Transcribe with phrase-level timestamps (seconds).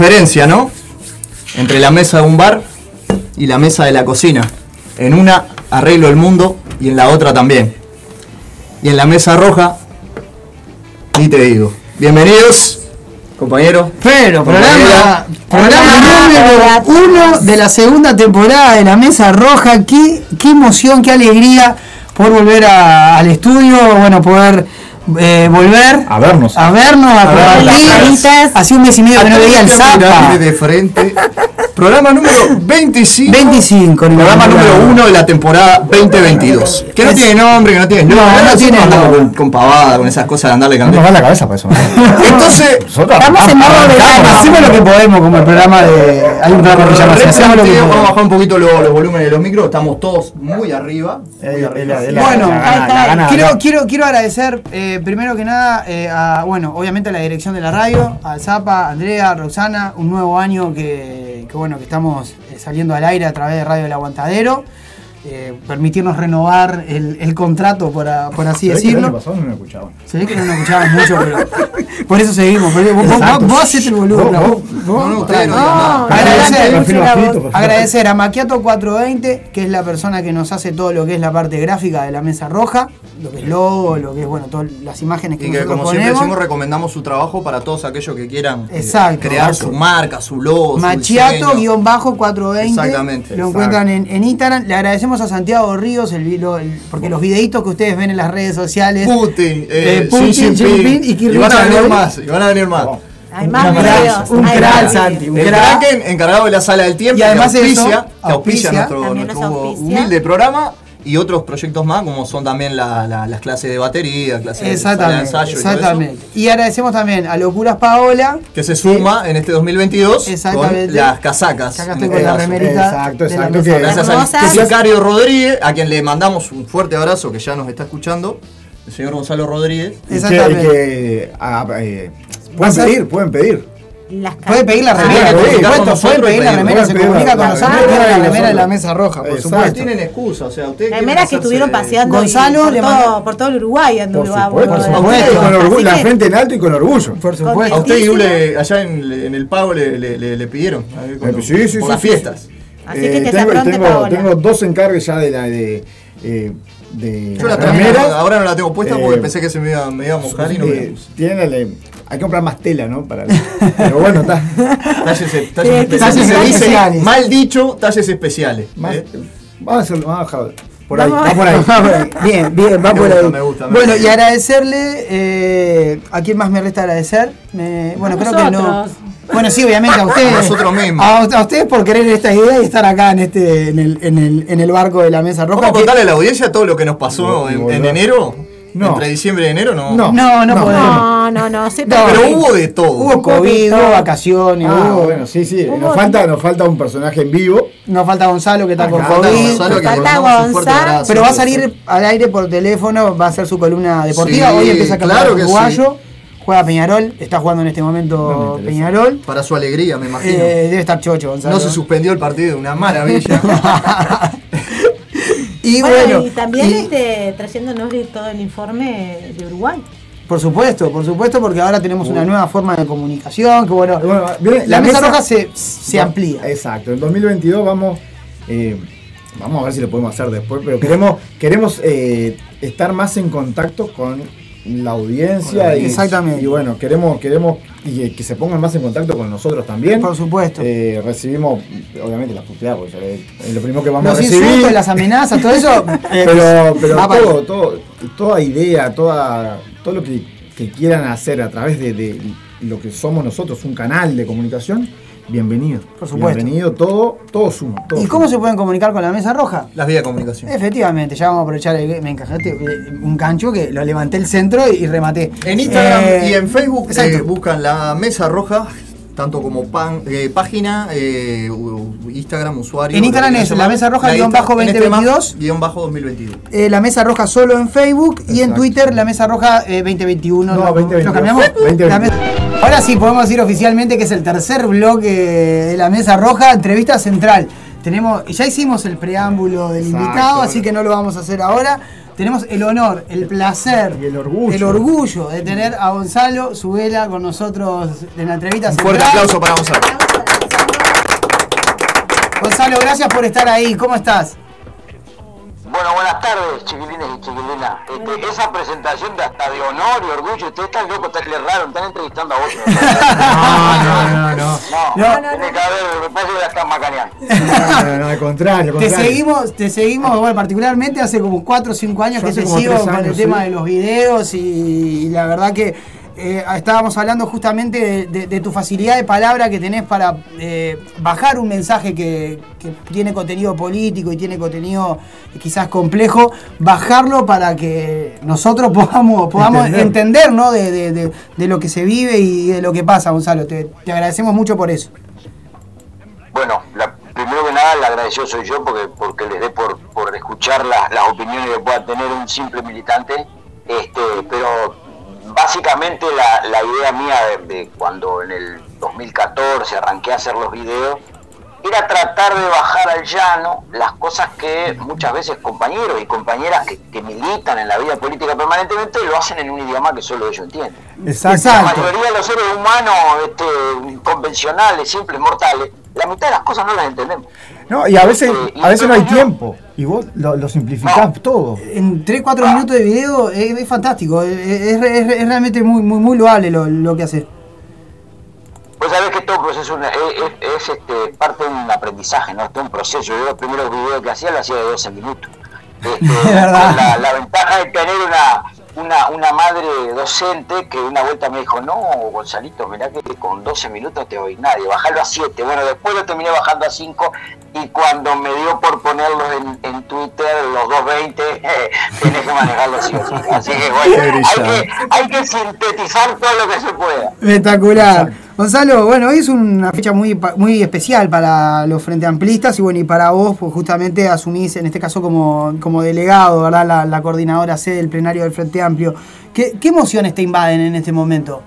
[0.00, 0.70] Diferencia, ¿no?
[1.56, 2.60] Entre la mesa de un bar
[3.38, 4.42] y la mesa de la cocina.
[4.98, 7.74] En una arreglo el mundo y en la otra también.
[8.82, 9.78] Y en la mesa roja,
[11.18, 11.72] ni te digo.
[11.98, 12.80] Bienvenidos,
[13.38, 13.88] compañeros.
[14.02, 15.92] Pero, programa, programa
[16.84, 19.82] número uno de la segunda temporada de la Mesa Roja.
[19.86, 21.74] Qué, qué emoción, qué alegría
[22.14, 24.66] poder volver a- al estudio, bueno, poder
[25.18, 26.56] eh, volver A vernos.
[26.56, 27.90] a vernos, a ver las compartir.
[27.92, 28.50] caritas.
[28.54, 29.96] Hace un mes y medio que no veía el Zapa.
[29.98, 31.14] Mirá, de frente.
[31.74, 33.32] Programa número 25.
[33.32, 36.86] 25, Programa número número 1 de la temporada 2022.
[36.94, 38.32] Que no Es- tiene nombre, que no tiene No, nombre.
[38.32, 39.18] no Nosotros tiene andamos nombre.
[39.26, 41.08] Con, con pavada, con esas cosas de andarle No nos cambiando.
[41.12, 41.68] va la cabeza para eso.
[42.26, 43.70] Entonces, Estamos en modo.
[44.38, 46.26] Hacemos lo que podemos, como el programa de.
[46.42, 48.08] Hay un programa que se llama así, Hacemos lo que Vamos a podemos.
[48.10, 49.66] bajar un poquito lo- los volúmenes de los micros.
[49.66, 51.20] Estamos todos muy arriba.
[51.46, 51.70] Arriba.
[52.22, 57.12] Bueno, gana- quiero, quiero, quiero agradecer eh, primero que nada eh, a, bueno, obviamente a
[57.12, 61.46] la dirección de la radio, al Zapa, a Andrea, a Roxana, un nuevo año que,
[61.50, 64.64] que, bueno, que estamos eh, saliendo al aire a través de Radio El Aguantadero,
[65.28, 69.12] eh, permitirnos renovar el, el contrato, por, a- por así ¿Sabés que decirlo.
[69.12, 69.90] pasado no escuchaban.
[70.06, 71.38] Se ve que no nos escuchaban mucho, pero
[72.08, 72.72] por eso seguimos.
[72.72, 74.08] por eso- vos, vos, el vos,
[74.86, 75.56] No, no, ustedes no.
[75.56, 81.14] Agradecer, Agradecer a Maquiato 420, que es la persona que nos hace todo lo que
[81.14, 82.88] es la parte gráfica de la mesa roja,
[83.22, 85.76] lo que es logo, lo que es, bueno, todas las imágenes que Y que nosotros
[85.78, 86.20] como siempre ponemos.
[86.20, 89.28] decimos, recomendamos su trabajo para todos aquellos que quieran eh, Exacto.
[89.28, 91.20] crear su marca, su logo, su diseño.
[91.56, 92.68] Machiato-420.
[92.68, 93.36] Exactamente.
[93.36, 94.64] Lo encuentran en, en Instagram.
[94.66, 98.10] Le agradecemos a Santiago Ríos, el, vi- lo- el- porque los videitos que ustedes ven
[98.10, 99.06] en las redes sociales.
[99.08, 102.18] Putin, eh, Eh, Putin, Xi Jinping, Xi Jinping y y, Kirchner van a venir más,
[102.18, 102.86] y van a venir más.
[103.32, 103.90] Hay más Un videos.
[104.16, 105.32] crack, un hay crack, más Santi, videos.
[105.34, 105.78] un El crack.
[105.80, 108.72] Kraken, encargado de la sala del tiempo, Y además que eso, auspicia, que auspicia auspicia.
[108.72, 109.84] nuestro, También nos nuestro auspicia.
[109.98, 110.72] humilde programa
[111.06, 114.72] y otros proyectos más, como son también la- la- las clases de batería, clases de
[114.72, 116.26] Exactamente, ensayo y todo eso, exactamente.
[116.34, 118.38] Y agradecemos también a Locuras Paola.
[118.54, 120.86] que se suma en este 2022 Exactamente.
[120.86, 121.78] con las casacas.
[121.80, 122.84] Acá estoy este con la remerita.
[122.86, 123.78] Exacto, exacto, que-.
[123.78, 124.52] Gracias al Hermosas.
[124.52, 128.40] Sicario Rodríguez, a quien le mandamos un fuerte abrazo, que ya nos está escuchando,
[128.86, 129.94] el señor Gonzalo Rodríguez.
[130.04, 130.62] Y que, y Exactamente.
[130.68, 132.10] que, ah, eh,
[132.56, 133.75] pueden a- pedir, pueden pedir.
[134.08, 137.48] Las Puede pedir la remera, puede por supuesto, puede pedir la remera, se comunica con
[137.48, 139.48] nosotros, la- tiene la remera de la mesa roja, por Exacto.
[139.48, 139.74] supuesto.
[139.74, 143.48] tienen excusa, o sea, ustedes Remeras que estuvieron paseando Gonzalo por, todo, manda- por todo
[143.48, 147.14] el Uruguay Por supuesto, la frente en alto y con orgullo.
[147.14, 147.78] Por A supuesto.
[147.78, 151.18] usted, Iu, le- allá en, en el pago le, le- le- le pidieron, a ver,
[151.18, 152.48] cuando- Eh, sí, sí, por sí, las sí, fiestas.
[152.86, 155.84] Así que que se tengo, tengo, dos encargues ya de la de,
[156.22, 156.52] eh,
[156.96, 158.10] de Yo la remeras.
[158.12, 160.18] ahora no la tengo puesta Eh, porque pensé que se me iba, me iba a
[160.18, 161.32] mojar y no me la Eh, puse.
[161.42, 161.76] el-
[162.08, 163.04] hay que comprar más tela, ¿no?
[163.04, 163.24] Para,
[163.76, 164.42] pero bueno, está.
[165.04, 166.58] Talles, talles Sí, especiales.
[166.60, 168.66] talles mal dicho, talles especiales.
[168.76, 169.04] Más, ¿eh?
[169.60, 170.52] vamos a hacerlo, vamos a dejarlo.
[170.88, 171.56] Por ahí, va por ahí.
[171.68, 172.10] Va por ahí.
[172.22, 173.32] Bien, bien, va Me por gusta, ahí.
[173.32, 174.06] me gusta, me bueno, gusta.
[174.08, 177.32] y agradecerle, eh, ¿a quién más me resta agradecer?
[177.52, 178.86] Me- bueno, A creo que no.
[179.32, 180.32] Bueno, sí, obviamente a ustedes.
[180.32, 181.04] A nosotros mismos.
[181.04, 184.18] A, a ustedes por querer esta idea y estar acá en este, en el, en
[184.18, 185.62] el, en el barco de la mesa roja.
[185.62, 188.45] Vamos a que- contarle a la audiencia todo lo que nos pasó en enero.
[188.76, 188.88] No.
[188.94, 189.92] Entre diciembre y enero, no.
[189.94, 190.12] No.
[190.12, 190.62] No, no, No.
[190.64, 190.96] podemos.
[190.96, 191.70] No, no, no.
[191.70, 192.90] sí, No, Pero hubo de todo.
[192.92, 195.66] Hubo COVID, hubo vacaciones, Ah, hubo- bueno, sí, sí.
[195.80, 197.68] Nos falta, nos falta un personaje en vivo.
[197.86, 199.46] Nos falta Gonzalo que está con Acá está COVID.
[199.48, 201.04] Gonzalo, que Falta Gonzalo.
[201.08, 204.50] Pero va a salir al aire por teléfono, va a hacer su columna deportiva.
[204.50, 205.96] Sí, Hoy empieza a claro que uruguayo.
[206.44, 208.60] Juega Peñarol, está jugando en este momento.
[208.64, 209.16] Peñarol.
[209.26, 210.32] Para su alegría, me imagino.
[210.34, 211.52] Eh, debe estar chocho, Gonzalo.
[211.56, 213.40] no se suspendió el partido, una maravilla.
[215.68, 219.82] y Bueno, bueno, y también y- este, trayéndonos todo el informe de Uruguay.
[220.28, 224.36] por supuesto, por supuesto, porque ahora tenemos una nueva forma de comunicación, que bueno, la,
[224.66, 226.48] la mesa, mesa- roja se, se amplía.
[226.48, 226.92] Exacto.
[226.92, 227.98] En 2022 vamos.
[228.48, 228.76] eh,
[229.38, 233.28] vamos a ver si lo podemos hacer después, pero queremos, queremos eh, estar más en
[233.28, 234.22] contacto con
[234.68, 236.42] la audiencia y, Exactamente.
[236.42, 240.00] y bueno, queremos, queremos y que, se pongan más en contacto con nosotros también.
[240.00, 240.60] Por supuesto.
[240.64, 241.62] Eh, recibimos,
[242.02, 244.44] obviamente, las puteadas, porque es es lo primero que vamos Los a recibir.
[244.44, 245.84] insultos, las amenazas, todo eso.
[246.12, 247.78] eh, pero pero todo, todo,
[248.16, 250.22] toda idea, toda, todo lo que,
[250.56, 252.20] que quieran hacer a través de, de
[252.62, 254.88] lo que somos nosotros, un canal de comunicación,
[255.28, 255.80] bienvenido.
[255.98, 256.36] Por supuesto.
[256.36, 257.86] Bienvenido, todo, todo suma.
[257.88, 259.66] todo ¿Y cómo se pueden comunicar con la mesa roja?
[259.74, 260.50] Las vías de comunicación.
[260.50, 262.58] Efectivamente, ya vamos a aprovechar, el- me encajaste eh,
[263.02, 265.32] un gancho que lo levanté el centro y, rematé.
[265.44, 268.66] En Instagram Eh, y en Facebook eh, buscan la mesa roja,
[269.16, 271.50] tanto como pan- eh, página, eh,
[272.12, 272.96] Instagram, usuario.
[272.96, 275.36] En Instagram es la mesa roja, La guion bajo en este más, 2022.
[275.40, 276.36] guion bajo 2022.
[276.52, 278.54] Eh, la mesa roja solo en Facebook y en.
[278.54, 280.52] Twitter la mesa roja eh, 2021.
[280.54, 281.04] No, ¿Lo- 2022.
[281.06, 281.44] ¿Lo cambiamos?
[281.54, 281.88] 2022.
[281.90, 282.14] La mesa-
[282.62, 286.98] Ahora sí podemos decir oficialmente que es el tercer bloque de la mesa roja, entrevista
[286.98, 287.48] central.
[287.86, 290.04] Tenemos, ya hicimos el preámbulo del Exacto.
[290.06, 291.78] invitado, así que no lo vamos a hacer ahora.
[292.16, 294.56] Tenemos el honor, el placer Y el orgullo.
[294.56, 297.88] el orgullo de tener a Gonzalo Subela con nosotros
[298.18, 298.70] en la entrevista.
[298.70, 299.08] Un fuerte central.
[299.24, 299.80] aplauso para Gonzalo.
[302.42, 303.76] Gonzalo, gracias por estar ahí.
[303.76, 304.36] ¿Cómo estás?
[305.68, 307.76] Bueno, buenas tardes, chiquilines y chiquilinas.
[307.90, 311.66] Este, esa presentación de hasta de honor y orgullo, ustedes están locos, están le raro,
[311.66, 312.56] están entrevistando a otros.
[313.16, 314.58] No, no, no, no.
[314.96, 317.14] No, No, tiene que haber, me parece que la están macaneando.
[317.26, 318.96] No, no, no, al contrario, al Te contrario.
[319.08, 322.78] seguimos, te seguimos, bueno, particularmente hace como 4 o 5 años Yo que te sigo
[322.84, 324.38] con el tema de los videos y,
[325.06, 325.74] y la verdad que
[326.16, 330.78] eh, estábamos hablando justamente de, de- de tu facilidad de palabra que tenés para eh,
[330.98, 334.98] bajar un mensaje que, que tiene contenido político y tiene contenido
[335.40, 339.86] quizás complejo, bajarlo para que nosotros podamos, podamos Entender.
[339.86, 340.50] entender, ¿no?
[340.52, 343.46] de, de- de- de lo que se vive y de lo que pasa, Gonzalo.
[343.46, 344.90] Te, te agradecemos mucho por eso.
[346.32, 350.14] Bueno, la- primero que nada, el agradecido soy yo porque, porque les dé por, por
[350.14, 353.26] escuchar las, las opiniones que pueda tener un simple militante.
[353.68, 354.76] Este, pero
[355.36, 360.50] básicamente la, la idea mía de, de cuando en el 2014 arranqué a hacer los
[360.50, 360.98] videos
[361.62, 366.80] era tratar de bajar al llano las cosas que muchas veces compañeros y compañeras que,
[366.92, 370.44] que militan en la vida política permanentemente lo hacen en un idioma que solo ellos
[370.44, 370.76] entienden.
[371.06, 371.48] Exacto.
[371.48, 372.94] La mayoría de los seres humanos
[373.24, 373.44] este,
[374.04, 377.26] convencionales, simples, mortales, la mitad de las cosas no las entendemos.
[377.68, 379.56] No, y a veces, Eh, a veces no hay tiempo.
[379.78, 381.20] Y vos lo, lo simplificás No.
[381.20, 381.58] todo.
[381.62, 385.98] En 3-4 minutos de video es, es fantástico, es, es- es- es realmente muy, muy,
[385.98, 387.26] muy loable lo, lo que hace.
[388.80, 392.44] Vos sabés que todo proceso es, es- es, este, parte de un aprendizaje, ¿no?
[392.44, 393.02] Es todo un proceso.
[393.02, 395.30] Yo los primeros videos que hacía lo hacía de 12 minutos.
[395.84, 396.34] Este.
[396.34, 398.44] La, la ventaja de tener una,
[398.76, 401.74] una, una madre docente que una vuelta me dijo, no,
[402.12, 405.42] Gonzalito, mirá que con 12 minutos te oí nadie, bajalo a 7.
[405.42, 407.12] Bueno, después lo terminé bajando a 5
[407.54, 411.70] y cuando me dio por ponerlo en, en Twitter, los 2.20, eh,
[412.02, 412.94] tenés que manejarlo así.
[413.30, 417.12] Así que bueno, hay que, hay que sintetizar todo lo que se pueda.
[417.20, 418.25] Espectacular.
[418.36, 422.78] Gonzalo, bueno, hoy es una fecha muy, muy especial para los Frente Amplistas y bueno,
[422.78, 426.66] y para vos, pues justamente asumís en este caso como, como delegado, ¿verdad?
[426.66, 428.94] La, la coordinadora C del plenario del Frente Amplio.
[429.32, 431.42] ¿Qué, qué emociones te invaden en este momento?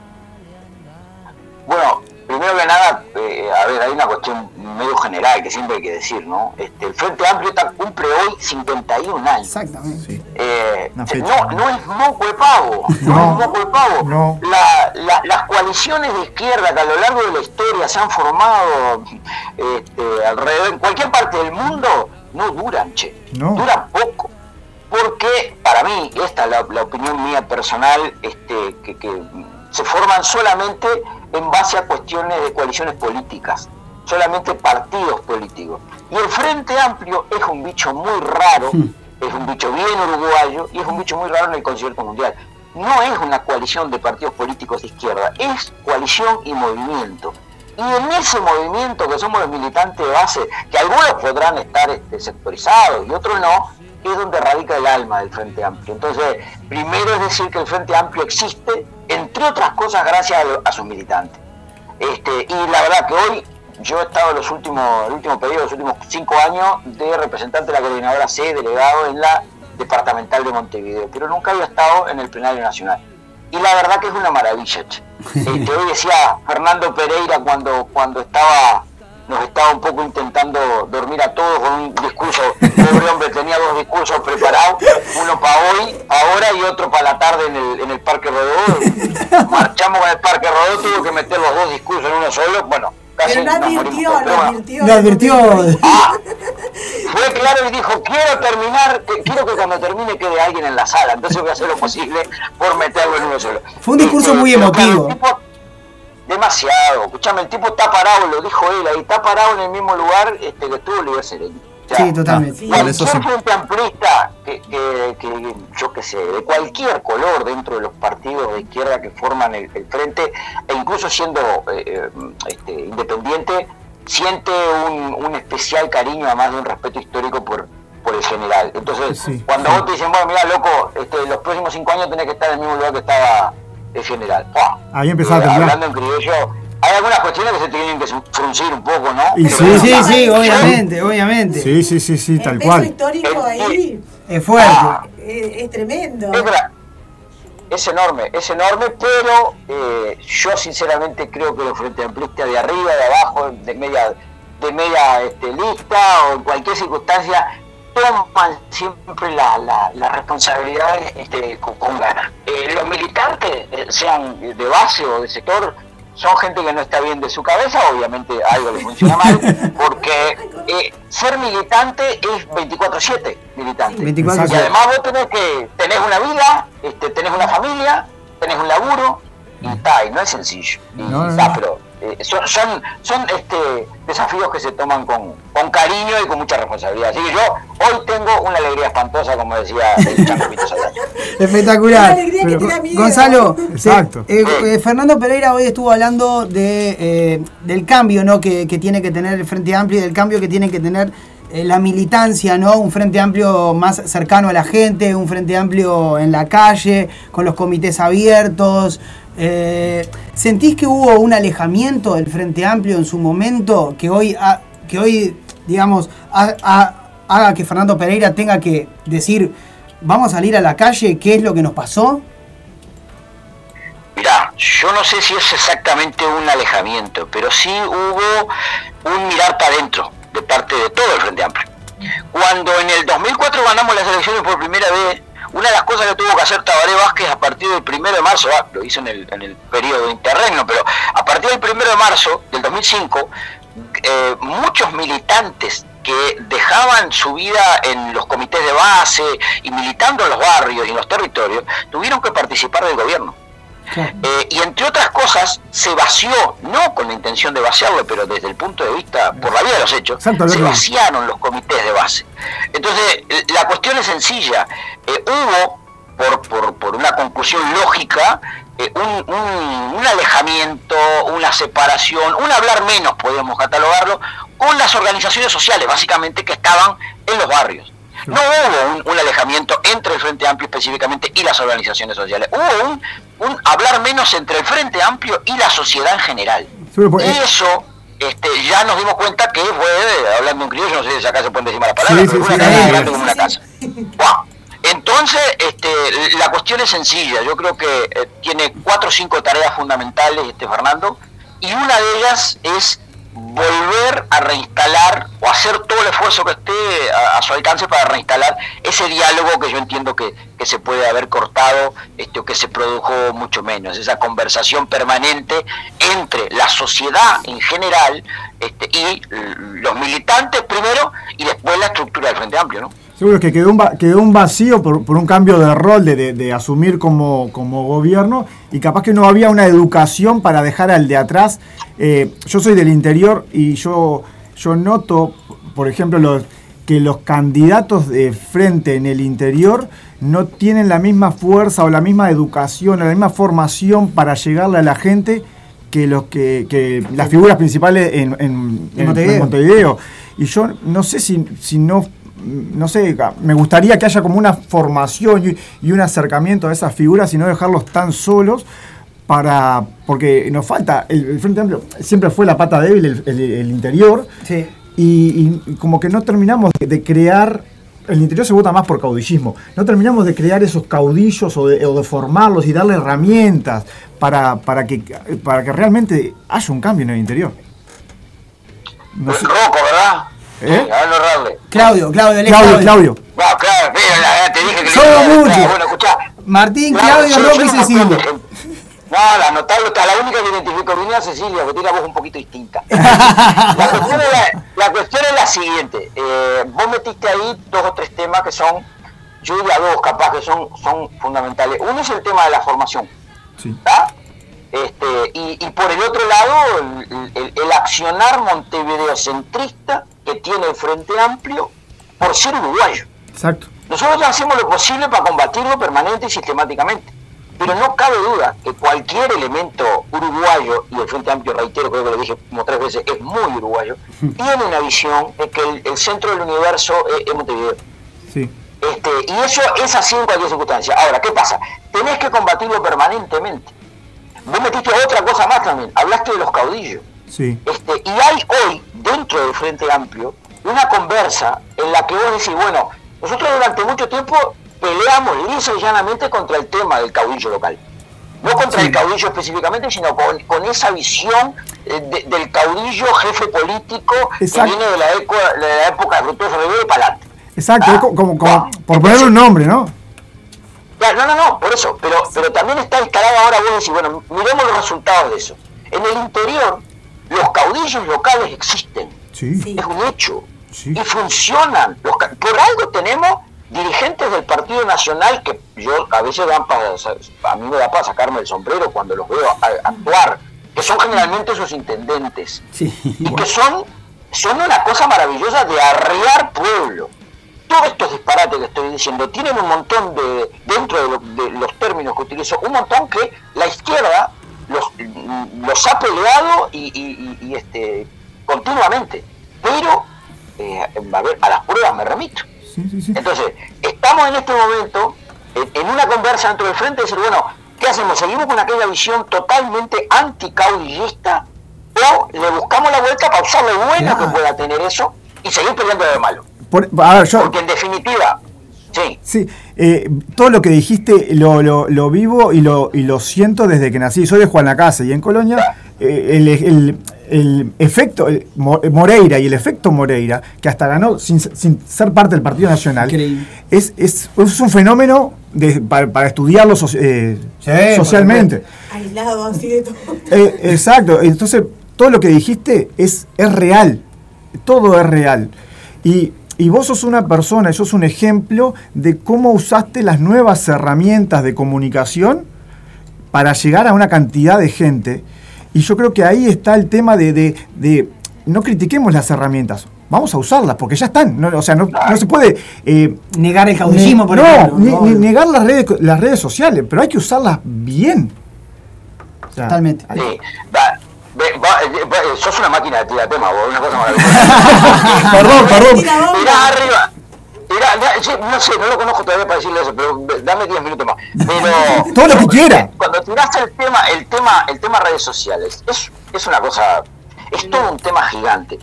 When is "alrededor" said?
20.25-20.67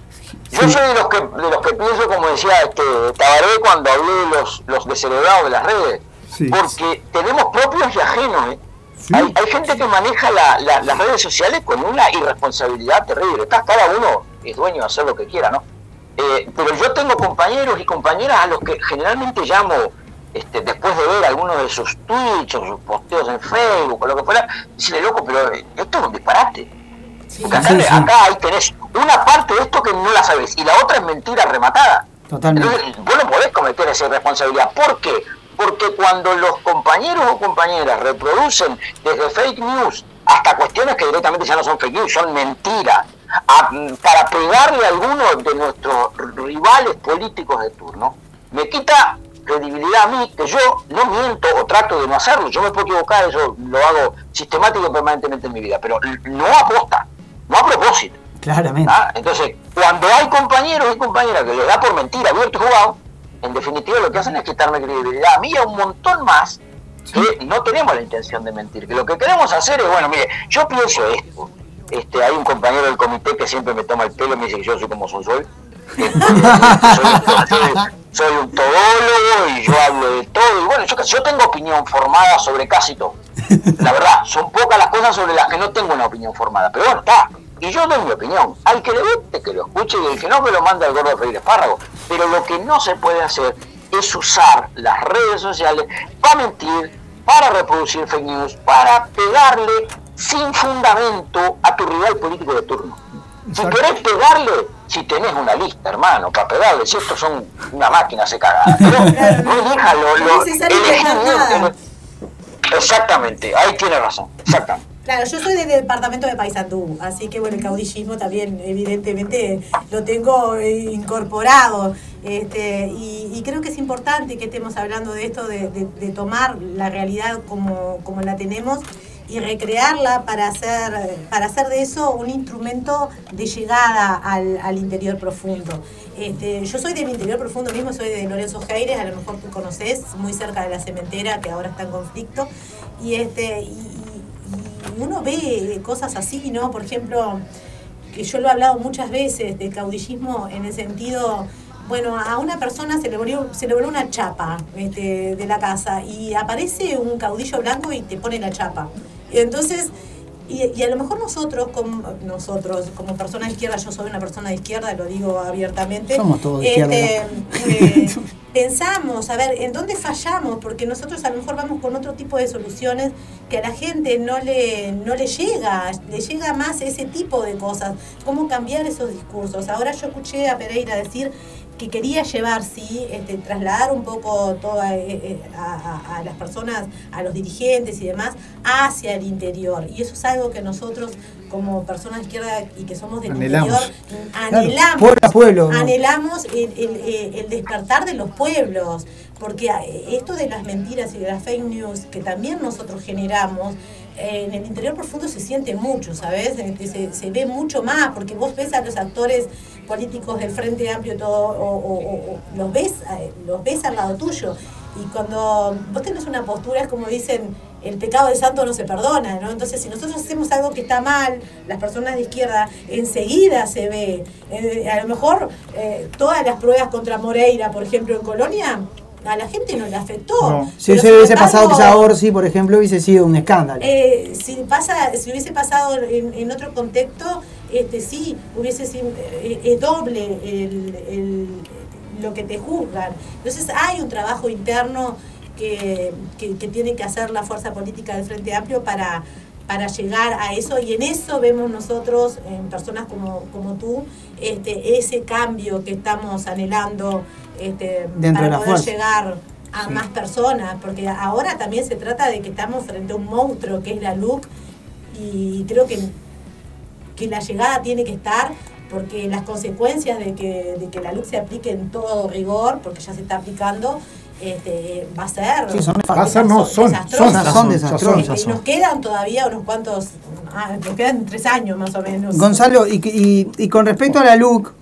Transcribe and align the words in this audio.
Yo 0.53 0.61
soy 0.69 0.83
de 0.87 0.95
los 0.95 1.09
que 1.09 1.17
de 1.19 1.51
los 1.51 1.59
que 1.67 1.75
pienso, 1.75 2.07
como 2.09 2.29
decía 2.29 2.61
este 2.63 2.83
Tabaré 3.19 3.59
cuando 3.61 3.91
hablé 3.91 4.13
de 4.13 4.27
los, 4.27 4.63
los 4.69 4.87
descerebrados 4.87 5.45
de 5.45 5.51
las 5.51 5.63
redes, 5.65 6.01
Sí. 6.33 6.45
porque 6.49 7.03
tenemos 7.13 7.45
propios 7.53 7.95
y 7.95 8.01
ajenos. 8.01 8.53
¿eh? 8.53 8.59
Sí. 9.07 9.15
Hay, 9.15 9.33
hay 9.37 9.51
gente 9.53 9.77
que 9.77 9.85
maneja 9.85 10.31
la- 10.31 10.59
la- 10.61 10.83
las 10.83 10.99
redes 10.99 11.23
sociales 11.23 11.61
con 11.65 11.83
una 11.85 12.11
irresponsabilidad 12.11 13.07
terrible. 13.07 13.43
Está, 13.45 13.63
cada 13.63 13.87
uno 13.97 14.23
es 14.45 14.57
dueño 14.57 14.81
de 14.81 14.87
hacer 14.87 15.05
lo 15.05 15.15
que 15.15 15.27
quiera, 15.27 15.51
¿no? 15.51 15.63
Eh, 16.17 16.51
pero 16.57 16.75
yo 16.75 16.93
tengo 16.93 17.15
compañeros 17.17 17.79
y 17.79 17.85
compañeras 17.85 18.39
a 18.41 18.47
los 18.47 18.59
que 18.61 18.79
generalmente 18.89 19.43
llamo 19.43 19.75
este, 20.35 20.61
después 20.61 20.97
de 20.97 21.07
ver 21.07 21.25
algunos 21.27 21.57
de 21.63 21.69
sus 21.69 21.97
tweets 22.07 22.55
o 22.57 22.67
sus 22.67 22.81
posteos 22.81 23.29
en 23.29 23.41
Facebook 23.41 23.99
o 24.03 24.07
lo 24.07 24.17
que 24.17 24.25
fuera, 24.25 24.47
decirle, 24.77 25.03
loco, 25.03 25.25
pero 25.25 25.53
eh, 25.55 25.65
esto 25.77 25.99
es 25.99 26.07
un 26.07 26.13
disparate. 26.13 26.69
Porque 27.41 27.57
acá, 27.57 27.69
Sí, 27.69 27.81
sí. 27.81 27.87
acá 27.91 28.25
ahí 28.25 28.37
tenés 28.41 28.75
una 28.95 29.25
parte 29.25 29.55
de 29.55 29.61
esto 29.61 29.83
que 29.83 29.93
no 29.93 30.11
la 30.13 30.23
sabes 30.23 30.55
y 30.57 30.65
la 30.65 30.73
otra 30.83 30.99
es 30.99 31.03
mentira 31.05 31.45
rematada. 31.45 32.07
Totalmente. 32.29 32.69
Entonces, 32.75 33.05
vos 33.05 33.25
no 33.25 33.31
podés 33.31 33.49
cometer 33.49 33.89
esa 33.89 34.07
irresponsabilidad. 34.07 34.71
¿Por 34.73 35.01
qué? 35.01 35.13
Porque 35.57 35.87
cuando 35.95 36.35
los 36.35 36.59
compañeros 36.59 37.25
o 37.31 37.39
compañeras 37.39 38.01
reproducen 38.01 38.79
desde 39.05 39.31
fake 39.31 39.59
news 39.59 40.05
hasta 40.27 40.57
cuestiones 40.57 40.97
que 40.97 41.07
directamente 41.07 41.47
ya 41.47 41.57
no 41.57 41.65
son 41.65 41.79
fake 41.79 41.93
news, 41.95 42.13
son 42.13 42.33
mentiras, 42.35 43.07
a- 43.49 43.71
para 44.03 44.27
pegarle 44.29 44.85
a 44.85 44.89
alguno 44.89 45.25
de 45.37 45.55
nuestros 45.55 46.17
rivales 46.35 46.97
políticos 46.97 47.61
de 47.63 47.71
turno, 47.71 48.17
me 48.53 48.69
quita 48.69 49.19
credibilidad 49.45 50.03
a 50.03 50.07
mí 50.09 50.33
que 50.37 50.47
yo 50.47 50.59
no 50.89 51.07
miento 51.07 51.47
o 51.57 51.65
trato 51.67 52.01
de 52.01 52.09
no 52.09 52.17
hacerlo. 52.17 52.49
Yo 52.49 52.61
me 52.63 52.71
puedo 52.73 52.87
equivocar, 52.87 53.29
eso 53.29 53.55
lo 53.59 53.79
hago 53.79 54.15
sistemático 54.33 54.87
y 54.87 54.91
permanentemente 54.91 55.47
en 55.47 55.53
mi 55.53 55.61
vida, 55.61 55.79
pero 55.81 56.01
no 56.25 56.47
aposta, 56.47 57.07
no 57.49 57.57
a 57.59 57.65
propósito. 57.67 58.17
Claramente. 58.41 58.91
¿Ah? 58.93 59.11
Entonces, 59.15 59.55
cuando 59.75 60.07
hay 60.09 60.29
compañeros 60.29 60.95
y 60.95 60.99
compañeras 60.99 61.45
que 61.45 61.55
les 61.55 61.67
da 61.67 61.79
por 61.81 61.95
mentira 61.95 62.31
abierto 62.31 62.59
y 62.59 62.67
jugado, 62.67 62.97
en 63.43 63.55
definitiva 63.55 63.99
lo 64.01 64.11
que 64.11 64.19
hacen 64.19 64.37
es 64.37 64.43
quitarme 64.43 64.81
credibilidad 64.81 65.35
a 65.37 65.41
mí 65.41 65.51
y 65.53 65.57
a 65.57 65.63
un 65.65 65.77
montón 65.77 66.25
más 66.25 66.61
que 67.13 67.45
no 67.45 67.63
tenemos 67.63 67.95
la 67.95 68.01
intención 68.03 68.43
de 68.45 68.51
mentir. 68.53 68.87
Que 68.89 68.95
lo 68.95 69.07
que 69.07 69.17
queremos 69.17 69.53
hacer 69.53 69.81
es, 69.81 69.89
bueno, 69.89 70.09
mire, 70.09 70.29
yo 70.49 70.67
pienso 70.67 71.07
esto. 71.09 71.51
Este, 71.91 72.25
hay 72.25 72.33
un 72.35 72.43
compañero 72.43 72.85
del 72.87 72.97
comité 72.97 73.37
que 73.37 73.47
siempre 73.47 73.73
me 73.75 73.85
toma 73.85 74.05
el 74.05 74.13
pelo 74.13 74.35
y 74.35 74.37
me 74.39 74.47
dice 74.47 74.57
que 74.59 74.65
yo 74.65 74.77
soy 74.79 74.89
como. 74.89 75.07
Este, 75.07 75.15
soy, 75.15 75.45
soy- 77.49 77.75
soy 78.13 78.37
un 78.41 78.51
todólogo 78.51 79.49
y 79.57 79.63
yo 79.67 79.73
hablo 79.87 80.11
de 80.17 80.25
todo. 80.27 80.63
Y 80.63 80.65
bueno, 80.65 80.85
yo, 80.85 80.97
yo 81.01 81.23
tengo 81.23 81.45
opinión 81.45 81.87
formada 81.87 82.39
sobre 82.41 82.67
casi 82.67 82.97
todo. 82.97 83.15
La 83.79 83.93
verdad, 83.93 84.25
son 84.25 84.51
pocas 84.51 84.77
las 84.79 84.89
cosas 84.89 85.15
sobre 85.15 85.35
las 85.35 85.47
que 85.47 85.59
no 85.59 85.71
tengo 85.71 85.95
una 85.95 86.07
opinión 86.07 86.35
formada. 86.35 86.73
Pero 86.73 86.87
bueno, 86.87 87.01
está. 87.01 87.29
Y 87.61 87.71
yo 87.71 87.87
doy 87.87 87.99
mi 88.01 88.13
opinión. 88.13 88.55
Al 88.65 88.83
que 88.83 88.93
le 88.93 89.01
guste, 89.01 89.41
que 89.43 89.53
lo 89.53 89.67
escuche 89.67 89.97
y 90.03 90.13
el 90.13 90.21
que 90.21 90.29
no, 90.29 90.45
que 90.45 90.51
lo 90.51 90.63
mande 90.63 90.87
al 90.87 90.93
gordo 90.93 91.11
de 91.11 91.17
freír 91.17 91.37
espárrago. 91.37 91.79
Pero 92.09 92.29
lo 92.29 92.45
que 92.45 92.59
no 92.59 92.79
se 92.81 92.97
puede 92.97 93.23
hacer 93.23 93.55
es 93.91 94.15
usar 94.15 94.69
las 94.75 95.01
redes 95.05 95.41
sociales 95.41 95.87
para 96.21 96.37
mentir, 96.37 97.01
para 97.25 97.51
reproducir 97.51 98.07
fake 98.07 98.25
news, 98.25 98.55
para 98.65 99.07
pegarle 99.07 99.89
sin 100.15 100.53
fundamento 100.53 101.59
a 101.63 101.77
tu 101.77 101.87
rival 101.87 102.17
político 102.17 102.55
de 102.55 102.63
turno. 102.63 102.97
Si 103.53 103.63
querés 103.63 104.01
pegarle, 104.01 104.67
si 104.89 105.05
tenés 105.05 105.33
una 105.33 105.55
lista, 105.55 105.91
hermano, 105.91 106.33
para 106.33 106.49
pegarle, 106.49 106.85
si 106.85 106.97
estos 106.97 107.19
son 107.19 107.47
una 107.73 107.89
máquina 107.91 108.27
se 108.27 108.39
caga. 108.39 108.65
Pero 108.79 108.99
no 109.45 109.53
elija 109.53 109.95
lo, 109.95 110.19
No 110.19 111.73
Exactamente, 112.77 113.55
ahí 113.55 113.77
tiene 113.77 114.01
razón, 114.01 114.29
exactamente. 114.41 114.96
Claro, 115.07 115.25
yo 115.25 115.41
soy 115.41 115.55
del 115.55 115.69
departamento 115.69 116.27
de 116.27 116.35
Paysandú, 116.35 116.99
así 117.01 117.29
que 117.29 117.39
bueno, 117.39 117.55
el 117.55 117.63
caudillismo 117.63 118.17
también 118.17 118.61
evidentemente 118.65 119.61
lo 119.93 120.03
tengo 120.03 120.57
eh, 120.57 120.91
incorporado. 120.93 121.95
Este, 122.25 122.89
y, 122.89 123.41
creo 123.45 123.61
que 123.61 123.69
es 123.69 123.79
importante 123.79 124.37
que 124.37 124.47
estemos 124.47 124.77
hablando 124.77 125.13
de 125.13 125.27
esto, 125.27 125.47
de, 125.47 125.69
tomar 126.13 126.61
la 126.61 126.91
realidad 126.91 127.39
como, 127.47 127.99
como 128.03 128.21
la 128.23 128.35
tenemos 128.35 128.81
y 129.29 129.39
recrearla 129.39 130.25
para 130.25 130.49
hacer, 130.49 131.17
para 131.31 131.47
hacer 131.47 131.69
de 131.69 131.83
eso 131.83 132.11
un 132.11 132.29
instrumento 132.29 133.09
de 133.33 133.47
llegada 133.47 134.17
al, 134.17 134.59
al 134.61 134.77
interior 134.77 135.19
profundo. 135.19 135.85
Este, 136.19 136.65
yo 136.65 136.79
soy 136.81 136.95
del 136.95 137.11
interior 137.11 137.39
profundo 137.39 137.73
mismo, 137.73 137.93
soy 137.93 138.09
de 138.09 138.25
Lorenzo 138.25 138.61
Geires, 138.61 138.99
a 138.99 139.05
lo 139.05 139.15
mejor 139.15 139.37
tú 139.37 139.51
conoces, 139.51 140.03
muy 140.19 140.33
cerca 140.33 140.65
de 140.65 140.71
la 140.71 140.81
cementera 140.81 141.41
que 141.41 141.51
ahora 141.51 141.69
está 141.69 141.85
en 141.85 141.91
conflicto. 141.91 142.49
Y, 143.01 143.15
este, 143.15 143.69
y 144.97 145.03
uno 145.03 145.23
ve 145.23 145.81
cosas 145.83 146.17
así, 146.17 146.51
¿no? 146.51 146.71
Por 146.71 146.85
ejemplo, 146.85 147.41
que 148.15 148.25
yo 148.25 148.41
lo 148.41 148.49
he 148.49 148.51
hablado 148.51 148.79
muchas 148.79 149.11
veces 149.11 149.59
del 149.59 149.75
caudillismo 149.75 150.49
en 150.51 150.65
el 150.65 150.73
sentido, 150.73 151.47
bueno, 151.89 152.17
a 152.17 152.39
una 152.39 152.59
persona 152.59 153.01
se 153.01 153.11
le 153.11 153.17
volvió, 153.17 153.49
se 153.53 153.69
le 153.69 153.75
voló 153.75 153.89
una 153.89 154.11
chapa 154.11 154.59
este, 154.77 155.37
de 155.37 155.47
la 155.47 155.59
casa 155.59 156.03
y 156.03 156.35
aparece 156.35 156.97
un 156.97 157.19
caudillo 157.19 157.59
blanco 157.61 157.93
y 157.93 158.03
te 158.03 158.17
pone 158.17 158.39
la 158.39 158.51
chapa. 158.51 158.89
Entonces, 159.31 159.91
y, 160.49 160.73
y 160.75 160.83
a 160.83 160.89
lo 160.89 160.97
mejor 160.97 161.19
nosotros, 161.19 161.69
como, 161.73 162.03
nosotros, 162.25 162.87
como 162.95 163.17
personas 163.17 163.49
de 163.49 163.55
izquierda, 163.55 163.77
yo 163.77 163.93
soy 163.93 164.09
una 164.09 164.19
persona 164.19 164.51
de 164.51 164.57
izquierda, 164.57 164.93
lo 164.95 165.05
digo 165.05 165.39
abiertamente. 165.39 166.17
Somos 166.17 166.41
todos 166.41 166.61
de 166.61 166.69
izquierda, 166.69 166.95
este, 166.95 168.05
eh, 168.05 168.09
pensamos, 168.53 169.29
a 169.29 169.37
ver, 169.37 169.61
¿en 169.61 169.73
dónde 169.73 169.97
fallamos? 169.97 170.59
Porque 170.63 170.87
nosotros 170.87 171.23
a 171.25 171.31
lo 171.31 171.37
mejor 171.37 171.57
vamos 171.57 171.81
con 171.81 171.95
otro 171.95 172.15
tipo 172.15 172.39
de 172.39 172.49
soluciones 172.49 173.13
que 173.51 173.59
a 173.59 173.61
la 173.61 173.73
gente 173.73 174.19
no 174.19 174.39
le, 174.39 174.93
no 174.93 175.15
le 175.15 175.27
llega, 175.27 175.91
le 176.11 176.21
llega 176.21 176.55
más 176.55 176.81
ese 176.81 177.05
tipo 177.05 177.43
de 177.43 177.57
cosas. 177.57 177.97
¿Cómo 178.25 178.49
cambiar 178.49 178.87
esos 178.87 179.13
discursos? 179.13 179.69
Ahora 179.69 179.93
yo 179.93 180.07
escuché 180.07 180.49
a 180.49 180.57
Pereira 180.57 180.97
decir 180.97 181.33
que 181.79 181.89
quería 181.89 182.23
llevar, 182.23 182.63
sí, 182.63 183.07
este, 183.11 183.37
trasladar 183.39 183.93
un 183.93 184.03
poco 184.03 184.55
toda, 184.61 184.95
eh, 184.97 185.05
eh, 185.23 185.41
a, 185.57 185.75
a- 185.75 186.17
a 186.17 186.25
las 186.25 186.35
personas, 186.37 186.87
a 187.13 187.23
los 187.23 187.35
dirigentes 187.35 188.01
y 188.01 188.07
demás, 188.07 188.35
hacia 188.65 189.15
el 189.15 189.25
interior. 189.25 189.87
Y 189.95 190.03
eso 190.03 190.15
es 190.15 190.25
algo 190.25 190.51
que 190.51 190.63
nosotros, 190.63 191.13
como 191.51 191.85
personas 191.85 192.21
de 192.21 192.25
izquierda 192.27 192.65
y 192.77 192.85
que 192.85 192.97
somos 192.97 193.21
del 193.21 193.33
Anhelamos. 193.33 193.71
interior, 194.09 194.29
anhelamos. 194.35 195.01
pueblo 195.01 195.19
a 195.23 195.31
pueblo, 195.31 195.73
¿no? 195.73 195.79
Anhelamos 195.79 196.45
el, 196.47 196.73
el- 196.79 197.35
el- 197.35 197.49
despertar 197.49 198.05
de 198.05 198.15
los 198.15 198.31
pueblos. 198.31 199.07
Porque 199.39 199.67
eh, 199.67 200.17
esto 200.17 200.33
de 200.33 200.49
las 200.49 200.63
mentiras 200.63 201.15
y 201.15 201.19
de 201.19 201.31
las 201.31 201.43
fake 201.43 201.63
news 201.65 202.01
que 202.11 202.21
también 202.23 202.59
nosotros 202.63 203.03
generamos, 203.03 203.75
en 204.19 204.55
el 204.55 204.67
interior 204.67 204.95
profundo 204.95 205.29
se 205.29 205.41
siente 205.41 205.75
mucho, 205.75 206.15
¿sabes? 206.15 206.55
Se, 206.57 207.13
se 207.13 207.31
ve 207.31 207.47
mucho 207.47 207.83
más, 207.83 208.11
porque 208.15 208.35
vos 208.35 208.55
ves 208.57 208.73
a 208.73 208.81
los 208.81 208.97
actores 208.97 209.49
políticos 209.87 210.39
del 210.39 210.51
Frente 210.51 210.91
Amplio 210.91 211.17
todo, 211.17 211.57
o 211.59 212.39
los, 212.57 212.73
ves, 212.73 212.95
eh, 213.19 213.33
los 213.47 213.63
ves 213.63 213.85
al 213.85 213.97
lado 213.97 214.17
tuyo. 214.17 214.57
Y 215.03 215.07
cuando 215.09 215.77
vos 215.93 216.03
tenés 216.03 216.27
una 216.27 216.45
postura, 216.45 216.81
es 216.81 216.89
como 216.89 217.07
dicen, 217.07 217.55
el 217.83 217.99
pecado 217.99 218.29
del 218.29 218.37
santo 218.37 218.65
no 218.65 218.73
se 218.73 218.85
perdona, 218.85 219.39
¿no? 219.41 219.51
Entonces, 219.51 219.81
si 219.81 219.89
nosotros 219.89 220.17
hacemos 220.17 220.51
algo 220.53 220.71
que 220.71 220.81
está 220.81 221.01
mal, 221.01 221.41
las 221.69 221.79
personas 221.79 222.17
de 222.17 222.23
izquierda, 222.23 222.69
enseguida 222.89 223.67
se 223.67 223.89
ve. 223.89 224.25
Eh, 224.51 224.89
a 224.89 225.03
lo 225.03 225.09
mejor 225.09 225.51
eh, 225.75 226.09
todas 226.17 226.45
las 226.45 226.59
pruebas 226.59 226.89
contra 226.89 227.19
Moreira, 227.19 227.71
por 227.71 227.83
ejemplo, 227.83 228.17
en 228.17 228.23
Colonia, 228.23 228.81
a 229.27 229.37
la 229.37 229.49
gente 229.49 229.77
no 229.77 229.87
le 229.87 229.97
afectó. 229.97 230.35
No. 230.51 230.73
Si 230.79 230.93
eso 230.93 231.09
hubiese 231.09 231.33
embargo, 231.35 231.53
pasado 231.53 231.69
quizá 231.69 231.97
Orsi, 231.97 232.31
por 232.31 232.47
ejemplo, 232.47 232.79
hubiese 232.79 233.01
sido 233.01 233.27
un 233.27 233.37
escándalo. 233.37 233.81
eh, 233.83 234.33
si 234.41 234.57
pasa, 234.69 235.13
si 235.17 235.31
hubiese 235.31 235.53
pasado 235.53 235.97
en, 236.03 236.33
en 236.35 236.51
otro 236.51 236.73
contexto, 236.75 237.43
este 237.73 238.01
sí, 238.01 238.37
hubiese 238.57 238.87
sido 238.87 239.09
eh, 239.43 239.61
eh, 239.65 239.77
doble 239.81 240.25
el, 240.45 240.95
el- 241.09 241.49
lo 242.23 242.33
que 242.33 242.45
te 242.45 242.57
juzgan. 242.59 243.13
Entonces 243.39 243.67
hay 243.75 244.01
un 244.01 244.09
trabajo 244.09 244.49
interno 244.49 245.17
que, 245.57 246.13
que- 246.39 246.57
que 246.57 246.69
tiene 246.69 246.95
que 246.95 247.03
hacer 247.05 247.31
la 247.31 247.43
fuerza 247.43 247.73
política 247.75 248.17
del 248.17 248.25
Frente 248.25 248.55
Amplio 248.55 248.83
para, 248.85 249.23
para 249.67 249.89
llegar 249.89 250.35
a 250.35 250.55
eso 250.55 250.79
y 250.79 250.95
en 250.95 251.03
eso 251.03 251.41
vemos 251.41 251.71
nosotros, 251.71 252.39
en 252.49 252.69
personas 252.69 253.07
como, 253.07 253.41
como 253.53 253.75
tú, 253.75 254.05
este, 254.41 254.99
ese 254.99 255.23
cambio 255.23 255.85
que 255.85 255.93
estamos 255.93 256.47
anhelando 256.47 257.25
este, 257.61 258.09
Dentro 258.17 258.45
para 258.45 258.59
poder 258.59 258.71
fuerza. 258.71 258.91
llegar 258.91 259.37
a 259.73 259.89
más 259.89 260.07
personas, 260.09 260.77
porque 260.81 261.09
ahora 261.09 261.59
también 261.59 261.85
se 261.85 261.97
trata 261.97 262.29
de 262.31 262.41
que 262.41 262.49
estamos 262.51 262.87
frente 262.87 263.13
a 263.13 263.17
un 263.17 263.27
monstruo 263.27 263.83
que 263.83 263.95
es 263.95 264.03
la 264.03 264.15
LUC 264.15 264.47
y 265.19 265.65
creo 265.65 265.87
que, 265.87 265.99
que 267.17 267.27
la 267.27 267.41
llegada 267.41 267.83
tiene 267.83 268.05
que 268.05 268.13
estar 268.13 268.53
porque 268.91 269.29
las 269.29 269.43
consecuencias 269.43 270.19
de 270.19 270.35
que, 270.35 270.77
de 270.79 270.89
que 270.89 271.01
la 271.01 271.13
LUC 271.13 271.25
se 271.25 271.37
aplique 271.39 271.71
en 271.71 271.91
todo 271.91 272.29
rigor, 272.29 272.81
porque 272.83 273.01
ya 273.01 273.13
se 273.13 273.23
está 273.23 273.37
aplicando, 273.39 274.01
este, 274.41 275.09
va 275.19 275.25
a 275.25 275.29
ser... 275.29 275.71
Sí, 275.71 275.83
son 275.83 275.95
Va 276.11 276.23
a 276.23 276.27
ser, 276.27 276.47
no, 276.47 276.65
son, 276.65 276.91
desastrosas. 276.91 277.45
son, 277.45 277.53
son 277.55 277.69
desastrosas. 277.71 278.27
ya 278.27 278.35
Y 278.35 278.39
son. 278.39 278.53
nos 278.53 278.61
quedan 278.63 279.01
todavía 279.01 279.47
unos 279.47 279.65
cuantos, 279.65 280.09
ah, 280.55 280.77
nos 280.85 280.95
quedan 280.95 281.25
tres 281.25 281.47
años 281.47 281.79
más 281.79 281.95
o 281.95 282.03
menos. 282.03 282.37
Gonzalo, 282.39 282.87
y, 282.87 283.01
que- 283.01 283.09
y- 283.11 283.51
y 283.57 283.69
con 283.69 283.87
respecto 283.87 284.19
a 284.19 284.25
la 284.25 284.37
LUC, 284.37 284.73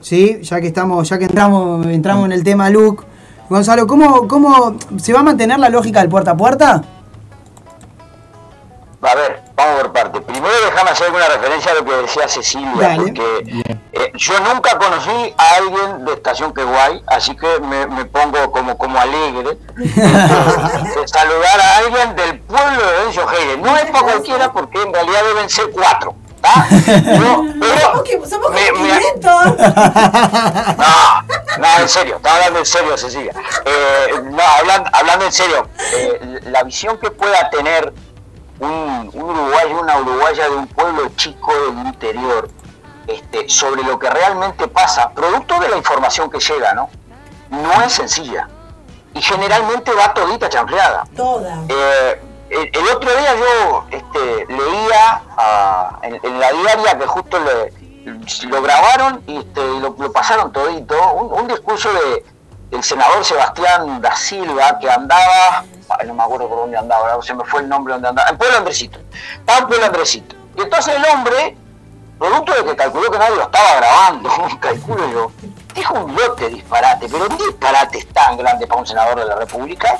¿sí? 0.00 0.38
ya 0.42 0.60
que 0.60 0.68
estamos, 0.68 1.08
ya 1.08 1.18
que 1.18 1.24
entramos, 1.24 1.86
entramos 1.86 2.24
en 2.26 2.32
el 2.32 2.44
tema 2.44 2.70
LUC, 2.70 3.04
Gonzalo, 3.48 3.86
¿cómo, 3.88 4.28
¿cómo 4.28 4.76
se 4.98 5.12
va 5.12 5.20
a 5.20 5.22
mantener 5.24 5.58
la 5.58 5.68
lógica 5.70 6.00
del 6.00 6.08
puerta 6.08 6.30
a 6.32 6.36
puerta? 6.36 6.84
A 9.02 9.14
ver, 9.14 9.40
vamos 9.64 9.80
por 9.82 9.92
parte. 9.92 10.20
Primero 10.20 10.54
déjame 10.64 10.90
hacer 10.90 11.10
una 11.10 11.26
referencia 11.28 11.72
a 11.72 11.74
lo 11.74 11.84
que 11.84 11.92
decía 11.92 12.28
Cecilia, 12.28 12.70
Dale. 12.76 12.96
porque 13.02 13.72
eh, 13.92 14.12
yo 14.14 14.38
nunca 14.40 14.78
conocí 14.78 15.34
a 15.36 15.54
alguien 15.56 16.04
de 16.04 16.12
Estación 16.14 16.52
Queguay, 16.54 17.02
así 17.06 17.36
que 17.36 17.60
me, 17.60 17.86
me 17.86 18.04
pongo 18.06 18.50
como, 18.50 18.76
como 18.78 18.98
alegre 19.00 19.56
de, 19.76 19.84
de 19.84 21.08
saludar 21.08 21.60
a 21.60 21.76
alguien 21.78 22.16
del 22.16 22.40
pueblo 22.40 22.86
de 22.86 22.98
Bencio 23.04 23.26
Heide. 23.30 23.56
No 23.58 23.76
es 23.76 23.84
para 23.90 24.02
cualquiera 24.04 24.52
porque 24.52 24.82
en 24.82 24.92
realidad 24.92 25.22
deben 25.24 25.48
ser 25.48 25.70
cuatro. 25.70 26.14
Yo- 26.42 27.44
pero 27.60 27.80
Somos 27.80 28.02
que- 28.02 28.26
somos 28.26 28.50
me- 28.50 28.72
me- 28.72 28.98
500. 28.98 29.58
no, 29.58 31.22
no, 31.58 31.78
en 31.80 31.88
serio, 31.88 32.16
estaba 32.16 32.36
hablando 32.36 32.58
en 32.60 32.66
serio, 32.66 32.96
Cecilia. 32.96 33.32
Eh, 33.64 34.20
no, 34.24 34.42
hablando, 34.42 34.90
hablando 34.92 35.24
en 35.26 35.32
serio, 35.32 35.68
eh, 35.94 36.40
la 36.44 36.62
visión 36.62 36.98
que 36.98 37.10
pueda 37.10 37.50
tener 37.50 37.92
un, 38.60 39.10
un 39.14 39.22
uruguayo, 39.22 39.80
una 39.80 39.98
uruguaya 39.98 40.44
de 40.48 40.56
un 40.56 40.66
pueblo 40.68 41.08
chico 41.16 41.52
del 41.52 41.86
interior, 41.86 42.48
este, 43.06 43.48
sobre 43.48 43.82
lo 43.82 43.98
que 43.98 44.08
realmente 44.10 44.68
pasa, 44.68 45.10
producto 45.10 45.58
de 45.58 45.68
la 45.68 45.76
información 45.76 46.30
que 46.30 46.38
llega, 46.38 46.72
¿no? 46.74 46.88
No 47.50 47.82
es 47.82 47.92
sencilla. 47.92 48.48
Y 49.14 49.20
generalmente 49.22 49.92
va 49.92 50.14
todita 50.14 50.48
chanfleada. 50.48 51.04
Toda. 51.16 51.64
Eh, 51.68 52.22
el, 52.50 52.70
el 52.72 52.88
otro 52.94 53.10
día 53.10 53.34
yo 53.34 53.86
este, 53.90 54.46
leía 54.48 55.22
ah, 55.36 55.98
en, 56.02 56.20
en 56.22 56.38
la 56.40 56.52
diaria 56.52 56.98
que 56.98 57.06
justo 57.06 57.38
le- 57.40 57.72
lo 58.48 58.62
grabaron 58.62 59.22
y 59.26 59.38
este, 59.38 59.60
lo, 59.80 59.94
lo 59.98 60.12
pasaron 60.12 60.52
todito, 60.52 60.94
un, 61.12 61.40
un 61.40 61.48
discurso 61.48 61.92
de, 61.92 62.24
del 62.70 62.82
senador 62.84 63.24
Sebastián 63.24 64.00
da 64.00 64.14
Silva 64.16 64.78
que 64.78 64.90
andaba, 64.90 65.64
no 66.06 66.14
me 66.14 66.22
acuerdo 66.22 66.48
por 66.48 66.58
dónde 66.58 66.76
andaba, 66.78 67.20
se 67.22 67.34
me 67.34 67.44
fue 67.44 67.60
el 67.62 67.68
nombre 67.68 67.94
donde 67.94 68.08
andaba, 68.08 68.28
en 68.30 68.38
Pueblo 68.38 68.58
Andresito, 68.58 68.98
estaba 69.38 69.58
en 69.60 69.66
Pueblo 69.68 69.86
Andresito. 69.86 70.36
Y 70.56 70.62
entonces 70.62 70.94
el 70.94 71.04
hombre, 71.12 71.56
producto 72.18 72.52
de 72.54 72.64
que 72.64 72.76
calculó 72.76 73.10
que 73.10 73.18
nadie 73.18 73.36
lo 73.36 73.42
estaba 73.42 73.74
grabando, 73.76 74.30
calculo 74.60 75.08
yo, 75.12 75.32
dijo 75.74 75.94
un 75.94 76.14
lote 76.14 76.48
disparate, 76.48 77.08
pero 77.10 77.26
un 77.26 77.36
disparate 77.38 78.04
tan 78.12 78.36
grande 78.36 78.66
para 78.66 78.80
un 78.80 78.86
senador 78.86 79.18
de 79.18 79.24
la 79.26 79.34
República, 79.36 79.98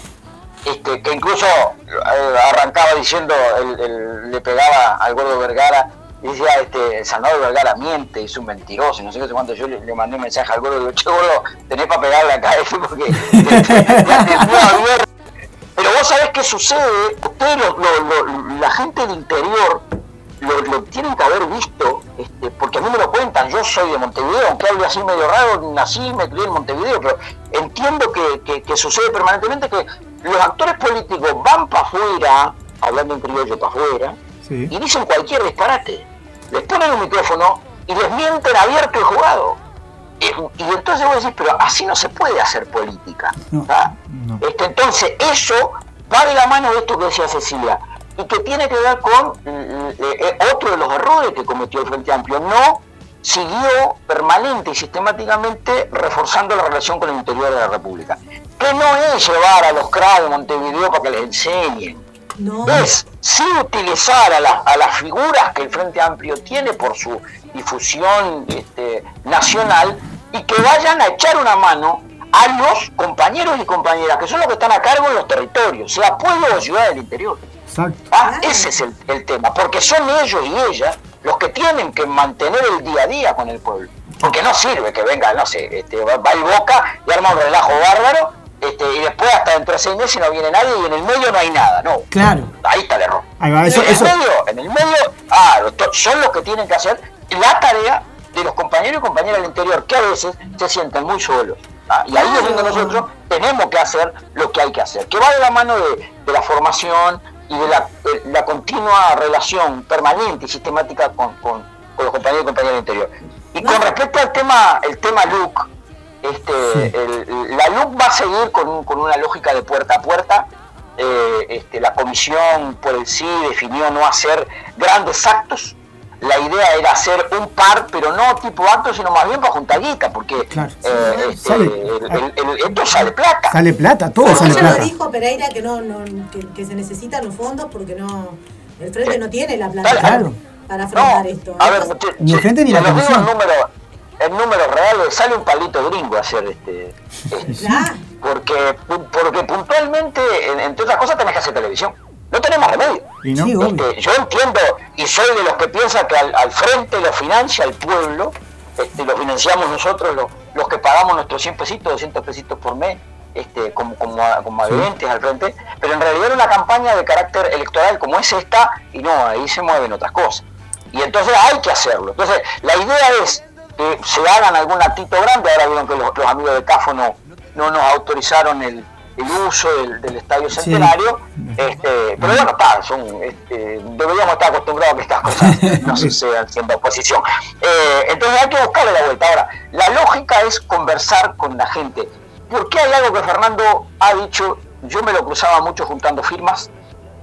este, 0.64 1.02
que 1.02 1.12
incluso 1.12 1.46
eh, 1.46 2.38
arrancaba 2.52 2.94
diciendo, 2.94 3.34
el- 3.58 3.80
el- 3.80 4.30
le 4.30 4.40
pegaba 4.40 4.96
al 4.96 5.14
gordo 5.14 5.38
Vergara, 5.38 5.88
y 6.22 6.28
decía, 6.28 6.54
este, 6.60 6.98
el 6.98 7.04
senador 7.06 7.40
Vergara 7.40 7.74
miente, 7.76 8.22
es 8.24 8.36
un 8.36 8.46
mentiroso, 8.46 9.00
y 9.02 9.04
no 9.06 9.12
sé 9.12 9.20
qué 9.20 9.26
sé 9.28 9.32
cuánto, 9.32 9.54
yo 9.54 9.66
le, 9.66 9.80
le 9.84 9.94
mandé 9.94 10.16
un 10.16 10.22
mensaje 10.22 10.52
al 10.52 10.60
gordo, 10.60 10.76
y 10.76 10.80
digo, 10.80 10.92
che 10.92 11.04
gordo, 11.10 11.44
tenés 11.68 11.86
para 11.86 12.00
pegarle 12.00 12.32
acá, 12.34 12.50
porque 12.70 13.04
te- 13.04 13.42
te- 13.62 14.04
ya 14.04 14.24
te 14.26 14.38
fue 14.38 14.58
abierto". 14.60 15.04
Pero 15.76 15.88
vos 15.96 16.06
sabés 16.08 16.30
qué 16.30 16.44
sucede, 16.44 17.16
ustedes, 17.24 17.56
lo- 17.56 17.78
lo- 17.78 18.00
lo- 18.26 18.54
la 18.60 18.70
gente 18.70 19.00
del 19.06 19.16
interior, 19.16 19.80
lo, 20.40 20.82
tienen 20.84 21.14
que 21.16 21.22
haber 21.22 21.46
visto, 21.46 22.02
este, 22.18 22.50
porque 22.52 22.78
a 22.78 22.80
mí 22.82 22.90
me 22.90 22.98
lo 22.98 23.10
cuentan, 23.10 23.48
yo 23.50 23.62
soy 23.64 23.90
de 23.90 23.98
Montevideo, 23.98 24.48
aunque 24.48 24.68
hable 24.68 24.86
así 24.86 25.02
medio 25.02 25.26
raro, 25.28 25.72
nací 25.74 26.00
me 26.14 26.28
crié 26.28 26.44
en 26.44 26.52
Montevideo, 26.52 27.00
pero 27.00 27.18
entiendo 27.52 28.12
que, 28.12 28.40
que- 28.44 28.62
que 28.62 28.76
sucede 28.76 29.10
permanentemente 29.10 29.68
que 29.70 29.86
los 30.22 30.36
actores 30.36 30.74
políticos 30.74 31.30
van 31.42 31.66
para 31.68 31.82
afuera, 31.86 32.54
hablando 32.82 33.14
en 33.14 33.20
criollo 33.20 33.58
para 33.58 33.72
afuera, 33.72 34.14
Sí. 34.46 34.66
y 34.70 34.78
dicen 34.80 35.04
cualquier 35.06 35.42
disparate. 35.44 36.06
Les 36.50 36.62
ponen 36.62 36.92
un 36.92 37.00
micrófono 37.00 37.60
y 37.86 37.94
les 37.94 38.10
mienten 38.12 38.56
abierto 38.56 38.98
y 39.00 39.02
jugado. 39.02 39.56
Eh, 40.20 40.32
Y 40.58 40.62
entonces 40.62 41.06
vos 41.06 41.16
decís, 41.16 41.34
pero 41.36 41.56
así 41.60 41.86
no 41.86 41.96
se 41.96 42.08
puede 42.08 42.40
hacer 42.40 42.66
política. 42.70 43.32
No. 43.50 43.66
No. 44.26 44.38
Este, 44.46 44.66
entonces, 44.66 45.12
eso 45.18 45.72
va 46.12 46.24
de 46.26 46.34
la 46.34 46.46
mano 46.46 46.70
de 46.72 46.78
esto 46.78 46.98
que 46.98 47.06
decía 47.06 47.26
Cecilia, 47.28 47.78
y 48.18 48.24
que 48.24 48.38
tiene 48.40 48.68
que 48.68 48.74
ver 48.74 48.98
con 49.00 49.32
eh, 49.46 49.94
eh, 49.98 50.38
otro 50.52 50.72
de 50.72 50.76
los 50.76 50.92
errores 50.92 51.32
que 51.32 51.44
cometió 51.44 51.80
el 51.80 51.86
Frente 51.86 52.12
Amplio. 52.12 52.40
No 52.40 52.80
siguió 53.22 53.96
permanente 54.06 54.70
y 54.70 54.74
sistemáticamente 54.74 55.88
reforzando 55.92 56.56
la 56.56 56.64
relación 56.64 56.98
con 56.98 57.10
el 57.10 57.16
interior 57.16 57.50
de 57.50 57.60
la 57.60 57.68
República. 57.68 58.18
Que 58.58 58.74
no 58.74 58.96
es 59.14 59.26
llevar 59.26 59.64
a 59.64 59.72
los 59.72 59.88
CRA 59.90 60.20
de 60.20 60.28
Montevideo 60.28 60.90
para 60.90 61.02
que 61.02 61.10
les 61.10 61.22
enseñen. 61.22 62.09
No. 62.40 62.66
Es 62.68 63.06
sí 63.20 63.44
utilizar 63.60 64.32
a, 64.32 64.40
la- 64.40 64.62
a 64.64 64.76
las 64.76 64.96
figuras 64.98 65.52
que 65.54 65.62
el 65.62 65.70
Frente 65.70 66.00
Amplio 66.00 66.34
tiene 66.42 66.72
por 66.72 66.96
su 66.96 67.20
difusión 67.54 68.46
este, 68.48 69.04
nacional 69.24 69.98
y 70.32 70.42
que 70.44 70.60
vayan 70.62 71.00
a 71.00 71.06
echar 71.08 71.36
una 71.36 71.56
mano 71.56 72.02
a 72.32 72.46
los 72.58 72.90
compañeros 72.96 73.58
y 73.60 73.64
compañeras 73.64 74.16
que 74.18 74.26
son 74.26 74.38
los 74.38 74.46
que 74.46 74.54
están 74.54 74.72
a 74.72 74.80
cargo 74.80 75.08
en 75.08 75.14
los 75.16 75.26
territorios, 75.28 75.92
sea 75.92 76.16
pueblo 76.16 76.46
o 76.56 76.60
ciudad 76.60 76.88
del 76.88 76.98
interior. 76.98 77.38
Exacto. 77.66 77.98
Ah, 78.12 78.38
ese 78.42 78.68
es 78.70 78.80
el, 78.80 78.94
el 79.08 79.24
tema, 79.24 79.52
porque 79.52 79.80
son 79.80 80.08
ellos 80.22 80.40
y 80.44 80.58
ellas 80.72 80.96
los 81.22 81.36
que 81.38 81.48
tienen 81.50 81.92
que 81.92 82.06
mantener 82.06 82.60
el 82.78 82.84
día 82.84 83.02
a 83.02 83.06
día 83.06 83.34
con 83.34 83.48
el 83.48 83.58
pueblo. 83.60 83.90
Porque 84.18 84.42
no 84.42 84.52
sirve 84.54 84.92
que 84.92 85.02
venga, 85.02 85.32
no 85.34 85.44
sé, 85.46 85.68
este, 85.78 85.96
va, 86.04 86.16
va 86.18 86.32
el 86.32 86.40
Boca 86.42 86.98
y 87.06 87.12
arma 87.12 87.30
un 87.32 87.38
relajo 87.38 87.70
bárbaro 87.80 88.32
este, 88.60 88.92
y 88.94 88.98
después 89.00 89.32
hasta 89.34 89.52
dentro 89.52 89.72
de 89.72 89.78
seis 89.78 89.96
meses 89.96 90.20
no 90.20 90.30
viene 90.30 90.50
nadie 90.50 90.70
y 90.82 90.86
en 90.86 90.92
el 90.92 91.02
medio 91.02 91.32
no 91.32 91.38
hay 91.38 91.50
nada, 91.50 91.82
no. 91.82 92.00
Claro. 92.10 92.42
Ahí 92.64 92.80
está 92.80 92.96
el 92.96 93.02
error. 93.02 93.22
Ahí 93.38 93.50
va, 93.52 93.66
eso- 93.66 93.80
en, 93.82 93.86
el 93.88 93.92
eso- 93.94 94.04
medio, 94.04 94.48
en 94.48 94.58
el 94.58 94.68
medio, 94.68 94.96
ah, 95.30 95.60
son 95.92 96.20
los 96.20 96.30
que 96.30 96.42
tienen 96.42 96.68
que 96.68 96.74
hacer 96.74 97.00
la 97.30 97.58
tarea 97.60 98.02
de 98.34 98.44
los 98.44 98.54
compañeros 98.54 98.98
y 98.98 99.00
compañeras 99.00 99.38
del 99.40 99.46
interior, 99.46 99.84
que 99.86 99.96
a 99.96 100.00
veces 100.02 100.34
se 100.58 100.68
sienten 100.68 101.04
muy 101.04 101.20
solos. 101.20 101.58
Ah, 101.88 102.04
y 102.06 102.16
ahí 102.16 102.28
es 102.38 102.44
donde 102.44 102.62
nosotros 102.62 103.04
tenemos 103.28 103.66
que 103.66 103.78
hacer 103.78 104.14
lo 104.34 104.52
que 104.52 104.60
hay 104.60 104.70
que 104.72 104.80
hacer, 104.80 105.06
que 105.08 105.18
va 105.18 105.28
de 105.32 105.40
la 105.40 105.50
mano 105.50 105.76
de, 105.76 106.12
de 106.26 106.32
la 106.32 106.40
formación 106.42 107.20
y 107.48 107.58
de 107.58 107.66
la, 107.66 107.88
de 108.04 108.22
la 108.30 108.44
continua 108.44 109.16
relación 109.16 109.82
permanente 109.82 110.44
y 110.44 110.48
sistemática 110.48 111.08
con, 111.10 111.34
con- 111.38 111.64
con 111.96 112.04
los 112.04 112.12
compañeros 112.12 112.42
y 112.42 112.46
compañeras 112.46 112.72
del 112.72 112.78
interior. 112.80 113.10
Y 113.54 113.62
con 113.64 113.82
respecto 113.82 114.20
al 114.20 114.30
tema, 114.32 114.80
el 114.88 114.96
tema 114.98 115.24
LUC, 115.24 115.66
este, 116.22 116.86
el- 117.02 117.56
la 117.56 117.68
LUC 117.68 118.00
va 118.00 118.06
a 118.06 118.10
seguir 118.12 118.50
con, 118.52 118.68
un- 118.68 118.84
con 118.84 118.98
una 119.00 119.16
lógica 119.16 119.54
de 119.54 119.62
puerta 119.62 119.94
a 119.96 120.02
puerta. 120.02 120.46
Eh, 120.96 121.46
este, 121.48 121.80
la 121.80 121.94
comisión 121.94 122.76
por 122.80 122.94
el 122.94 123.06
sí 123.06 123.26
definió 123.48 123.90
no 123.90 124.04
hacer 124.06 124.46
grandes 124.76 125.26
actos. 125.26 125.74
La 126.20 126.38
idea 126.38 126.74
era 126.78 126.90
hacer 126.92 127.26
un 127.40 127.48
par, 127.48 127.86
pero 127.90 128.14
no 128.14 128.34
tipo 128.36 128.62
actos, 128.68 128.94
sino 128.98 129.10
más 129.10 129.26
bien 129.26 129.40
para 129.40 129.54
juntar 129.54 129.80
guita, 129.80 130.12
porque 130.12 130.44
Claro. 130.48 130.70
eh, 130.84 131.14
este, 131.30 131.48
Sale- 131.48 131.64
el- 131.64 132.04
el- 132.12 132.48
el- 132.50 132.58
esto 132.68 132.84
sale 132.84 133.12
plata. 133.12 133.50
Sale 133.50 133.72
plata, 133.72 134.10
todo 134.12 134.26
Por 134.26 134.36
sale 134.36 134.50
eso 134.50 134.60
lo 134.60 134.66
plata. 134.68 134.84
dijo 134.84 135.10
Pereira 135.10 135.48
que 135.48 135.62
no, 135.62 135.80
no 135.80 136.04
que, 136.30 136.40
que 136.54 136.66
se 136.66 136.74
necesitan 136.74 137.24
los 137.24 137.34
fondos 137.34 137.68
porque 137.72 137.94
no 137.94 138.36
el 138.80 138.92
frente 138.92 139.18
no 139.18 139.30
tiene 139.30 139.56
la 139.56 139.70
plata 139.70 139.90
Claro. 139.98 140.32
para- 140.68 140.84
afrontar 140.84 141.24
No, 141.24 141.30
esto. 141.30 141.56
a 141.58 141.70
ver, 141.70 141.82
Ni 142.18 142.32
el 142.34 142.40
frente 142.40 142.64
ni 142.66 142.72
la 142.72 142.82
comisión. 142.82 143.24
Número, 143.24 143.52
el 144.20 144.30
número 144.32 144.66
real 144.68 145.10
sale 145.10 145.34
un 145.36 145.44
palito 145.44 145.88
gringo 145.90 146.16
a 146.16 146.20
hacer 146.20 146.44
este, 146.44 146.94
este, 147.24 147.66
ah, 147.70 147.94
porque 148.20 148.76
porque 148.86 149.42
puntualmente 149.44 150.20
en- 150.50 150.60
entre 150.60 150.84
otras 150.84 150.98
cosas 150.98 151.16
tenés 151.18 151.32
que 151.32 151.38
hacer 151.38 151.54
televisión. 151.54 151.94
No 152.30 152.40
tenemos 152.40 152.70
remedio. 152.70 153.02
Y 153.24 153.34
no, 153.34 153.44
Sí. 153.44 153.52
Este, 153.84 154.00
yo 154.00 154.12
entiendo 154.14 154.60
y 154.96 155.06
soy 155.06 155.34
de 155.36 155.42
los 155.42 155.54
que 155.54 155.68
piensa 155.68 156.06
que 156.06 156.16
al, 156.16 156.32
al 156.34 156.50
frente 156.52 157.00
lo 157.00 157.12
financia 157.12 157.64
el 157.64 157.74
pueblo 157.74 158.30
este, 158.78 159.04
lo 159.04 159.16
financiamos 159.16 159.68
nosotros 159.68 160.14
los, 160.14 160.26
los 160.54 160.68
que 160.68 160.78
pagamos 160.78 161.14
nuestros 161.14 161.42
100 161.42 161.56
pesitos 161.56 161.92
200 161.92 162.24
pesitos 162.24 162.58
por 162.58 162.76
mes 162.76 162.98
este, 163.34 163.72
como, 163.74 163.94
como, 163.96 164.16
como 164.44 164.62
adherentes 164.62 165.08
al 165.08 165.20
frente. 165.20 165.54
Pero 165.80 165.94
en 165.94 166.00
realidad 166.00 166.26
era 166.26 166.34
una 166.34 166.48
campaña 166.48 166.94
de 166.96 167.04
carácter 167.04 167.46
electoral 167.52 167.98
como 167.98 168.16
es 168.18 168.32
esta 168.32 168.70
y 168.92 168.98
no, 169.00 169.10
ahí 169.26 169.48
se 169.48 169.60
mueven 169.62 169.92
otras 169.92 170.12
cosas. 170.12 170.44
Y 170.92 171.02
entonces 171.02 171.34
hay 171.36 171.60
que 171.60 171.70
hacerlo. 171.70 172.10
Entonces 172.12 172.42
la 172.62 172.76
idea 172.76 173.08
es 173.22 173.42
se 174.04 174.28
hagan 174.28 174.56
algún 174.56 174.80
actito 174.82 175.20
grande 175.20 175.50
ahora 175.50 175.66
vieron 175.66 175.86
que 175.88 175.96
los, 175.96 176.16
los 176.16 176.26
amigos 176.26 176.54
de 176.54 176.64
CAFO 176.64 176.94
no, 176.94 177.14
no 177.54 177.70
nos 177.70 177.82
autorizaron 177.82 178.62
el, 178.62 178.84
el 179.16 179.30
uso 179.46 179.68
del, 179.76 180.00
del 180.00 180.16
estadio 180.16 180.48
Sí. 180.48 180.60
centenario 180.60 181.20
este, 181.56 182.16
pero 182.20 182.32
bueno, 182.32 182.50
está, 182.50 182.82
son, 182.82 183.22
este, 183.22 183.80
deberíamos 183.82 184.32
estar 184.32 184.48
acostumbrados 184.50 184.94
a 184.94 184.96
que 184.96 185.02
estas 185.02 185.20
cosas 185.22 185.82
no 185.82 185.96
sucedan 185.96 186.48
siendo 186.48 186.76
oposición. 186.76 187.22
Eh, 187.60 188.06
entonces 188.08 188.40
hay 188.40 188.48
que 188.48 188.60
buscarle 188.62 188.92
la 188.92 189.02
vuelta. 189.04 189.26
Ahora, 189.28 189.48
la 189.72 189.88
lógica 189.90 190.40
es 190.42 190.60
conversar 190.60 191.36
con 191.36 191.56
la 191.58 191.66
gente. 191.66 192.08
Porque 192.48 192.78
hay 192.78 192.92
algo 192.92 193.12
que 193.12 193.22
Fernando 193.22 193.86
ha 193.98 194.14
dicho, 194.14 194.58
yo 194.82 195.02
me 195.02 195.12
lo 195.12 195.24
cruzaba 195.24 195.60
mucho 195.60 195.84
juntando 195.86 196.22
firmas, 196.22 196.70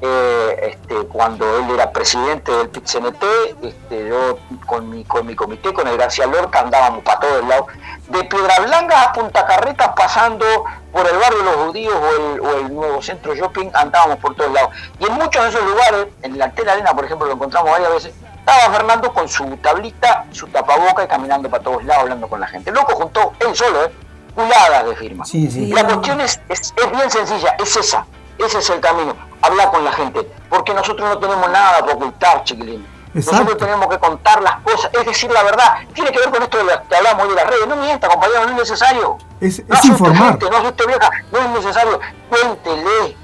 eh, 0.01 0.73
este, 0.73 0.95
cuando 1.07 1.57
él 1.57 1.71
era 1.71 1.91
presidente 1.91 2.51
del 2.51 2.69
PIT-CNT, 2.69 3.23
este, 3.63 4.07
yo 4.07 4.37
con 4.65 4.89
mi, 4.89 5.03
con 5.03 5.25
mi 5.25 5.35
comité, 5.35 5.73
con 5.73 5.87
el 5.87 5.97
García 5.97 6.27
Lorca, 6.27 6.59
andábamos 6.59 7.03
para 7.03 7.19
todos 7.19 7.47
lados, 7.47 7.65
de 8.09 8.23
Piedra 8.25 8.59
Blanca 8.59 9.01
a 9.01 9.13
Punta 9.13 9.45
Carretas, 9.45 9.89
pasando 9.95 10.45
por 10.91 11.07
el 11.07 11.17
barrio 11.17 11.39
de 11.39 11.43
los 11.45 11.55
judíos 11.55 11.95
o 11.95 12.15
el, 12.15 12.39
o 12.41 12.57
el 12.59 12.73
nuevo 12.73 13.01
centro 13.01 13.33
shopping, 13.33 13.69
andábamos 13.73 14.17
por 14.19 14.35
todos 14.35 14.51
lados. 14.51 14.69
Y 14.99 15.05
en 15.05 15.13
muchos 15.13 15.43
de 15.43 15.49
esos 15.49 15.63
lugares, 15.63 16.07
en 16.21 16.37
la 16.37 16.45
Antena 16.45 16.73
Arena, 16.73 16.93
por 16.93 17.05
ejemplo, 17.05 17.27
lo 17.27 17.33
encontramos 17.33 17.71
varias 17.71 17.91
veces, 17.91 18.13
estaba 18.47 18.73
Fernando 18.73 19.13
con 19.13 19.27
su 19.27 19.57
tablita, 19.57 20.25
su 20.31 20.47
tapaboca 20.47 21.03
y 21.03 21.07
caminando 21.07 21.49
para 21.49 21.63
todos 21.63 21.83
lados, 21.83 22.03
hablando 22.03 22.27
con 22.27 22.39
la 22.39 22.47
gente. 22.47 22.71
Loco 22.71 22.95
juntó, 22.95 23.33
él 23.39 23.55
solo, 23.55 23.85
¿eh? 23.85 23.91
Puladas 24.35 24.85
de 24.85 24.95
firmas. 24.95 25.27
Sí, 25.27 25.49
sí. 25.49 25.73
La 25.73 25.83
cuestión 25.83 26.21
es, 26.21 26.39
es, 26.47 26.73
es 26.77 26.91
bien 26.91 27.09
sencilla, 27.09 27.55
es 27.59 27.75
esa, 27.75 28.05
ese 28.39 28.59
es 28.59 28.69
el 28.69 28.79
camino, 28.79 29.15
hablar 29.41 29.71
con 29.71 29.83
la 29.83 29.91
gente, 29.91 30.21
porque 30.49 30.73
nosotros 30.73 31.07
no 31.09 31.17
tenemos 31.19 31.49
nada 31.49 31.85
que 31.85 31.91
ocultar, 31.93 32.43
chiquilín. 32.43 32.85
Exacto. 33.13 33.31
Nosotros 33.43 33.57
tenemos 33.57 33.87
que 33.87 33.97
contar 33.99 34.41
las 34.43 34.57
cosas, 34.61 34.91
es 34.93 35.05
decir, 35.05 35.31
la 35.31 35.41
verdad. 35.41 35.77
Tiene 35.93 36.11
que 36.11 36.19
ver 36.19 36.29
con 36.29 36.43
esto 36.43 36.57
de 36.59 36.63
la- 36.65 36.83
que 36.83 36.95
hablamos 36.95 37.23
hoy 37.23 37.29
de 37.29 37.35
las 37.35 37.47
redes. 37.47 37.67
No 37.67 37.75
mienta, 37.77 38.07
compañero, 38.09 38.43
no 38.45 38.49
es 38.51 38.55
necesario. 38.57 39.17
Es- 39.41 39.59
no 39.67 39.73
es 39.73 39.79
asuste 39.79 39.87
informar. 39.87 40.29
gente, 40.29 40.49
no 40.51 40.57
asuste 40.57 40.85
vieja, 40.85 41.09
no 41.31 41.39
es 41.39 41.49
necesario. 41.49 41.99
Cuéntele, 42.29 43.17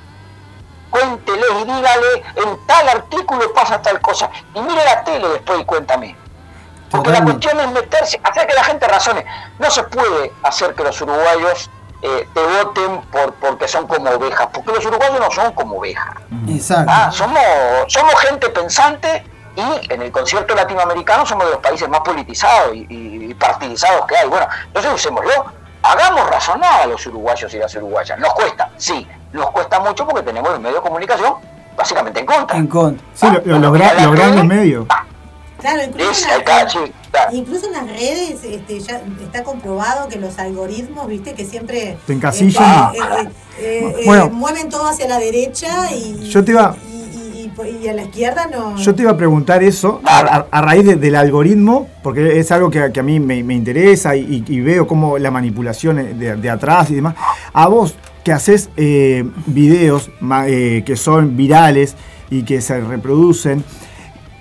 cuéntele 0.89 1.45
y 1.61 1.63
dígale, 1.65 2.23
en 2.35 2.65
tal 2.67 2.89
artículo 2.89 3.53
pasa 3.53 3.81
tal 3.81 3.99
cosa. 4.01 4.29
Y 4.55 4.61
mire 4.61 4.83
la 4.83 5.03
tele 5.03 5.27
después 5.29 5.59
y 5.59 5.65
cuéntame. 5.65 6.15
Porque 6.89 7.09
la 7.09 7.23
cuestión 7.23 7.59
es 7.59 7.71
meterse, 7.71 8.19
hacer 8.23 8.47
que 8.47 8.53
la 8.53 8.63
gente 8.63 8.87
razone. 8.87 9.25
No 9.59 9.69
se 9.71 9.83
puede 9.83 10.31
hacer 10.43 10.75
que 10.75 10.83
los 10.83 10.99
uruguayos 11.01 11.69
eh, 12.05 12.27
te 12.33 12.41
voten 12.41 13.01
por 13.11 13.33
porque 13.35 13.67
son 13.67 13.87
como 13.87 14.09
ovejas, 14.11 14.47
porque 14.53 14.71
los 14.73 14.85
uruguayos 14.85 15.19
no 15.19 15.31
son 15.31 15.53
como 15.53 15.77
ovejas. 15.77 16.15
Exacto. 16.49 16.91
Ah, 16.93 17.09
somos, 17.11 17.41
somos 17.87 18.13
gente 18.19 18.49
pensante 18.49 19.23
y 19.55 19.91
en 19.93 20.01
el 20.01 20.11
concierto 20.11 20.53
latinoamericano 20.53 21.25
somos 21.25 21.45
de 21.45 21.51
los 21.53 21.59
países 21.61 21.87
más 21.87 22.01
politizados 22.01 22.75
y, 22.75 22.85
y- 22.89 23.31
y 23.31 23.33
partidizados 23.33 24.05
que 24.07 24.17
hay. 24.17 24.27
Bueno, 24.27 24.47
entonces 24.67 24.91
usémoslo. 24.93 25.31
Hagamos 25.85 26.29
razonar 26.29 26.83
a 26.83 26.85
los 26.87 27.05
uruguayos 27.07 27.53
y 27.53 27.57
las 27.57 27.75
uruguayas. 27.75 28.17
Nos 28.17 28.33
cuesta, 28.33 28.69
sí, 28.77 29.05
nos 29.33 29.49
cuesta 29.51 29.79
mucho 29.81 30.05
porque 30.07 30.21
tenemos 30.23 30.53
el 30.53 30.59
medio 30.61 30.75
de 30.77 30.81
comunicación 30.81 31.33
básicamente 31.75 32.19
en 32.21 32.25
contra. 32.25 32.57
En 32.57 32.67
contra. 32.67 33.05
Sí, 33.13 33.27
lo- 33.29 33.41
lo- 33.45 33.59
los, 33.59 33.71
gra- 33.79 33.93
los 34.01 34.11
grandes 34.15 34.45
medios. 34.45 34.85
Claro, 35.63 35.81
incluso, 35.87 36.25
en 37.31 37.35
incluso 37.37 37.69
las 37.71 37.87
redes 37.87 38.43
este, 38.43 38.79
ya 38.79 39.01
está 39.23 39.43
comprobado 39.43 40.07
que 40.09 40.19
los 40.19 40.37
algoritmos, 40.37 41.07
viste, 41.07 41.33
que 41.33 41.45
siempre 41.45 41.97
Te 42.05 42.13
encasillan. 42.13 42.91
este, 42.93 43.21
eh, 43.21 43.29
eh, 43.59 43.95
eh, 43.99 44.03
Bueno. 44.05 44.29
mueven 44.29 44.69
todo 44.69 44.87
hacia 44.87 45.07
la 45.07 45.17
derecha 45.19 45.91
y, 45.91 46.29
Yo 46.29 46.43
te 46.43 46.51
iba- 46.51 46.75
y, 46.91 46.95
y- 46.95 47.51
y- 47.81 47.83
y 47.85 47.87
a 47.87 47.93
la 47.93 48.03
izquierda 48.03 48.47
no. 48.51 48.77
Yo 48.77 48.93
te 48.93 49.03
iba 49.03 49.11
a 49.11 49.17
preguntar 49.17 49.63
eso 49.63 50.01
a, 50.03 50.19
a- 50.19 50.47
a 50.51 50.61
raíz 50.61 50.85
de- 50.85 50.95
del 50.97 51.15
algoritmo, 51.15 51.87
porque 52.03 52.39
es 52.39 52.51
algo 52.51 52.69
que, 52.69 52.91
que 52.91 52.99
a 52.99 53.03
mí 53.03 53.19
me, 53.19 53.43
me 53.43 53.53
interesa 53.53 54.15
y, 54.15 54.43
y 54.47 54.59
veo 54.61 54.85
cómo 54.87 55.17
la 55.17 55.31
manipulación 55.31 56.17
de, 56.19 56.35
de 56.35 56.49
atrás 56.49 56.89
y 56.91 56.95
demás. 56.95 57.15
A 57.53 57.67
vos 57.67 57.95
que 58.23 58.31
haces 58.31 58.69
eh, 58.77 59.23
videos 59.47 60.09
eh, 60.47 60.83
que 60.85 60.95
son 60.95 61.35
virales 61.37 61.95
y 62.29 62.43
que 62.43 62.61
se 62.61 62.79
reproducen, 62.81 63.63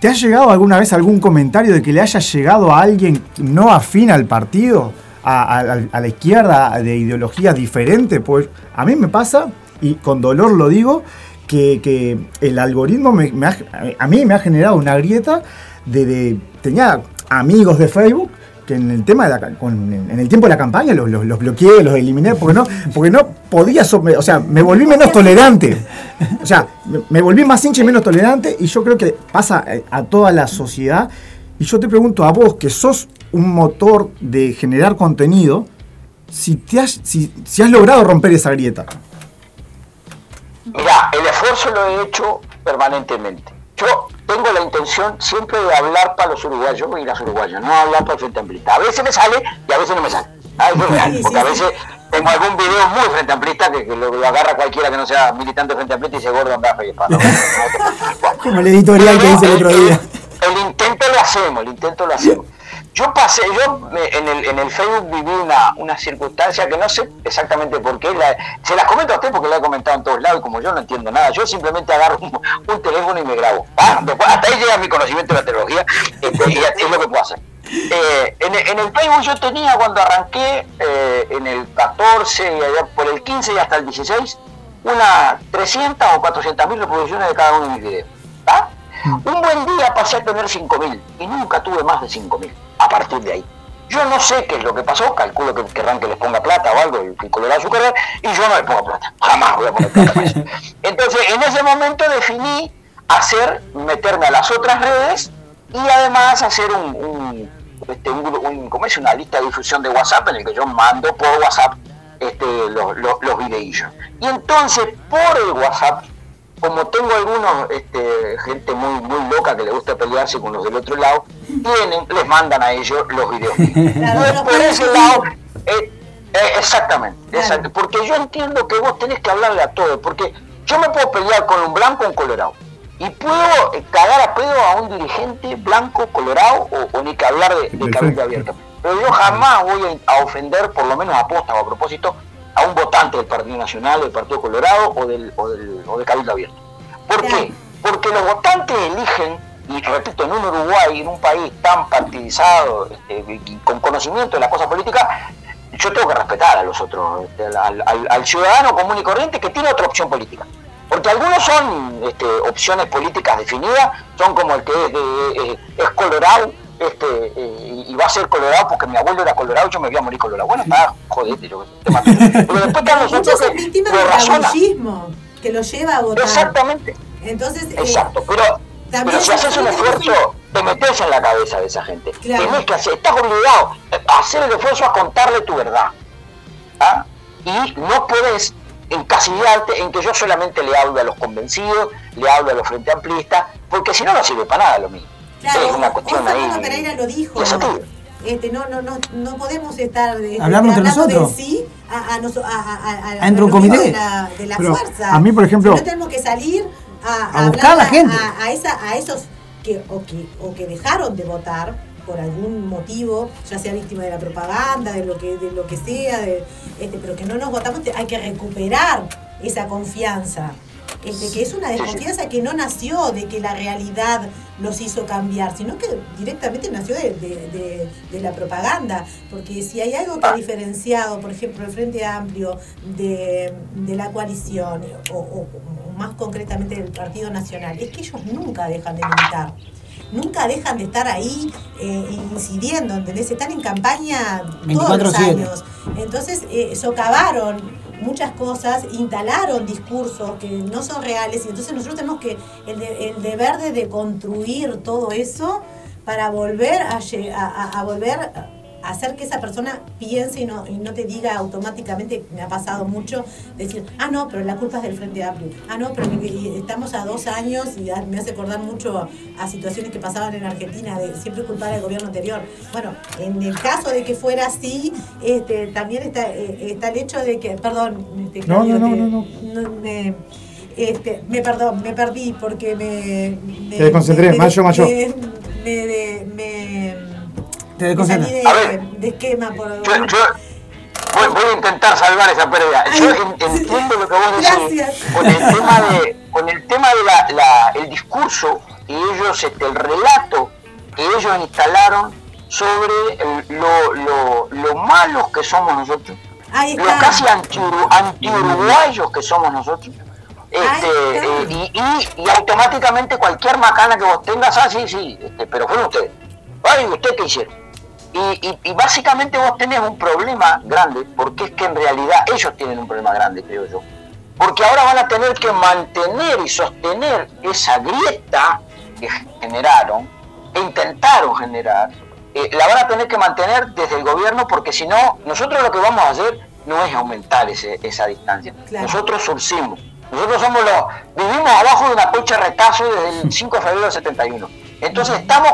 ¿te 0.02 0.08
ha 0.08 0.14
llegado 0.14 0.50
alguna 0.50 0.80
vez 0.80 0.92
algún 0.92 1.20
comentario 1.20 1.72
de 1.72 1.80
que 1.80 1.92
le 1.92 2.00
haya 2.00 2.18
llegado 2.18 2.74
a 2.74 2.82
alguien 2.82 3.22
no 3.38 3.70
afín 3.70 4.10
al 4.10 4.24
partido? 4.24 4.92
A, 5.22 5.62
la 5.92 6.08
izquierda 6.08 6.80
de 6.82 6.96
ideología 6.96 7.52
diferente, 7.52 8.18
pues 8.18 8.48
a 8.74 8.84
mí 8.84 8.96
me 8.96 9.06
pasa, 9.06 9.46
y 9.80 9.94
con 9.94 10.20
dolor 10.20 10.50
lo 10.50 10.68
digo, 10.68 11.04
que, 11.46 12.18
el 12.40 12.58
algoritmo 12.58 13.10
a 13.98 14.06
mí 14.08 14.24
me 14.26 14.34
ha 14.34 14.38
generado 14.40 14.74
una 14.74 14.96
grieta 14.96 15.44
de, 15.86 16.04
de- 16.04 16.40
tenía 16.60 17.00
amigos 17.30 17.78
de 17.78 17.86
Facebook 17.86 18.30
en 18.74 18.90
el 18.90 19.04
tema 19.04 19.28
con- 19.58 19.92
en 19.92 20.18
el 20.18 20.28
tiempo 20.28 20.46
de 20.46 20.50
la 20.50 20.58
campaña 20.58 20.94
los, 20.94 21.38
bloqueé, 21.38 21.82
los 21.82 21.94
eliminé 21.94 22.34
porque 22.34 22.54
no, 22.54 22.64
porque 22.92 23.10
no 23.10 23.28
podía, 23.48 23.82
o 23.82 24.22
sea, 24.22 24.38
me 24.40 24.62
volví 24.62 24.86
menos 24.86 25.12
tolerante. 25.12 25.76
O 26.42 26.46
sea, 26.46 26.66
me, 27.10 27.20
volví 27.20 27.44
más 27.44 27.64
hincha 27.64 27.82
y 27.82 27.84
menos 27.84 28.02
tolerante 28.02 28.56
y 28.58 28.66
yo 28.66 28.82
creo 28.82 28.96
que 28.96 29.16
pasa 29.30 29.64
eh, 29.66 29.84
a 29.90 30.04
toda 30.04 30.32
la 30.32 30.46
sociedad. 30.46 31.08
Y 31.58 31.64
yo 31.64 31.78
te 31.78 31.88
pregunto 31.88 32.24
a 32.24 32.32
vos, 32.32 32.54
que 32.54 32.70
sos 32.70 33.08
un 33.32 33.54
motor 33.54 34.10
de 34.20 34.52
generar 34.52 34.96
contenido, 34.96 35.66
si, 36.30 36.56
te 36.56 36.80
has, 36.80 37.00
si, 37.02 37.32
si 37.44 37.62
has 37.62 37.70
logrado 37.70 38.04
romper 38.04 38.32
esa 38.32 38.50
grieta. 38.50 38.86
Mira, 40.64 41.10
el 41.12 41.26
esfuerzo 41.26 41.70
lo 41.70 41.86
he 41.86 42.06
hecho 42.06 42.40
permanentemente. 42.64 43.52
Yo 43.76 44.08
tengo 44.32 44.52
la 44.52 44.62
intención 44.62 45.16
siempre 45.20 45.62
de 45.62 45.74
hablar 45.74 46.16
para 46.16 46.30
los 46.30 46.44
uruguayos 46.44 46.88
y 47.00 47.04
las 47.04 47.20
uruguayas, 47.20 47.60
no 47.60 47.72
hablar 47.72 48.00
para 48.00 48.14
el 48.14 48.18
Frente 48.18 48.40
Amplista. 48.40 48.74
A 48.74 48.78
veces 48.78 49.04
me 49.04 49.12
sale 49.12 49.42
y 49.68 49.72
a 49.72 49.78
veces 49.78 49.94
no 49.94 50.02
me 50.02 50.10
sale. 50.10 50.28
Ah, 50.58 50.70
eso 50.70 50.84
es 50.84 50.90
real, 50.90 51.12
Sí, 51.12 51.22
porque 51.22 51.38
sí, 51.38 51.40
a 51.40 51.44
veces 51.44 51.72
tengo 52.10 52.28
algún 52.28 52.56
video 52.56 52.88
muy 52.88 53.02
Frente 53.12 53.32
Amplista 53.32 53.72
que, 53.72 53.84
que 53.84 53.96
lo, 53.96 54.10
lo 54.10 54.26
agarra 54.26 54.54
cualquiera 54.54 54.90
que 54.90 54.96
no 54.96 55.06
sea 55.06 55.32
militante 55.32 55.74
Frente 55.74 55.94
Amplista 55.94 56.18
y 56.18 56.20
se 56.22 56.30
gordo 56.30 56.54
anda 56.54 56.74
fe 56.74 56.86
y 56.86 56.90
espada. 56.90 57.18
Como 58.42 58.60
el 58.60 58.66
editorial 58.68 59.18
que 59.18 59.30
hice 59.30 59.46
el 59.46 59.52
otro 59.52 59.68
día. 59.68 60.00
El 60.40 60.58
intento 60.66 61.06
lo 61.12 61.20
hacemos, 61.20 61.62
el 61.62 61.68
intento 61.68 62.06
lo 62.06 62.14
hacemos. 62.14 62.46
Yo 62.94 63.12
pasé, 63.14 63.40
yo 63.46 63.88
en 63.96 64.28
el, 64.28 64.44
en 64.44 64.58
el 64.58 64.70
Facebook 64.70 65.08
viví 65.10 65.30
una, 65.30 65.72
una 65.76 65.96
circunstancia 65.96 66.68
que 66.68 66.76
no 66.76 66.88
sé 66.90 67.08
exactamente 67.24 67.80
por 67.80 67.98
qué, 67.98 68.12
la- 68.12 68.36
se 68.62 68.76
las 68.76 68.84
comento 68.84 69.14
a 69.14 69.16
usted 69.16 69.30
porque 69.32 69.48
la 69.48 69.56
he 69.56 69.60
comentado 69.62 69.96
en 69.96 70.04
todos 70.04 70.20
lados 70.20 70.40
y 70.40 70.42
como 70.42 70.60
yo 70.60 70.72
no 70.72 70.78
entiendo 70.80 71.10
nada, 71.10 71.30
yo 71.30 71.46
simplemente 71.46 71.92
agarro 71.94 72.18
un, 72.20 72.38
un 72.68 72.82
teléfono 72.82 73.18
y 73.18 73.24
me 73.24 73.34
grabo. 73.34 73.66
Ah, 73.78 73.98
después- 74.02 74.28
hasta 74.28 74.48
ahí 74.48 74.58
llega 74.60 74.76
mi 74.76 74.88
conocimiento 74.90 75.32
de 75.34 75.40
la 75.40 75.46
tecnología 75.46 75.86
este, 76.20 76.50
y 76.50 76.58
es 76.58 76.90
lo 76.90 77.00
que 77.00 77.08
puedo 77.08 77.22
hacer. 77.22 77.40
Eh, 77.64 78.36
en, 78.40 78.54
en 78.54 78.78
el 78.78 78.92
Facebook 78.92 79.22
yo 79.22 79.34
tenía 79.36 79.74
cuando 79.76 80.02
arranqué 80.02 80.66
eh, 80.78 81.26
en 81.30 81.46
el 81.46 81.72
14 81.74 82.42
y 82.58 82.62
allá 82.62 82.86
por 82.94 83.06
el 83.06 83.22
15 83.22 83.54
y 83.54 83.58
hasta 83.58 83.76
el 83.76 83.84
16 83.86 84.38
unas 84.84 85.36
300 85.50 86.08
o 86.16 86.20
400 86.20 86.68
mil 86.68 86.78
reproducciones 86.80 87.28
de 87.28 87.34
cada 87.34 87.52
uno 87.54 87.68
de 87.68 87.72
mis 87.74 87.82
videos. 87.82 88.08
¿tá? 88.44 88.68
Un 89.04 89.22
buen 89.42 89.66
día 89.66 89.92
pasé 89.94 90.18
a 90.18 90.24
tener 90.24 90.48
5 90.48 90.78
mil 90.78 91.02
y 91.18 91.26
nunca 91.26 91.62
tuve 91.62 91.82
más 91.82 92.00
de 92.02 92.08
5 92.08 92.38
mil 92.38 92.52
a 92.78 92.88
partir 92.88 93.20
de 93.20 93.32
ahí. 93.32 93.44
Yo 93.88 94.04
no 94.06 94.18
sé 94.20 94.44
qué 94.46 94.56
es 94.56 94.64
lo 94.64 94.74
que 94.74 94.82
pasó, 94.82 95.14
calculo 95.14 95.54
que 95.54 95.64
querrán 95.66 96.00
que 96.00 96.06
les 96.06 96.16
ponga 96.16 96.42
plata 96.42 96.72
o 96.72 96.78
algo, 96.78 96.98
el, 96.98 97.14
el 97.20 97.30
colorado 97.30 97.60
su 97.60 97.68
carrera, 97.68 97.92
y 98.22 98.32
yo 98.32 98.48
no 98.48 98.56
le 98.56 98.64
pongo 98.64 98.84
plata, 98.84 99.12
jamás 99.20 99.56
voy 99.56 99.66
a 99.66 99.72
poner 99.72 99.90
plata 99.92 100.22
eso. 100.22 100.42
Entonces, 100.82 101.20
en 101.34 101.42
ese 101.42 101.62
momento 101.62 102.08
definí 102.08 102.72
hacer, 103.08 103.62
meterme 103.74 104.26
a 104.26 104.30
las 104.30 104.50
otras 104.50 104.80
redes 104.80 105.30
y 105.74 105.78
además 105.78 106.40
hacer 106.42 106.70
un, 106.72 106.94
un, 106.96 107.50
este, 107.88 108.08
un, 108.10 108.34
un- 108.46 108.70
¿cómo 108.70 108.86
es? 108.86 108.96
una 108.96 109.12
lista 109.14 109.40
de 109.40 109.46
difusión 109.46 109.82
de 109.82 109.90
WhatsApp 109.90 110.26
en 110.28 110.36
el 110.36 110.44
que 110.44 110.54
yo 110.54 110.64
mando 110.66 111.14
por 111.14 111.28
WhatsApp 111.40 111.74
este, 112.20 112.46
los, 112.70 112.96
los, 112.96 113.14
los 113.20 113.38
videillos. 113.38 113.90
Y 114.20 114.26
entonces, 114.26 114.86
por 115.10 115.36
el 115.36 115.52
WhatsApp, 115.52 116.04
como 116.62 116.86
tengo 116.86 117.12
algunos, 117.12 117.70
este, 117.70 118.36
gente 118.44 118.72
muy, 118.72 119.00
muy 119.02 119.28
loca 119.34 119.56
que 119.56 119.64
le 119.64 119.72
gusta 119.72 119.96
pelearse 119.96 120.38
con 120.40 120.52
los 120.52 120.62
del 120.62 120.76
otro 120.76 120.94
lado, 120.94 121.24
tienen, 121.46 122.06
les 122.08 122.26
mandan 122.26 122.62
a 122.62 122.70
ellos 122.70 123.04
los 123.08 123.30
videos. 123.30 123.54
Claro, 123.94 124.44
por 124.44 124.54
ese 124.54 124.86
lado, 124.86 125.24
eh, 125.66 125.92
eh, 126.32 126.38
exactamente, 126.56 127.18
Claro. 127.36 127.70
porque 127.72 128.06
yo 128.06 128.14
entiendo 128.14 128.68
que 128.68 128.78
vos 128.78 128.96
tenés 129.00 129.18
que 129.18 129.30
hablarle 129.30 129.60
a 129.60 129.72
todos, 129.72 129.98
porque 129.98 130.32
yo 130.64 130.78
me 130.78 130.88
puedo 130.90 131.10
pelear 131.10 131.44
con 131.46 131.60
un 131.62 131.74
blanco 131.74 132.04
o 132.04 132.08
un 132.08 132.14
colorado, 132.14 132.52
y 133.00 133.10
puedo 133.10 133.72
eh, 133.74 133.82
cagar 133.90 134.20
a 134.20 134.32
pedo 134.34 134.60
a 134.64 134.80
un 134.82 134.88
dirigente 134.98 135.56
blanco, 135.56 136.06
colorado, 136.12 136.68
o, 136.70 136.96
o 136.98 137.02
ni 137.02 137.16
que 137.16 137.26
hablar 137.26 137.56
de, 137.56 137.70
de 137.70 137.90
cabildo 137.90 138.22
abierto. 138.22 138.54
Pero 138.82 139.00
yo 139.00 139.10
jamás 139.10 139.64
voy 139.64 140.00
a, 140.06 140.12
a 140.12 140.24
ofender, 140.24 140.70
por 140.70 140.84
lo 140.86 140.96
menos 140.96 141.12
a 141.16 141.26
posta 141.26 141.54
o 141.54 141.58
a 141.58 141.66
propósito, 141.66 142.14
a 142.54 142.62
un 142.66 142.74
votante 142.74 143.16
del 143.16 143.26
Partido 143.26 143.56
Nacional, 143.56 144.00
del 144.00 144.10
Partido 144.10 144.40
Colorado 144.40 144.92
o 144.94 145.06
del, 145.06 145.32
o 145.36 145.48
del, 145.48 145.82
o 145.86 145.98
de 145.98 146.04
Cabildo 146.04 146.32
Abierto. 146.32 146.56
¿Por 147.08 147.22
qué? 147.22 147.52
Porque 147.82 148.08
los 148.10 148.22
votantes 148.24 148.76
eligen, 148.78 149.38
y 149.68 149.80
repito, 149.82 150.24
en 150.24 150.32
un 150.32 150.44
Uruguay, 150.44 151.00
en 151.00 151.08
un 151.08 151.20
país 151.20 151.52
tan 151.62 151.88
partidizado, 151.88 152.86
este, 153.08 153.40
y 153.46 153.56
con 153.64 153.80
conocimiento 153.80 154.36
de 154.36 154.40
la 154.40 154.50
cosa 154.50 154.68
política, 154.68 155.30
yo 155.72 155.92
tengo 155.92 156.08
que 156.08 156.14
respetar 156.14 156.58
a 156.58 156.62
los 156.62 156.78
otros, 156.80 157.22
este, 157.24 157.46
al, 157.46 157.82
al- 157.86 158.06
al 158.10 158.26
ciudadano 158.26 158.74
común 158.74 158.98
y 158.98 159.02
corriente 159.02 159.40
que 159.40 159.50
tiene 159.50 159.70
otra 159.70 159.86
opción 159.86 160.08
política. 160.10 160.44
Porque 160.88 161.08
algunos 161.08 161.42
son 161.42 162.02
este, 162.06 162.26
opciones 162.46 162.86
políticas 162.86 163.38
definidas, 163.38 163.90
son 164.18 164.34
como 164.34 164.54
el 164.54 164.62
que 164.62 164.72
es, 164.72 164.92
de- 164.92 165.58
es 165.78 165.90
colorado 165.90 166.52
este, 166.78 167.32
eh, 167.36 167.84
y 167.88 167.94
va 167.94 168.06
a 168.06 168.08
ser 168.08 168.28
colorado 168.28 168.68
porque 168.68 168.86
mi 168.86 168.96
abuelo 168.96 169.22
era 169.22 169.34
colorado 169.34 169.68
y 169.68 169.70
yo 169.70 169.80
me 169.80 169.88
voy 169.88 169.96
a 169.96 170.02
morir 170.02 170.18
colorado. 170.18 170.48
Bueno, 170.48 170.62
está, 170.64 170.94
jodete, 171.08 171.48
yo 171.48 171.64
te 171.84 171.90
mato. 171.90 172.10
Pero 172.16 172.54
después 172.54 172.76
están 172.76 173.02
los 173.02 173.12
Muchos 173.12 173.38
son 173.38 173.50
que 173.50 173.54
víctimas 173.56 173.92
lo 173.92 173.98
del 173.98 174.42
caudillismo, 174.42 175.10
que 175.42 175.52
los 175.52 175.70
lleva 175.70 175.96
a 175.96 176.02
votar. 176.02 176.24
Exactamente. 176.24 176.96
Entonces, 177.22 177.64
eh, 177.64 177.76
Exacto, 177.78 178.24
pero, 178.26 178.60
pero 178.90 179.20
si 179.20 179.32
haces 179.32 179.56
un 179.56 179.66
esfuerzo, 179.68 180.34
te 180.52 180.62
metes 180.62 181.00
en 181.00 181.10
la 181.10 181.22
cabeza 181.22 181.60
de 181.60 181.66
esa 181.66 181.82
gente. 181.84 182.10
Claro. 182.12 182.44
Tenés 182.44 182.64
que 182.66 182.74
hacer, 182.74 182.94
estás 182.94 183.12
obligado 183.12 183.76
a 184.08 184.18
hacer 184.18 184.42
el 184.42 184.52
esfuerzo 184.52 184.84
a 184.84 184.92
contarle 184.92 185.40
tu 185.42 185.54
verdad. 185.54 185.90
¿ah? 186.80 187.04
Y 187.44 187.72
no 187.78 188.06
puedes 188.06 188.54
encasillarte 188.90 189.80
en 189.80 189.90
que 189.90 190.02
yo 190.02 190.12
solamente 190.12 190.62
le 190.62 190.76
hablo 190.76 191.00
a 191.00 191.04
los 191.04 191.16
convencidos, 191.16 191.88
le 192.16 192.30
hablo 192.30 192.50
a 192.50 192.54
los 192.54 192.68
frente 192.68 192.92
amplistas, 192.92 193.46
porque 193.68 193.94
si 193.94 194.04
no, 194.04 194.12
no 194.12 194.22
sirve 194.22 194.44
para 194.44 194.64
nada 194.64 194.78
lo 194.80 194.90
mismo. 194.90 195.08
Claro, 195.42 195.66
es 195.70 195.76
una 195.76 195.90
cuestión 195.92 196.26
ahí. 196.28 196.60
Pereira 196.62 196.94
lo 196.94 197.06
dijo. 197.06 197.40
de 197.40 197.46
sentido. 197.46 197.80
Este, 198.24 198.50
no, 198.52 198.68
no, 198.68 198.80
no, 198.82 198.98
no 199.14 199.36
podemos 199.36 199.76
estar 199.78 200.16
de, 200.18 200.40
Hablando 200.40 200.68
entre 200.68 200.88
hablando 200.88 201.06
de 201.08 201.14
nosotros. 201.14 201.36
sí 201.36 201.64
a, 201.90 201.98
a, 201.98 202.14
a, 202.14 202.18
a, 202.18 203.08
a- 203.18 203.22
a- 203.24 203.26
Entre 203.28 203.42
un 203.44 203.50
comité. 203.50 203.78
de 203.78 203.90
la, 203.92 204.30
de 204.38 204.46
la 204.46 204.56
Pero 204.56 204.76
fuerza. 204.76 205.12
a 205.14 205.18
mí, 205.20 205.32
por 205.32 205.44
ejemplo- 205.44 205.72
Si 205.72 205.78
no 205.78 205.84
tenemos 205.84 206.08
que 206.08 206.20
salir 206.20 206.64
a, 207.04 207.40
A 207.44 207.48
buscar 207.48 207.72
a 207.72 207.76
la 207.76 207.82
hablar 207.82 207.88
gente. 207.88 208.14
A, 208.14 208.44
a 208.44 208.52
esa, 208.52 208.78
a 208.88 208.96
esos 208.96 209.24
que 209.64 209.82
o, 209.88 210.02
que 210.04 210.26
o 210.40 210.54
que 210.54 210.66
dejaron 210.68 211.16
de 211.16 211.24
votar 211.24 211.74
por 212.06 212.20
algún 212.20 212.68
motivo, 212.68 213.28
ya 213.50 213.58
sea 213.58 213.72
víctima 213.72 214.04
de 214.04 214.10
la 214.10 214.18
propaganda, 214.18 214.92
de 214.92 215.04
lo 215.04 215.18
que 215.18 215.36
de 215.36 215.50
lo 215.50 215.66
que 215.66 215.76
sea, 215.76 216.20
de, 216.20 216.44
este, 216.80 216.98
pero 216.98 217.16
que 217.16 217.24
no 217.24 217.34
nos 217.36 217.50
votamos, 217.50 217.80
hay 217.96 218.06
que 218.06 218.18
recuperar 218.18 219.02
esa 219.42 219.66
confianza. 219.66 220.52
Que 221.00 221.42
es 221.42 221.54
una 221.54 221.70
desconfianza 221.70 222.28
que 222.28 222.42
no 222.42 222.52
nació 222.52 223.10
de 223.12 223.26
que 223.26 223.40
la 223.40 223.54
realidad 223.54 224.28
los 224.60 224.80
hizo 224.80 225.04
cambiar, 225.06 225.56
sino 225.56 225.76
que 225.78 225.86
directamente 226.18 226.70
nació 226.70 226.94
de, 226.94 227.10
de- 227.14 227.48
de- 227.50 227.88
de 228.10 228.20
la 228.20 228.32
propaganda. 228.32 229.04
Porque 229.30 229.62
si 229.62 229.80
hay 229.80 229.94
algo 229.94 230.20
que 230.20 230.26
ha 230.26 230.34
diferenciado, 230.34 231.20
por 231.20 231.30
ejemplo, 231.32 231.64
el 231.64 231.72
Frente 231.72 232.04
Amplio 232.04 232.58
de, 232.96 233.52
de 233.74 233.96
la 233.96 234.10
coalición, 234.12 234.82
o, 235.12 235.16
o- 235.18 235.46
o 235.88 235.92
más 235.98 236.10
concretamente 236.14 236.76
del 236.76 236.92
Partido 236.92 237.30
Nacional, 237.30 237.78
es 237.80 237.90
que 237.90 238.00
ellos 238.02 238.24
nunca 238.32 238.68
dejan 238.68 238.94
de 238.96 239.02
militar. 239.04 239.54
Nunca 240.12 240.46
dejan 240.46 240.76
de 240.78 240.84
estar 240.84 241.08
ahí 241.08 241.50
eh, 241.80 242.18
incidiendo, 242.32 242.94
¿entendés? 242.94 243.30
Están 243.30 243.50
en 243.50 243.60
campaña 243.62 244.42
todos 244.72 244.98
los 244.98 245.14
24/7. 245.14 245.16
años. 245.30 245.64
Entonces, 245.96 246.42
eh, 246.50 246.76
socavaron 246.76 247.81
muchas 248.02 248.32
cosas, 248.32 248.84
instalaron 248.92 249.64
discursos 249.66 250.32
que 250.38 250.48
no 250.48 250.82
son 250.82 251.02
reales 251.02 251.44
y 251.46 251.48
entonces 251.48 251.72
nosotros 251.72 251.96
tenemos 251.96 252.20
que 252.20 252.36
el, 252.66 252.78
de- 252.78 253.08
el 253.10 253.22
deber 253.22 253.58
de, 253.58 253.72
de 253.72 253.88
construir 253.88 254.82
todo 254.82 255.10
eso 255.12 255.62
para 256.04 256.30
volver 256.30 256.82
a, 256.82 256.98
a, 257.80 257.84
volver 257.84 258.18
hacer 258.82 259.16
que 259.16 259.24
esa 259.24 259.40
persona 259.40 259.80
piense 259.98 260.40
y 260.40 260.44
no, 260.46 260.64
y 260.66 260.72
no 260.72 260.92
te 260.94 261.04
diga 261.04 261.36
automáticamente, 261.36 262.24
me 262.34 262.42
ha 262.42 262.48
pasado 262.48 262.84
mucho, 262.84 263.24
decir, 263.56 263.84
ah, 263.98 264.08
no, 264.10 264.28
pero 264.28 264.44
la 264.44 264.56
culpa 264.56 264.78
es 264.78 264.82
del 264.84 264.94
Frente 264.94 265.22
Amplio, 265.22 265.48
ah, 265.68 265.78
no, 265.78 265.92
pero 265.92 266.08
estamos 266.56 266.94
a 266.94 267.04
dos 267.04 267.26
años 267.26 267.68
y 267.76 267.90
me 268.08 268.18
hace 268.18 268.30
acordar 268.32 268.58
mucho 268.60 269.08
a 269.38 269.48
situaciones 269.48 269.92
que 269.92 269.98
pasaban 269.98 270.34
en 270.34 270.44
Argentina, 270.44 270.98
de 270.98 271.14
siempre 271.14 271.44
culpar 271.44 271.72
al 271.72 271.80
gobierno 271.82 272.08
anterior. 272.08 272.40
Bueno, 272.72 272.92
en 273.18 273.42
el 273.42 273.58
caso 273.58 273.90
de 273.90 274.04
que 274.04 274.14
fuera 274.14 274.46
así, 274.46 274.92
este, 275.22 275.68
también 275.68 276.02
está, 276.02 276.30
eh, 276.32 276.72
está 276.72 276.88
el 276.88 276.98
hecho 276.98 277.18
de 277.20 277.38
que, 277.38 277.50
perdón, 277.50 278.04
este, 278.34 278.46
No, 278.48 278.64
no, 278.64 278.78
no, 278.78 278.88
no, 278.88 279.06
no. 279.06 279.70
me, 279.80 280.14
este, 280.76 281.22
me 281.28 281.40
perdón, 281.42 281.82
me 281.82 281.92
perdí 281.92 282.34
porque 282.38 282.74
me... 282.74 283.36
me 283.68 283.76
Te 283.76 283.84
desconcentré, 283.84 284.32
mayo, 284.32 284.62
mayo. 284.64 284.86
Me- 285.64 287.11
Te 287.82 287.94
me 287.96 288.04
desconcentra. 288.04 288.28
salí 288.28 288.46
A 288.46 288.52
ver. 288.52 288.80
de, 288.80 288.98
de 288.98 289.08
esquema 289.08 289.50
por... 289.54 289.82
Yo, 289.82 289.94
yo 290.06 290.18
voy, 291.14 291.28
voy 291.28 291.42
a 291.50 291.52
intentar 291.54 291.96
salvar 291.96 292.30
esa 292.30 292.50
pérdida. 292.50 292.84
Yo 292.94 293.08
Ay, 293.10 293.16
en- 293.40 293.56
sí. 293.56 293.62
entiendo 293.62 293.96
lo 293.96 294.08
que 294.08 294.14
vos 294.14 294.36
decís 294.36 294.78
Gracias. 294.78 295.12
con 295.14 295.26
el 295.26 295.38
tema 295.38 295.80
de, 295.80 296.16
con 296.30 296.48
el 296.48 296.66
tema 296.66 296.88
de 296.88 297.02
la, 297.04 297.28
la- 297.34 297.68
el 297.80 297.90
discurso 297.90 298.60
que 298.86 298.94
ellos, 298.94 299.42
este, 299.44 299.64
el 299.66 299.74
relato 299.74 300.50
que 300.94 301.04
ellos 301.04 301.24
instalaron 301.40 302.12
sobre 302.48 302.92
el- 303.18 303.58
lo, 303.58 303.92
lo, 303.94 304.48
lo 304.50 304.74
malos 304.76 305.28
que 305.28 305.42
somos 305.42 305.74
nosotros, 305.74 306.16
lo 306.76 306.84
casi 307.00 307.26
anti- 307.26 307.58
anti-uruguayos 307.90 309.10
que 309.10 309.22
somos 309.22 309.52
nosotros. 309.52 309.94
Este, 310.50 310.86
eh, 311.16 311.46
y, 311.48 311.54
y- 311.78 312.22
y 312.24 312.28
automáticamente 312.28 313.16
cualquier 313.16 313.56
macana 313.56 313.96
que 313.96 314.04
vos 314.04 314.22
tengas, 314.22 314.54
ah, 314.58 314.68
sí, 314.68 314.86
sí, 314.86 315.18
este, 315.22 315.46
pero 315.46 315.66
fueron 315.66 315.86
ustedes. 315.86 316.10
Ay, 316.62 316.84
¿ustedes 316.86 317.16
qué 317.16 317.24
hicieron? 317.24 317.54
Y, 318.12 318.18
y- 318.46 318.58
y 318.64 318.72
básicamente 318.74 319.38
vos 319.38 319.56
tenés 319.56 319.80
un 319.80 319.96
problema 319.98 320.60
grande, 320.64 321.04
porque 321.16 321.44
es 321.44 321.50
que 321.52 321.64
en 321.64 321.74
realidad 321.74 322.24
ellos 322.32 322.54
tienen 322.56 322.78
un 322.78 322.86
problema 322.86 323.12
grande, 323.14 323.42
creo 323.42 323.66
yo. 323.66 323.80
Porque 324.36 324.64
ahora 324.64 324.84
van 324.84 324.98
a 324.98 325.08
tener 325.08 325.32
que 325.34 325.50
mantener 325.52 326.40
y 326.44 326.48
sostener 326.48 327.28
esa 327.42 327.78
grieta 327.78 328.60
que 329.00 329.08
generaron, 329.40 330.08
e 330.54 330.60
intentaron 330.60 331.34
generar, 331.36 331.90
eh, 332.34 332.50
la 332.52 332.66
van 332.66 332.78
a 332.78 332.88
tener 332.88 333.08
que 333.08 333.16
mantener 333.16 333.68
desde 333.72 333.96
el 333.96 334.04
gobierno, 334.04 334.46
porque 334.46 334.72
si 334.72 334.86
no, 334.86 335.18
nosotros 335.24 335.62
lo 335.62 335.70
que 335.70 335.78
vamos 335.78 336.02
a 336.04 336.10
hacer 336.10 336.38
no 336.66 336.84
es 336.84 336.94
aumentar 336.94 337.48
ese- 337.48 337.78
esa 337.82 338.06
distancia. 338.06 338.52
Claro. 338.68 338.86
Nosotros 338.86 339.22
surcimos. 339.22 339.80
Nosotros 340.10 340.42
somos 340.42 340.62
los, 340.62 340.84
vivimos 341.16 341.50
abajo 341.50 341.86
de 341.88 341.94
una 341.94 342.10
coche 342.10 342.36
retazo 342.36 342.84
desde 342.84 343.20
el 343.22 343.32
5 343.32 343.56
de 343.56 343.62
febrero 343.62 343.80
del 343.82 343.92
71. 343.92 344.48
Entonces 344.82 345.18
estamos 345.20 345.52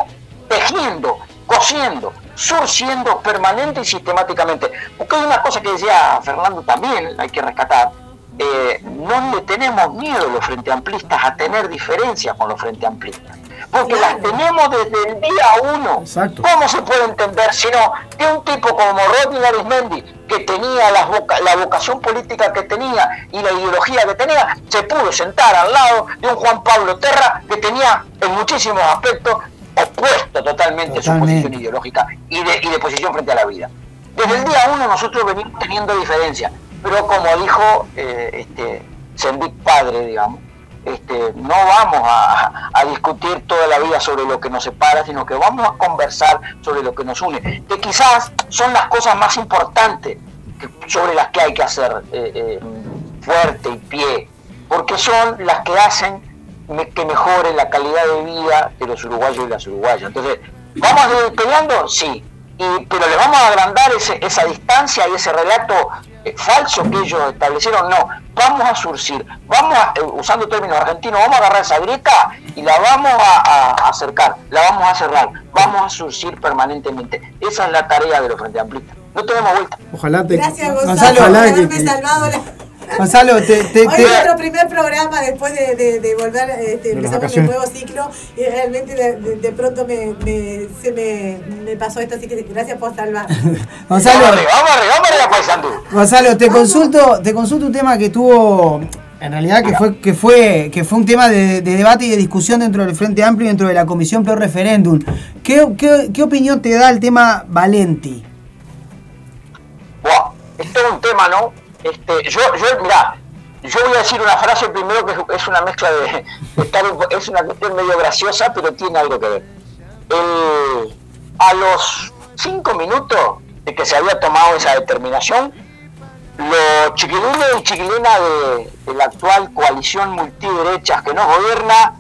tejiendo, 0.48 1.18
cosiendo, 1.48 2.12
surciendo 2.36 3.18
permanente 3.20 3.80
y 3.80 3.84
sistemáticamente. 3.84 4.70
Porque 4.96 5.16
hay 5.16 5.24
una 5.24 5.42
cosa 5.42 5.60
que 5.60 5.72
decía 5.72 6.20
Fernando 6.22 6.62
también, 6.62 7.16
hay 7.18 7.28
que 7.30 7.42
rescatar, 7.42 7.90
eh, 8.38 8.80
no 8.84 9.34
le 9.34 9.40
tenemos 9.42 9.92
miedo 9.94 10.28
los 10.28 10.44
frente 10.44 10.70
amplistas 10.70 11.18
a 11.24 11.34
tener 11.34 11.68
diferencias 11.68 12.36
con 12.36 12.48
los 12.50 12.60
frente 12.60 12.86
amplistas. 12.86 13.36
Porque 13.72 13.94
Claro. 13.94 14.14
las 14.20 14.22
tenemos 14.30 14.70
desde 14.70 15.08
el 15.10 15.20
día 15.20 15.46
uno. 15.74 15.98
Exacto. 16.02 16.42
¿Cómo 16.42 16.68
se 16.68 16.80
puede 16.82 17.04
entender 17.04 17.52
si 17.52 17.68
no 17.68 17.92
que 18.16 18.24
un 18.26 18.44
tipo 18.44 18.68
como 18.76 19.00
Rodney 19.24 19.44
Arismendi, 19.44 20.02
que 20.28 20.38
tenía 20.40 20.90
la, 20.92 21.06
voca- 21.06 21.40
la 21.40 21.56
vocación 21.56 22.00
política 22.00 22.52
que 22.52 22.62
tenía 22.62 23.26
y 23.32 23.42
la 23.42 23.50
ideología 23.50 24.06
que 24.06 24.14
tenía, 24.14 24.56
se 24.68 24.82
pudo 24.84 25.10
sentar 25.10 25.54
al 25.56 25.72
lado 25.72 26.06
de 26.18 26.28
un 26.28 26.36
Juan 26.36 26.62
Pablo 26.62 26.98
Terra 26.98 27.42
que 27.48 27.56
tenía 27.56 28.04
en 28.20 28.30
muchísimos 28.36 28.82
aspectos 28.82 29.36
opuesto 29.82 30.42
totalmente, 30.44 30.98
a 30.98 31.02
su 31.02 31.10
Totalmente. 31.10 31.34
posición 31.42 31.54
ideológica 31.60 32.06
y 32.28 32.42
de, 32.44 32.60
y 32.62 32.68
de 32.68 32.78
posición 32.78 33.12
frente 33.12 33.32
a 33.32 33.34
la 33.34 33.44
vida. 33.46 33.70
Desde 34.16 34.36
el 34.38 34.44
día 34.44 34.70
uno 34.74 34.88
nosotros 34.88 35.24
venimos 35.24 35.58
teniendo 35.58 35.96
diferencias, 35.96 36.52
pero 36.82 37.06
como 37.06 37.36
dijo 37.42 37.86
eh, 37.96 38.30
este, 38.32 38.82
Sendik 39.14 39.52
Padre, 39.62 40.06
digamos, 40.06 40.40
este, 40.84 41.32
no 41.36 41.48
vamos 41.54 42.00
a, 42.04 42.70
a 42.72 42.84
discutir 42.86 43.46
toda 43.46 43.66
la 43.66 43.78
vida 43.78 44.00
sobre 44.00 44.24
lo 44.24 44.40
que 44.40 44.48
nos 44.48 44.64
separa, 44.64 45.04
sino 45.04 45.26
que 45.26 45.34
vamos 45.34 45.68
a 45.68 45.72
conversar 45.72 46.40
sobre 46.62 46.82
lo 46.82 46.94
que 46.94 47.04
nos 47.04 47.20
une, 47.20 47.40
que 47.40 47.78
quizás 47.80 48.32
son 48.48 48.72
las 48.72 48.86
cosas 48.86 49.16
más 49.16 49.36
importantes 49.36 50.18
que- 50.58 50.88
sobre 50.88 51.14
las 51.14 51.28
que 51.28 51.40
hay 51.40 51.54
que 51.54 51.62
hacer 51.62 52.02
eh, 52.12 52.32
eh, 52.34 52.60
fuerte 53.20 53.68
y 53.70 53.76
pie, 53.76 54.28
porque 54.68 54.96
son 54.96 55.44
las 55.44 55.60
que 55.60 55.78
hacen 55.78 56.22
que 56.94 57.04
mejore 57.04 57.54
la 57.54 57.68
calidad 57.70 58.04
de 58.06 58.22
vida 58.24 58.70
de 58.78 58.86
los 58.86 59.02
uruguayos 59.04 59.44
y 59.46 59.48
las 59.48 59.66
uruguayas. 59.66 60.02
Entonces, 60.08 60.38
¿vamos 60.76 61.06
peleando? 61.36 61.88
Sí, 61.88 62.22
y, 62.58 62.86
pero 62.86 63.08
le 63.08 63.16
vamos 63.16 63.36
a 63.38 63.48
agrandar 63.48 63.90
ese- 63.92 64.18
esa 64.24 64.44
distancia 64.44 65.08
y 65.08 65.14
ese 65.14 65.32
relato 65.32 65.74
eh, 66.24 66.34
falso 66.36 66.82
que 66.90 66.98
ellos 66.98 67.20
establecieron. 67.32 67.88
No, 67.88 68.08
vamos 68.34 68.68
a 68.68 68.74
surcir, 68.74 69.24
vamos 69.46 69.78
a, 69.78 69.92
eh, 69.96 70.02
usando 70.02 70.48
términos 70.48 70.76
argentinos, 70.76 71.20
vamos 71.20 71.36
a 71.36 71.38
agarrar 71.38 71.62
esa 71.62 71.78
grieta 71.78 72.30
y 72.56 72.62
la 72.62 72.78
vamos 72.80 73.12
a, 73.18 73.88
acercar, 73.88 74.34
la 74.50 74.60
vamos 74.62 74.88
a 74.88 74.94
cerrar, 74.94 75.28
vamos 75.52 75.82
a 75.86 75.88
surcir 75.88 76.38
permanentemente. 76.40 77.34
Esa 77.40 77.66
es 77.66 77.72
la 77.72 77.86
tarea 77.88 78.20
de 78.20 78.28
los 78.28 78.38
Frente 78.38 78.58
Amplistas. 78.60 78.96
No 79.14 79.24
tenemos 79.24 79.52
vuelta. 79.52 79.78
Ojalá 79.92 80.26
te. 80.26 80.36
Gracias, 80.36 80.68
Gonzalo, 80.68 80.88
Gonzalo, 80.88 81.14
por 81.14 81.22
ojalá 81.22 81.38
haberme 81.40 81.68
que- 81.68 81.84
salvado 81.86 82.26
la... 82.26 82.40
Gonzalo, 82.96 83.36
te, 83.42 83.64
te- 83.64 83.80
Hoy 83.86 83.94
te- 83.96 84.02
es 84.02 84.08
nuestro 84.08 84.36
primer 84.36 84.68
programa 84.68 85.20
después 85.20 85.52
de, 85.54 85.74
de- 85.76 86.00
de 86.00 86.14
volver, 86.14 86.48
este, 86.50 86.92
empezamos 86.92 87.04
el 87.04 87.10
vacaciones. 87.44 87.50
nuevo 87.50 87.66
ciclo 87.66 88.10
y 88.36 88.44
realmente 88.44 88.94
de, 88.94 89.16
de- 89.20 89.36
de 89.36 89.52
pronto 89.52 89.86
me, 89.86 90.14
me- 90.24 90.66
se 90.82 90.92
me, 90.92 91.38
me 91.64 91.76
pasó 91.76 92.00
esto, 92.00 92.14
así 92.16 92.26
que 92.26 92.42
gracias 92.50 92.78
por 92.78 92.94
salvar. 92.96 93.26
Gonzalo, 93.88 94.20
Vamos 94.20 94.36
arriba, 94.36 94.50
vamos 94.52 94.70
arriba, 94.70 94.92
vamos 94.94 95.08
arriba, 95.10 95.30
Paysandú. 95.30 95.68
Gonzalo, 95.92 96.36
te 96.36 96.48
consulto, 96.48 97.20
te 97.22 97.34
consulto 97.34 97.66
un 97.66 97.72
tema 97.72 97.98
que 97.98 98.08
tuvo, 98.10 98.80
en 99.20 99.32
realidad 99.32 99.62
que 99.64 99.74
fue, 99.76 99.98
que 99.98 100.14
fue, 100.14 100.70
que 100.72 100.84
fue 100.84 100.98
un 100.98 101.06
tema 101.06 101.28
de, 101.28 101.60
de 101.60 101.76
debate 101.76 102.06
y 102.06 102.10
de 102.10 102.16
discusión 102.16 102.60
dentro 102.60 102.84
del 102.86 102.94
Frente 102.96 103.22
Amplio 103.22 103.46
y 103.46 103.48
dentro 103.48 103.68
de 103.68 103.74
la 103.74 103.84
Comisión 103.86 104.24
Pro 104.24 104.34
Referéndum. 104.36 104.98
¿Qué, 105.42 105.66
qué, 105.76 106.10
qué 106.12 106.22
opinión 106.22 106.62
te 106.62 106.72
da 106.74 106.88
el 106.90 107.00
tema 107.00 107.44
Valenti? 107.48 108.22
Buah, 110.02 110.32
es 110.58 110.72
todo 110.72 110.94
un 110.94 111.00
tema, 111.00 111.28
¿no? 111.28 111.52
Este, 111.84 112.22
yo, 112.30 112.40
yo, 112.56 112.82
mirá, 112.82 113.16
yo 113.62 113.80
voy 113.86 113.94
a 113.94 113.98
decir 113.98 114.20
una 114.20 114.36
frase 114.36 114.68
primero 114.70 115.04
que 115.06 115.34
es- 115.34 115.46
una 115.48 115.62
mezcla 115.62 115.90
de, 115.92 116.24
de 116.56 116.62
estar 116.62 116.84
es 117.10 117.28
una 117.28 117.42
cuestión 117.44 117.74
medio 117.76 117.96
graciosa, 117.98 118.52
pero 118.52 118.72
tiene 118.74 118.98
algo 118.98 119.18
que 119.20 119.28
ver. 119.28 119.42
A 121.38 121.54
los 121.54 122.12
cinco 122.36 122.74
minutos 122.74 123.36
de 123.64 123.74
que 123.74 123.84
se 123.86 123.96
había 123.96 124.18
tomado 124.18 124.56
esa 124.56 124.74
determinación, 124.74 125.52
los 126.38 126.94
chiquilines 126.94 127.48
y 127.58 127.62
chiquilinas 127.62 128.20
de, 128.20 128.70
de 128.86 128.94
la 128.94 129.04
actual 129.04 129.52
coalición 129.54 130.10
multiderechas 130.12 131.02
que 131.02 131.12
nos 131.14 131.26
gobierna 131.26 131.94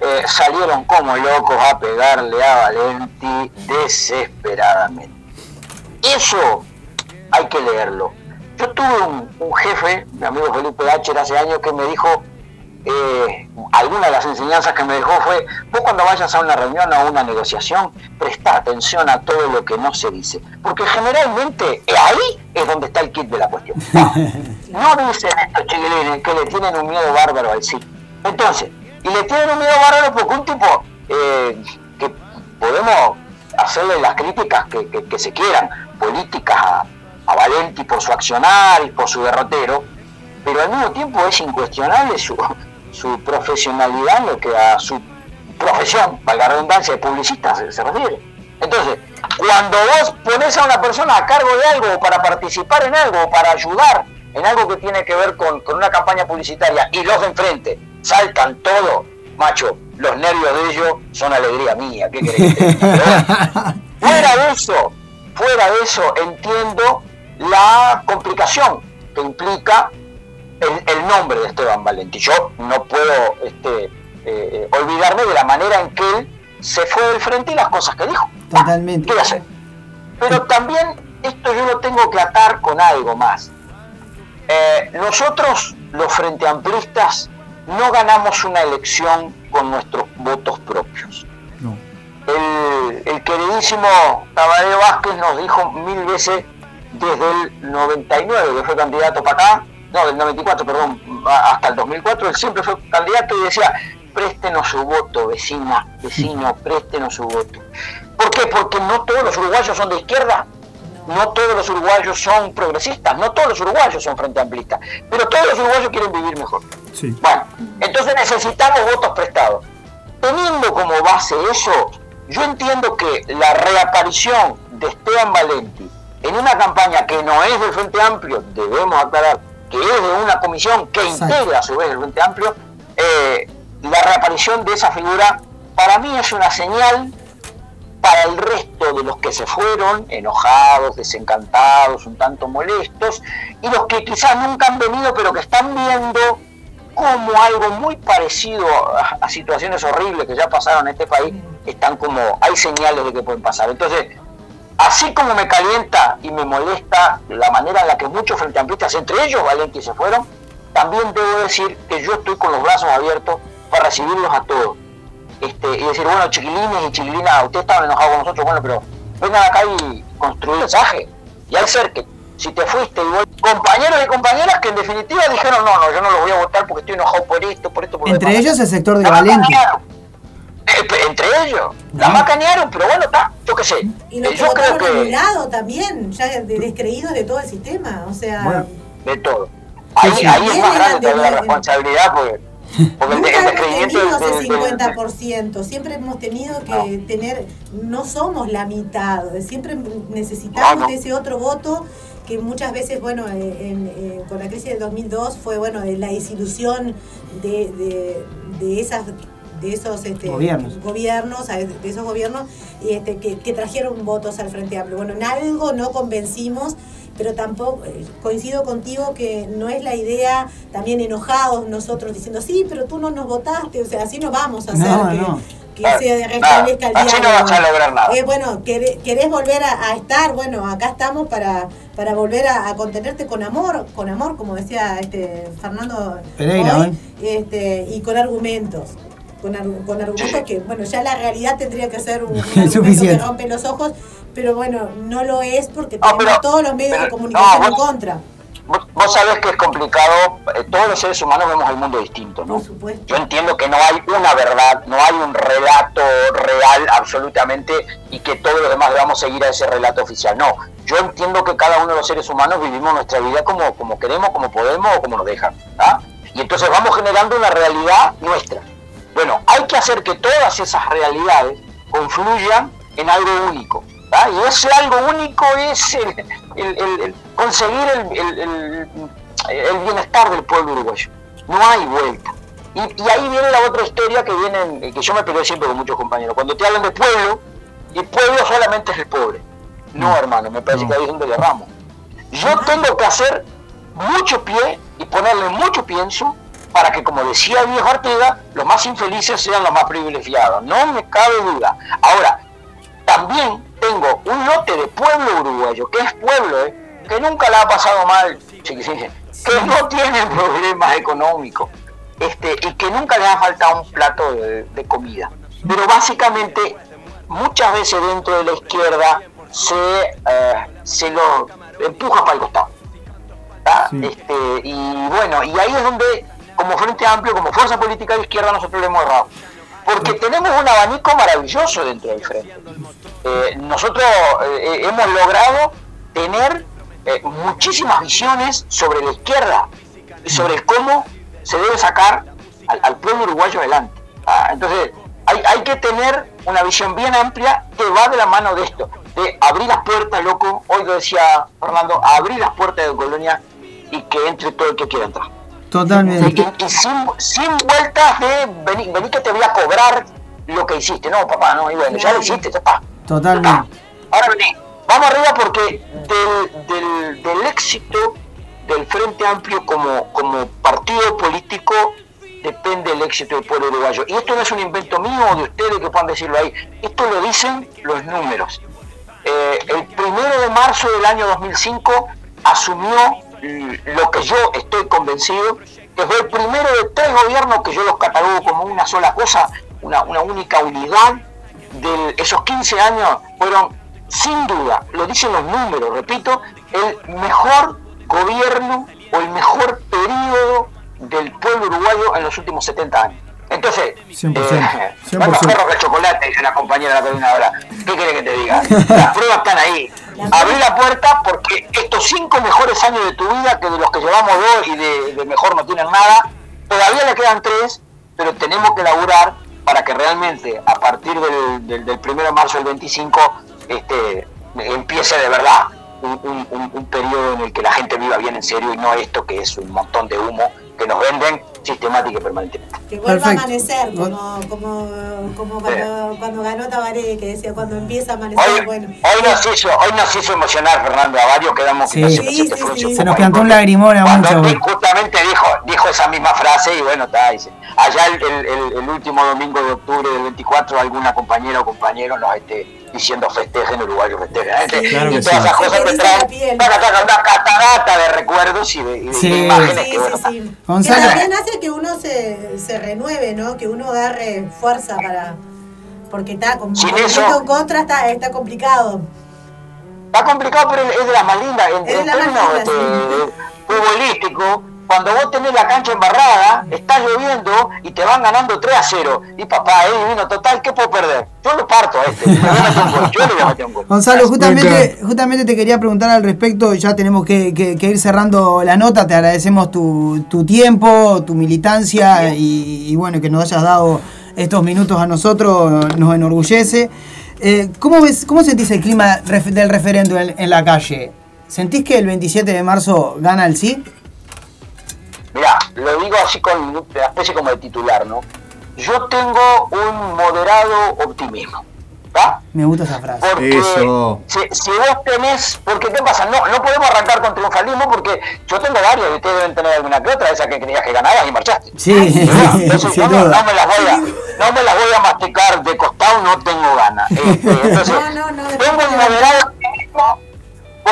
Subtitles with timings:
[0.00, 5.10] eh, salieron como locos a pegarle a Valenti desesperadamente.
[6.02, 6.64] Eso
[7.30, 8.12] hay que leerlo.
[8.58, 12.22] Yo tuve un, un jefe, mi amigo Felipe Hacher, hace años que me dijo,
[12.84, 16.90] eh, alguna de las enseñanzas que me dejó fue, vos cuando vayas a una reunión
[16.92, 21.82] o a una negociación, presta atención a todo lo que no se dice, porque generalmente
[21.86, 23.78] eh, ahí es donde está el kit de la cuestión.
[23.92, 24.12] No,
[24.96, 27.78] no dicen estos chiquilines que le tienen un miedo bárbaro al sí.
[28.24, 28.70] Entonces,
[29.04, 31.62] y le tienen un miedo bárbaro porque un tipo eh,
[31.98, 32.08] que
[32.58, 33.16] podemos
[33.56, 36.84] hacerle las críticas que, que- que se quieran, políticas a,
[37.28, 39.84] a Valenti por su accionar y por su derrotero,
[40.44, 42.34] pero al mismo tiempo es incuestionable su,
[42.90, 44.98] su profesionalidad en lo que a su
[45.58, 48.18] profesión, valga la redundancia, de publicista se, se refiere.
[48.62, 48.98] Entonces,
[49.36, 53.50] cuando vos pones a una persona a cargo de algo, para participar en algo, para
[53.50, 57.26] ayudar en algo que tiene que ver con, con una campaña publicitaria, y los de
[57.26, 59.04] enfrente saltan todo,
[59.36, 62.86] macho, los nervios de ellos son alegría mía, ¿qué querés que te diga?
[64.00, 64.92] Pero, Fuera de eso,
[65.34, 67.02] fuera de eso, entiendo
[67.38, 68.80] la complicación
[69.14, 69.90] que implica
[70.60, 72.18] el, el nombre de Esteban Valenti.
[72.18, 73.90] Yo no puedo este,
[74.24, 77.94] eh, olvidarme de la manera en que él se fue del frente y las cosas
[77.94, 78.28] que dijo.
[78.50, 79.12] Totalmente.
[80.18, 83.50] Pero también esto yo lo tengo que atar con algo más.
[84.48, 87.30] Eh, nosotros, los frente amplistas,
[87.66, 91.26] no ganamos una elección con nuestros votos propios.
[91.60, 91.76] No.
[92.26, 96.44] El, el queridísimo Tabaré Vázquez nos dijo mil veces
[96.98, 102.28] desde el 99 que fue candidato para acá, no, del 94, perdón, hasta el 2004,
[102.28, 103.72] él siempre fue candidato y decía,
[104.12, 107.60] préstenos su voto, vecina, vecino, préstenos su voto.
[108.16, 108.46] ¿Por qué?
[108.46, 110.46] Porque no todos los uruguayos son de izquierda,
[111.06, 114.80] no todos los uruguayos son progresistas, no todos los uruguayos son frente amplistas,
[115.10, 116.62] pero todos los uruguayos quieren vivir mejor.
[116.92, 117.16] Sí.
[117.22, 117.44] Bueno,
[117.80, 119.64] entonces necesitamos votos prestados.
[120.20, 121.90] Teniendo como base eso,
[122.28, 125.88] yo entiendo que la reaparición de Esteban Valenti
[126.22, 129.40] en una campaña que no es del Frente Amplio, debemos aclarar
[129.70, 131.24] que es de una comisión que Exacto.
[131.24, 132.54] integra a su vez el Frente Amplio,
[132.96, 133.48] eh,
[133.82, 135.40] la reaparición de esa figura
[135.74, 137.12] para mí es una señal
[138.00, 143.22] para el resto de los que se fueron enojados, desencantados, un tanto molestos,
[143.60, 146.38] y los que quizás nunca han venido, pero que están viendo
[146.94, 148.66] como algo muy parecido
[148.96, 151.34] a, a situaciones horribles que ya pasaron en este país,
[151.66, 153.70] están como, hay señales de que pueden pasar.
[153.70, 154.06] Entonces,
[154.78, 158.94] así como me calienta y me molesta la manera en la que muchos frente amplistas,
[158.94, 160.26] entre ellos Valenti, se fueron,
[160.72, 163.36] también debo decir que yo estoy con los brazos abiertos
[163.70, 164.76] para recibirlos a todos
[165.40, 168.82] este, y decir, bueno, chiquilines y chiquilinas, ustedes estaban enojados con nosotros, bueno, pero
[169.20, 171.08] vengan acá y construir un mensaje
[171.50, 172.06] y al ser que
[172.36, 176.10] si te fuiste vos- compañeros y compañeras que en definitiva dijeron, no, no, yo no
[176.10, 178.44] los voy a votar porque estoy enojado por esto, por esto, por lo Entre demás".
[178.44, 179.52] ellos el sector de Valenti.
[180.68, 183.76] Eh, entre ellos, la macanearon, pero bueno, está, yo qué sé.
[184.10, 188.04] Y los Eh, yo creo que anulado también, ya de- descreídos de todo el sistema.
[188.08, 188.66] O sea, Bueno.
[189.04, 189.48] de todo.
[189.94, 190.26] Ahí, sí.
[190.26, 192.48] ahí es más grande la responsabilidad porque
[192.98, 198.04] Porque el Nunca hemos tenido ese del- del- 50%, siempre hemos tenido que tener, no
[198.04, 199.74] somos la mitad, siempre
[200.10, 200.86] necesitamos No, no.
[200.86, 201.86] de ese otro voto
[202.26, 206.94] que muchas veces, bueno, eh, en- con la crisis del 2002 fue, bueno, la desilusión
[207.42, 208.26] de, de,
[208.60, 209.04] de esas
[209.60, 210.80] de esos este, Gobiernos.
[210.80, 212.42] gobiernos, a- de esos gobiernos
[212.82, 214.96] y este, que, que trajeron votos al Frente Amplio.
[214.96, 216.76] Bueno, en algo no convencimos,
[217.16, 222.64] pero tampoco eh, coincido contigo que no es la idea también enojados nosotros diciendo, sí,
[222.68, 225.40] pero tú no nos votaste, o sea, así no vamos a hacer No, que, no.
[225.74, 228.16] que Claro, se nada, restablezca el así no vas a lograr nada.
[228.16, 232.68] Eh, bueno, querés, querés volver a, a estar, bueno, acá estamos para, para volver a,
[232.68, 237.38] a contenerte con amor, con amor, como decía este Fernando Pereira, hoy, ¿eh?
[237.38, 238.90] este, y con argumentos.
[239.42, 239.54] Con,
[239.86, 243.24] con argumentos que, bueno, ya la realidad tendría que ser un, un argumento que Suficiente.
[243.24, 243.92] rompe los ojos,
[244.34, 247.66] pero bueno, no lo es porque No, tenemos pero- todos los medios de comunicación no,
[247.66, 248.18] en vos- contra.
[248.66, 252.44] Vos, vos sabés que es complicado, eh, todos los seres humanos vemos el mundo distinto,
[252.44, 252.54] ¿no?
[252.56, 253.02] Por supuesto.
[253.06, 256.02] Yo entiendo que no hay una verdad, no hay un relato
[256.34, 257.72] real absolutamente
[258.10, 260.36] y que todos los demás debamos seguir a ese relato oficial.
[260.36, 263.98] No, yo entiendo que cada uno de los seres humanos vivimos nuestra vida como, como
[263.98, 265.54] queremos, como podemos o como nos dejan.
[265.78, 266.00] ¿ah?
[266.34, 268.60] Y entonces vamos generando una realidad nuestra.
[269.18, 271.58] Bueno, hay que hacer que todas esas realidades
[271.90, 273.82] confluyan en algo único.
[273.88, 279.10] Y ese algo único es el, el- el- el conseguir el, el- el-
[279.50, 281.10] el bienestar del pueblo uruguayo.
[281.48, 282.32] No hay vuelta.
[282.74, 285.78] Y, y ahí viene la otra historia que viene, que yo me peleo siempre con
[285.78, 286.36] muchos compañeros.
[286.36, 287.40] Cuando te hablan de pueblo,
[287.94, 289.42] y pueblo solamente es el pobre.
[289.94, 291.66] No, hermano, me parece que ahí es donde le erramos.
[292.30, 293.44] Yo tengo que hacer
[293.94, 296.36] mucho pie y ponerle mucho pienso
[296.72, 300.62] para que, como decía el viejo Artiga, los más infelices sean los más privilegiados.
[300.62, 301.76] No me cabe duda.
[302.02, 302.40] Ahora,
[303.04, 306.74] también tengo un lote de pueblo uruguayo, que es pueblo, ¿eh?
[307.08, 311.70] que nunca la ha pasado mal, que no tienen problemas económicos
[312.20, 315.30] este, y que nunca les ha faltado un plato de, de comida.
[315.66, 316.76] Pero básicamente,
[317.28, 321.46] muchas veces dentro de la izquierda se, eh, se lo
[321.80, 322.68] empuja para el costado.
[323.92, 326.24] Este, y bueno, y ahí es donde,
[326.58, 329.28] como Frente Amplio, como fuerza política de izquierda, nosotros le hemos errado.
[329.84, 332.56] Porque tenemos un abanico maravilloso dentro del Frente.
[333.24, 334.04] Eh, nosotros
[334.42, 335.72] eh, hemos logrado
[336.12, 336.66] tener
[337.06, 339.68] eh, muchísimas visiones sobre la izquierda
[340.24, 341.06] y sobre cómo
[341.44, 342.24] se debe sacar
[342.66, 344.02] al, al pueblo uruguayo adelante.
[344.26, 344.90] Ah, entonces,
[345.26, 348.90] hay, hay que tener una visión bien amplia que va de la mano de esto,
[349.14, 353.40] de abrir las puertas, loco, hoy lo decía Fernando, abrir las puertas de Colonia
[353.92, 355.37] y que entre todo el que quiera entrar.
[355.70, 356.40] Totalmente.
[356.58, 360.06] y- y sin, sin vueltas de vení, vení que te voy a cobrar
[360.46, 361.10] lo que hiciste.
[361.10, 362.80] No, papá, no, y bueno, ya lo hiciste, está.
[363.06, 363.78] Totalmente.
[364.10, 364.56] Ahora vení,
[364.86, 368.14] vamos arriba porque del, del, del éxito
[368.66, 371.74] del Frente Amplio como, como partido político
[372.42, 374.04] depende el éxito del pueblo uruguayo.
[374.06, 376.52] Y esto no es un invento mío o de ustedes que puedan decirlo ahí.
[376.82, 378.60] Esto lo dicen los números.
[379.24, 382.08] Eh, el primero de marzo del año 2005
[382.44, 382.96] asumió
[383.42, 387.96] lo que yo estoy convencido, que fue el primero de tres gobiernos que yo los
[387.96, 389.48] catalogo como una sola cosa,
[389.82, 391.14] una, única unidad.
[391.72, 393.76] De esos 15 años fueron,
[394.08, 396.40] sin duda, lo dicen los números, repito,
[396.72, 400.68] el mejor gobierno o el mejor periodo
[400.98, 403.27] del pueblo uruguayo en los últimos 70 años.
[403.50, 405.30] Entonces, 100%, eh, 100%.
[405.30, 407.52] más perro que el chocolate, dice la compañera de la Carolina ahora.
[407.86, 408.62] ¿Qué quiere que te diga?
[408.88, 409.92] Las pruebas están ahí.
[410.32, 414.00] Abrí la puerta porque estos cinco mejores años de tu vida, que de los que
[414.00, 416.28] llevamos dos y de, de mejor no tienen nada,
[416.68, 417.80] todavía le quedan tres,
[418.16, 419.34] pero tenemos que laburar
[419.64, 423.20] para que realmente a partir del, del, del 1 de marzo del 25
[423.68, 424.26] este,
[424.56, 425.68] empiece de verdad
[426.02, 428.76] un, un- un- un periodo en el que la gente viva bien en serio y
[428.76, 430.42] no esto que es un montón de humo
[430.78, 432.76] que nos venden sistemática y permanentemente.
[432.88, 433.40] Que vuelva Perfecto.
[433.40, 434.88] a amanecer, como, como,
[435.36, 438.86] como cuando, cuando ganó Tabaré, que decía, cuando empieza a amanecer, Hoy, bueno.
[438.88, 442.00] hoy, nos hizo, hoy nos hizo emocionar Fernando a varios, quedamos que Sí.
[442.02, 443.04] no se- Sí, se sí, sí.
[443.04, 444.14] nos ahí, cantó un lagrimón a
[444.48, 448.72] él justamente dijo, dijo esa misma frase y bueno, está, dice, allá el, el- el-
[448.78, 453.82] el último domingo de octubre del 24 alguna compañera o compañero nos esté diciendo festejen,
[453.82, 455.36] uruguayos festejen, este, Claro y todas sí.
[455.46, 459.30] esas cosas te la traen, una catarata de recuerdos y de, y de- Sí.
[459.30, 460.22] de imágenes Sí, que bueno, sí,
[460.82, 460.88] sí.
[460.92, 463.56] Que también hace que uno se, se renueve, ¿no?
[463.56, 465.34] Que uno agarre fuerza para...
[466.10, 469.00] Porque está con eso- en contra está, está complicado.
[470.06, 471.68] Está complicado, pero es de las más lindas.
[471.68, 473.32] En, más términos este,
[473.66, 477.52] futbolísticos, cuando vos tenés la cancha embarrada, está lloviendo
[477.84, 479.22] y te van ganando 3 a 0.
[479.36, 481.26] Y papá, es divino, total, ¿qué puedo perder?
[481.44, 482.28] Yo lo parto a este.
[482.30, 483.86] me voy a meter un gol, Yo le voy a meter un gol.
[483.88, 488.64] Gonzalo, justamente, justamente te quería preguntar al respecto, ya tenemos que, que- que ir cerrando
[488.64, 493.62] la nota, te agradecemos tu, tu tiempo, tu militancia y, y bueno, que nos hayas
[493.62, 494.00] dado
[494.36, 496.88] estos minutos a nosotros, nos enorgullece.
[497.40, 501.12] Eh, ¿cómo, ves, ¿Cómo sentís el clima del referéndum en, en la calle?
[501.46, 503.82] ¿Sentís que el 27 de marzo gana el sí?
[505.38, 508.22] Mirá, lo digo así con una especie como de titular, ¿no?
[508.76, 511.64] Yo tengo un moderado optimismo,
[512.08, 512.40] ¿está?
[512.52, 513.20] Me gusta esa frase.
[513.20, 514.20] Porque Eso.
[514.26, 516.24] Si, si vos tenés, porque ¿qué pasa?
[516.24, 520.02] No, no podemos arrancar con triunfalismo porque yo tengo varios y ustedes deben tener alguna
[520.02, 521.72] que otra, esa que creías que ganabas y marchaste.
[521.76, 521.92] Sí.
[521.96, 523.40] Entonces, no, duda.
[523.40, 526.74] no me las voy a, no me las voy a masticar de costado, no tengo
[526.74, 527.10] ganas.
[527.12, 528.27] Este, entonces, No,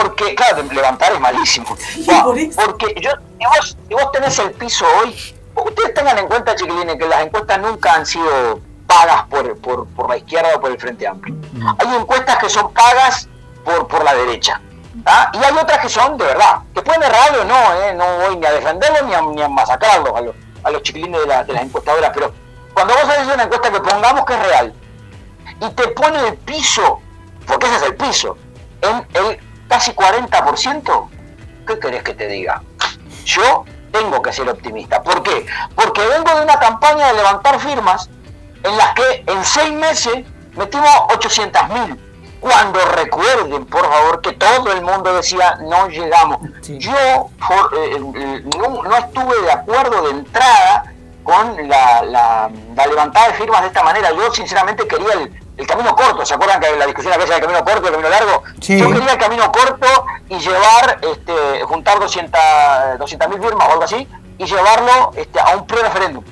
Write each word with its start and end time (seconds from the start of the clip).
porque, 0.03 0.34
claro, 0.34 0.62
levantar 0.64 1.12
es 1.12 1.20
malísimo. 1.20 1.66
Por 2.24 2.36
porque 2.66 2.94
yo, 3.01 3.11
si 3.38 3.47
vos, 3.47 3.76
si 3.88 3.94
vos 3.94 4.12
tenés 4.12 4.38
el 4.38 4.53
piso 4.53 4.84
hoy, 5.01 5.34
ustedes 5.55 5.94
tengan 5.94 6.18
en 6.18 6.26
cuenta, 6.26 6.55
chiquilines, 6.55 6.97
que 6.97 7.07
las 7.07 7.22
encuestas 7.24 7.59
nunca 7.61 7.94
han 7.94 8.07
sido 8.07 8.61
pagas 8.86 9.22
por, 9.24 9.57
por, 9.59 9.86
por 9.88 10.09
la 10.09 10.16
izquierda 10.18 10.51
o 10.57 10.61
por 10.61 10.70
el 10.70 10.78
Frente 10.78 11.07
Amplio. 11.07 11.34
Hay 11.78 11.94
encuestas 11.97 12.36
que 12.38 12.49
son 12.49 12.72
pagas 12.72 13.28
por, 13.64 13.88
por 13.88 14.05
la 14.05 14.14
derecha. 14.14 14.61
¿ah? 15.07 15.30
Y 15.34 15.38
hay 15.38 15.53
otras 15.61 15.78
que 15.78 15.88
son 15.88 16.16
de 16.16 16.24
verdad, 16.24 16.59
que 16.74 16.82
pueden 16.82 17.03
errar 17.03 17.36
o 17.40 17.44
no, 17.44 17.74
¿eh? 17.82 17.94
no 17.94 18.05
voy 18.18 18.36
ni 18.36 18.47
a 18.47 18.53
defenderlos 18.53 19.03
ni 19.05 19.14
a, 19.14 19.20
ni 19.22 19.42
a 19.42 19.49
masacrarlos 19.49 20.14
a 20.16 20.20
los, 20.20 20.34
a 20.62 20.70
los 20.70 20.82
chiquilines 20.82 21.20
de, 21.20 21.26
la- 21.26 21.42
de 21.44 21.53
las 21.53 21.62
encuestadoras, 21.62 22.11
pero 22.14 22.32
cuando 22.74 22.94
vos 22.94 23.05
haces 23.05 23.26
una 23.34 23.42
encuesta 23.44 23.70
que 23.72 23.80
pongamos 23.80 24.24
que 24.24 24.34
es 24.34 24.42
real 24.47 24.74
y 25.61 25.70
te 25.70 25.88
pone 25.88 26.28
el 26.28 26.36
piso, 26.36 27.01
porque 27.47 27.66
ese 27.66 27.76
es 27.76 27.82
el 27.82 27.94
piso, 27.97 28.36
en 28.82 29.07
el 29.14 29.40
casi 29.68 29.92
40%, 29.92 31.08
¿qué 31.66 31.78
querés 31.78 32.02
que 32.02 32.14
te 32.14 32.26
diga? 32.28 32.62
Yo 33.24 33.64
tengo 33.92 34.20
que 34.22 34.32
ser 34.32 34.48
optimista. 34.48 35.02
¿Por 35.02 35.22
qué? 35.22 35.46
Porque 35.74 36.06
vengo 36.06 36.34
de 36.34 36.42
una 36.44 36.58
campaña 36.58 37.08
de 37.08 37.14
levantar 37.14 37.58
firmas 37.60 38.08
en 38.62 38.76
las 38.76 38.94
que 38.94 39.24
en 39.26 39.44
seis 39.44 39.72
meses 39.72 40.24
metimos 40.56 40.90
800 41.14 41.68
mil. 41.70 42.00
Cuando 42.40 42.78
recuerden, 42.84 43.64
por 43.66 43.88
favor, 43.90 44.20
que 44.20 44.32
todo 44.32 44.70
el 44.72 44.82
mundo 44.82 45.14
decía 45.14 45.56
no 45.62 45.88
llegamos. 45.88 46.38
Sí. 46.60 46.78
Yo 46.78 47.30
por- 47.48 47.74
eh, 47.74 47.96
eh, 47.96 48.44
no, 48.58 48.82
no 48.82 48.96
estuve 48.96 49.40
de 49.42 49.52
acuerdo 49.52 50.02
de 50.02 50.10
entrada 50.10 50.92
con 51.24 51.56
la, 51.68 52.02
la- 52.02 52.50
la 52.76 52.86
levantada 52.86 53.28
de 53.28 53.34
firmas 53.34 53.62
de 53.62 53.68
esta 53.68 53.82
manera. 53.82 54.12
Yo 54.12 54.32
sinceramente 54.32 54.86
quería 54.86 55.14
el, 55.14 55.32
el 55.57 55.66
camino 55.66 55.94
corto. 55.96 56.24
¿Se 56.26 56.34
acuerdan 56.34 56.61
que 56.61 56.76
la 56.76 56.86
discusión 56.86 57.12
aquella 57.14 57.34
del 57.34 57.40
camino 57.42 57.64
corto 57.64 57.82
y 57.84 57.86
el 57.86 57.92
camino 57.92 58.09
largo? 58.11 58.42
Sí. 58.61 58.78
Yo 58.78 58.90
quería 58.92 59.12
el 59.12 59.18
camino 59.18 59.50
corto 59.52 59.86
y 60.28 60.38
llevar, 60.38 60.98
este, 61.02 61.62
juntar 61.64 61.98
200 62.00 63.28
mil 63.28 63.40
firmas 63.42 63.68
o 63.68 63.72
algo 63.72 63.84
así 63.84 64.07
y 64.38 64.44
llevarlo 64.44 65.12
este, 65.16 65.40
a 65.40 65.57
un 65.57 65.66
pre-referéndum. 65.66 66.24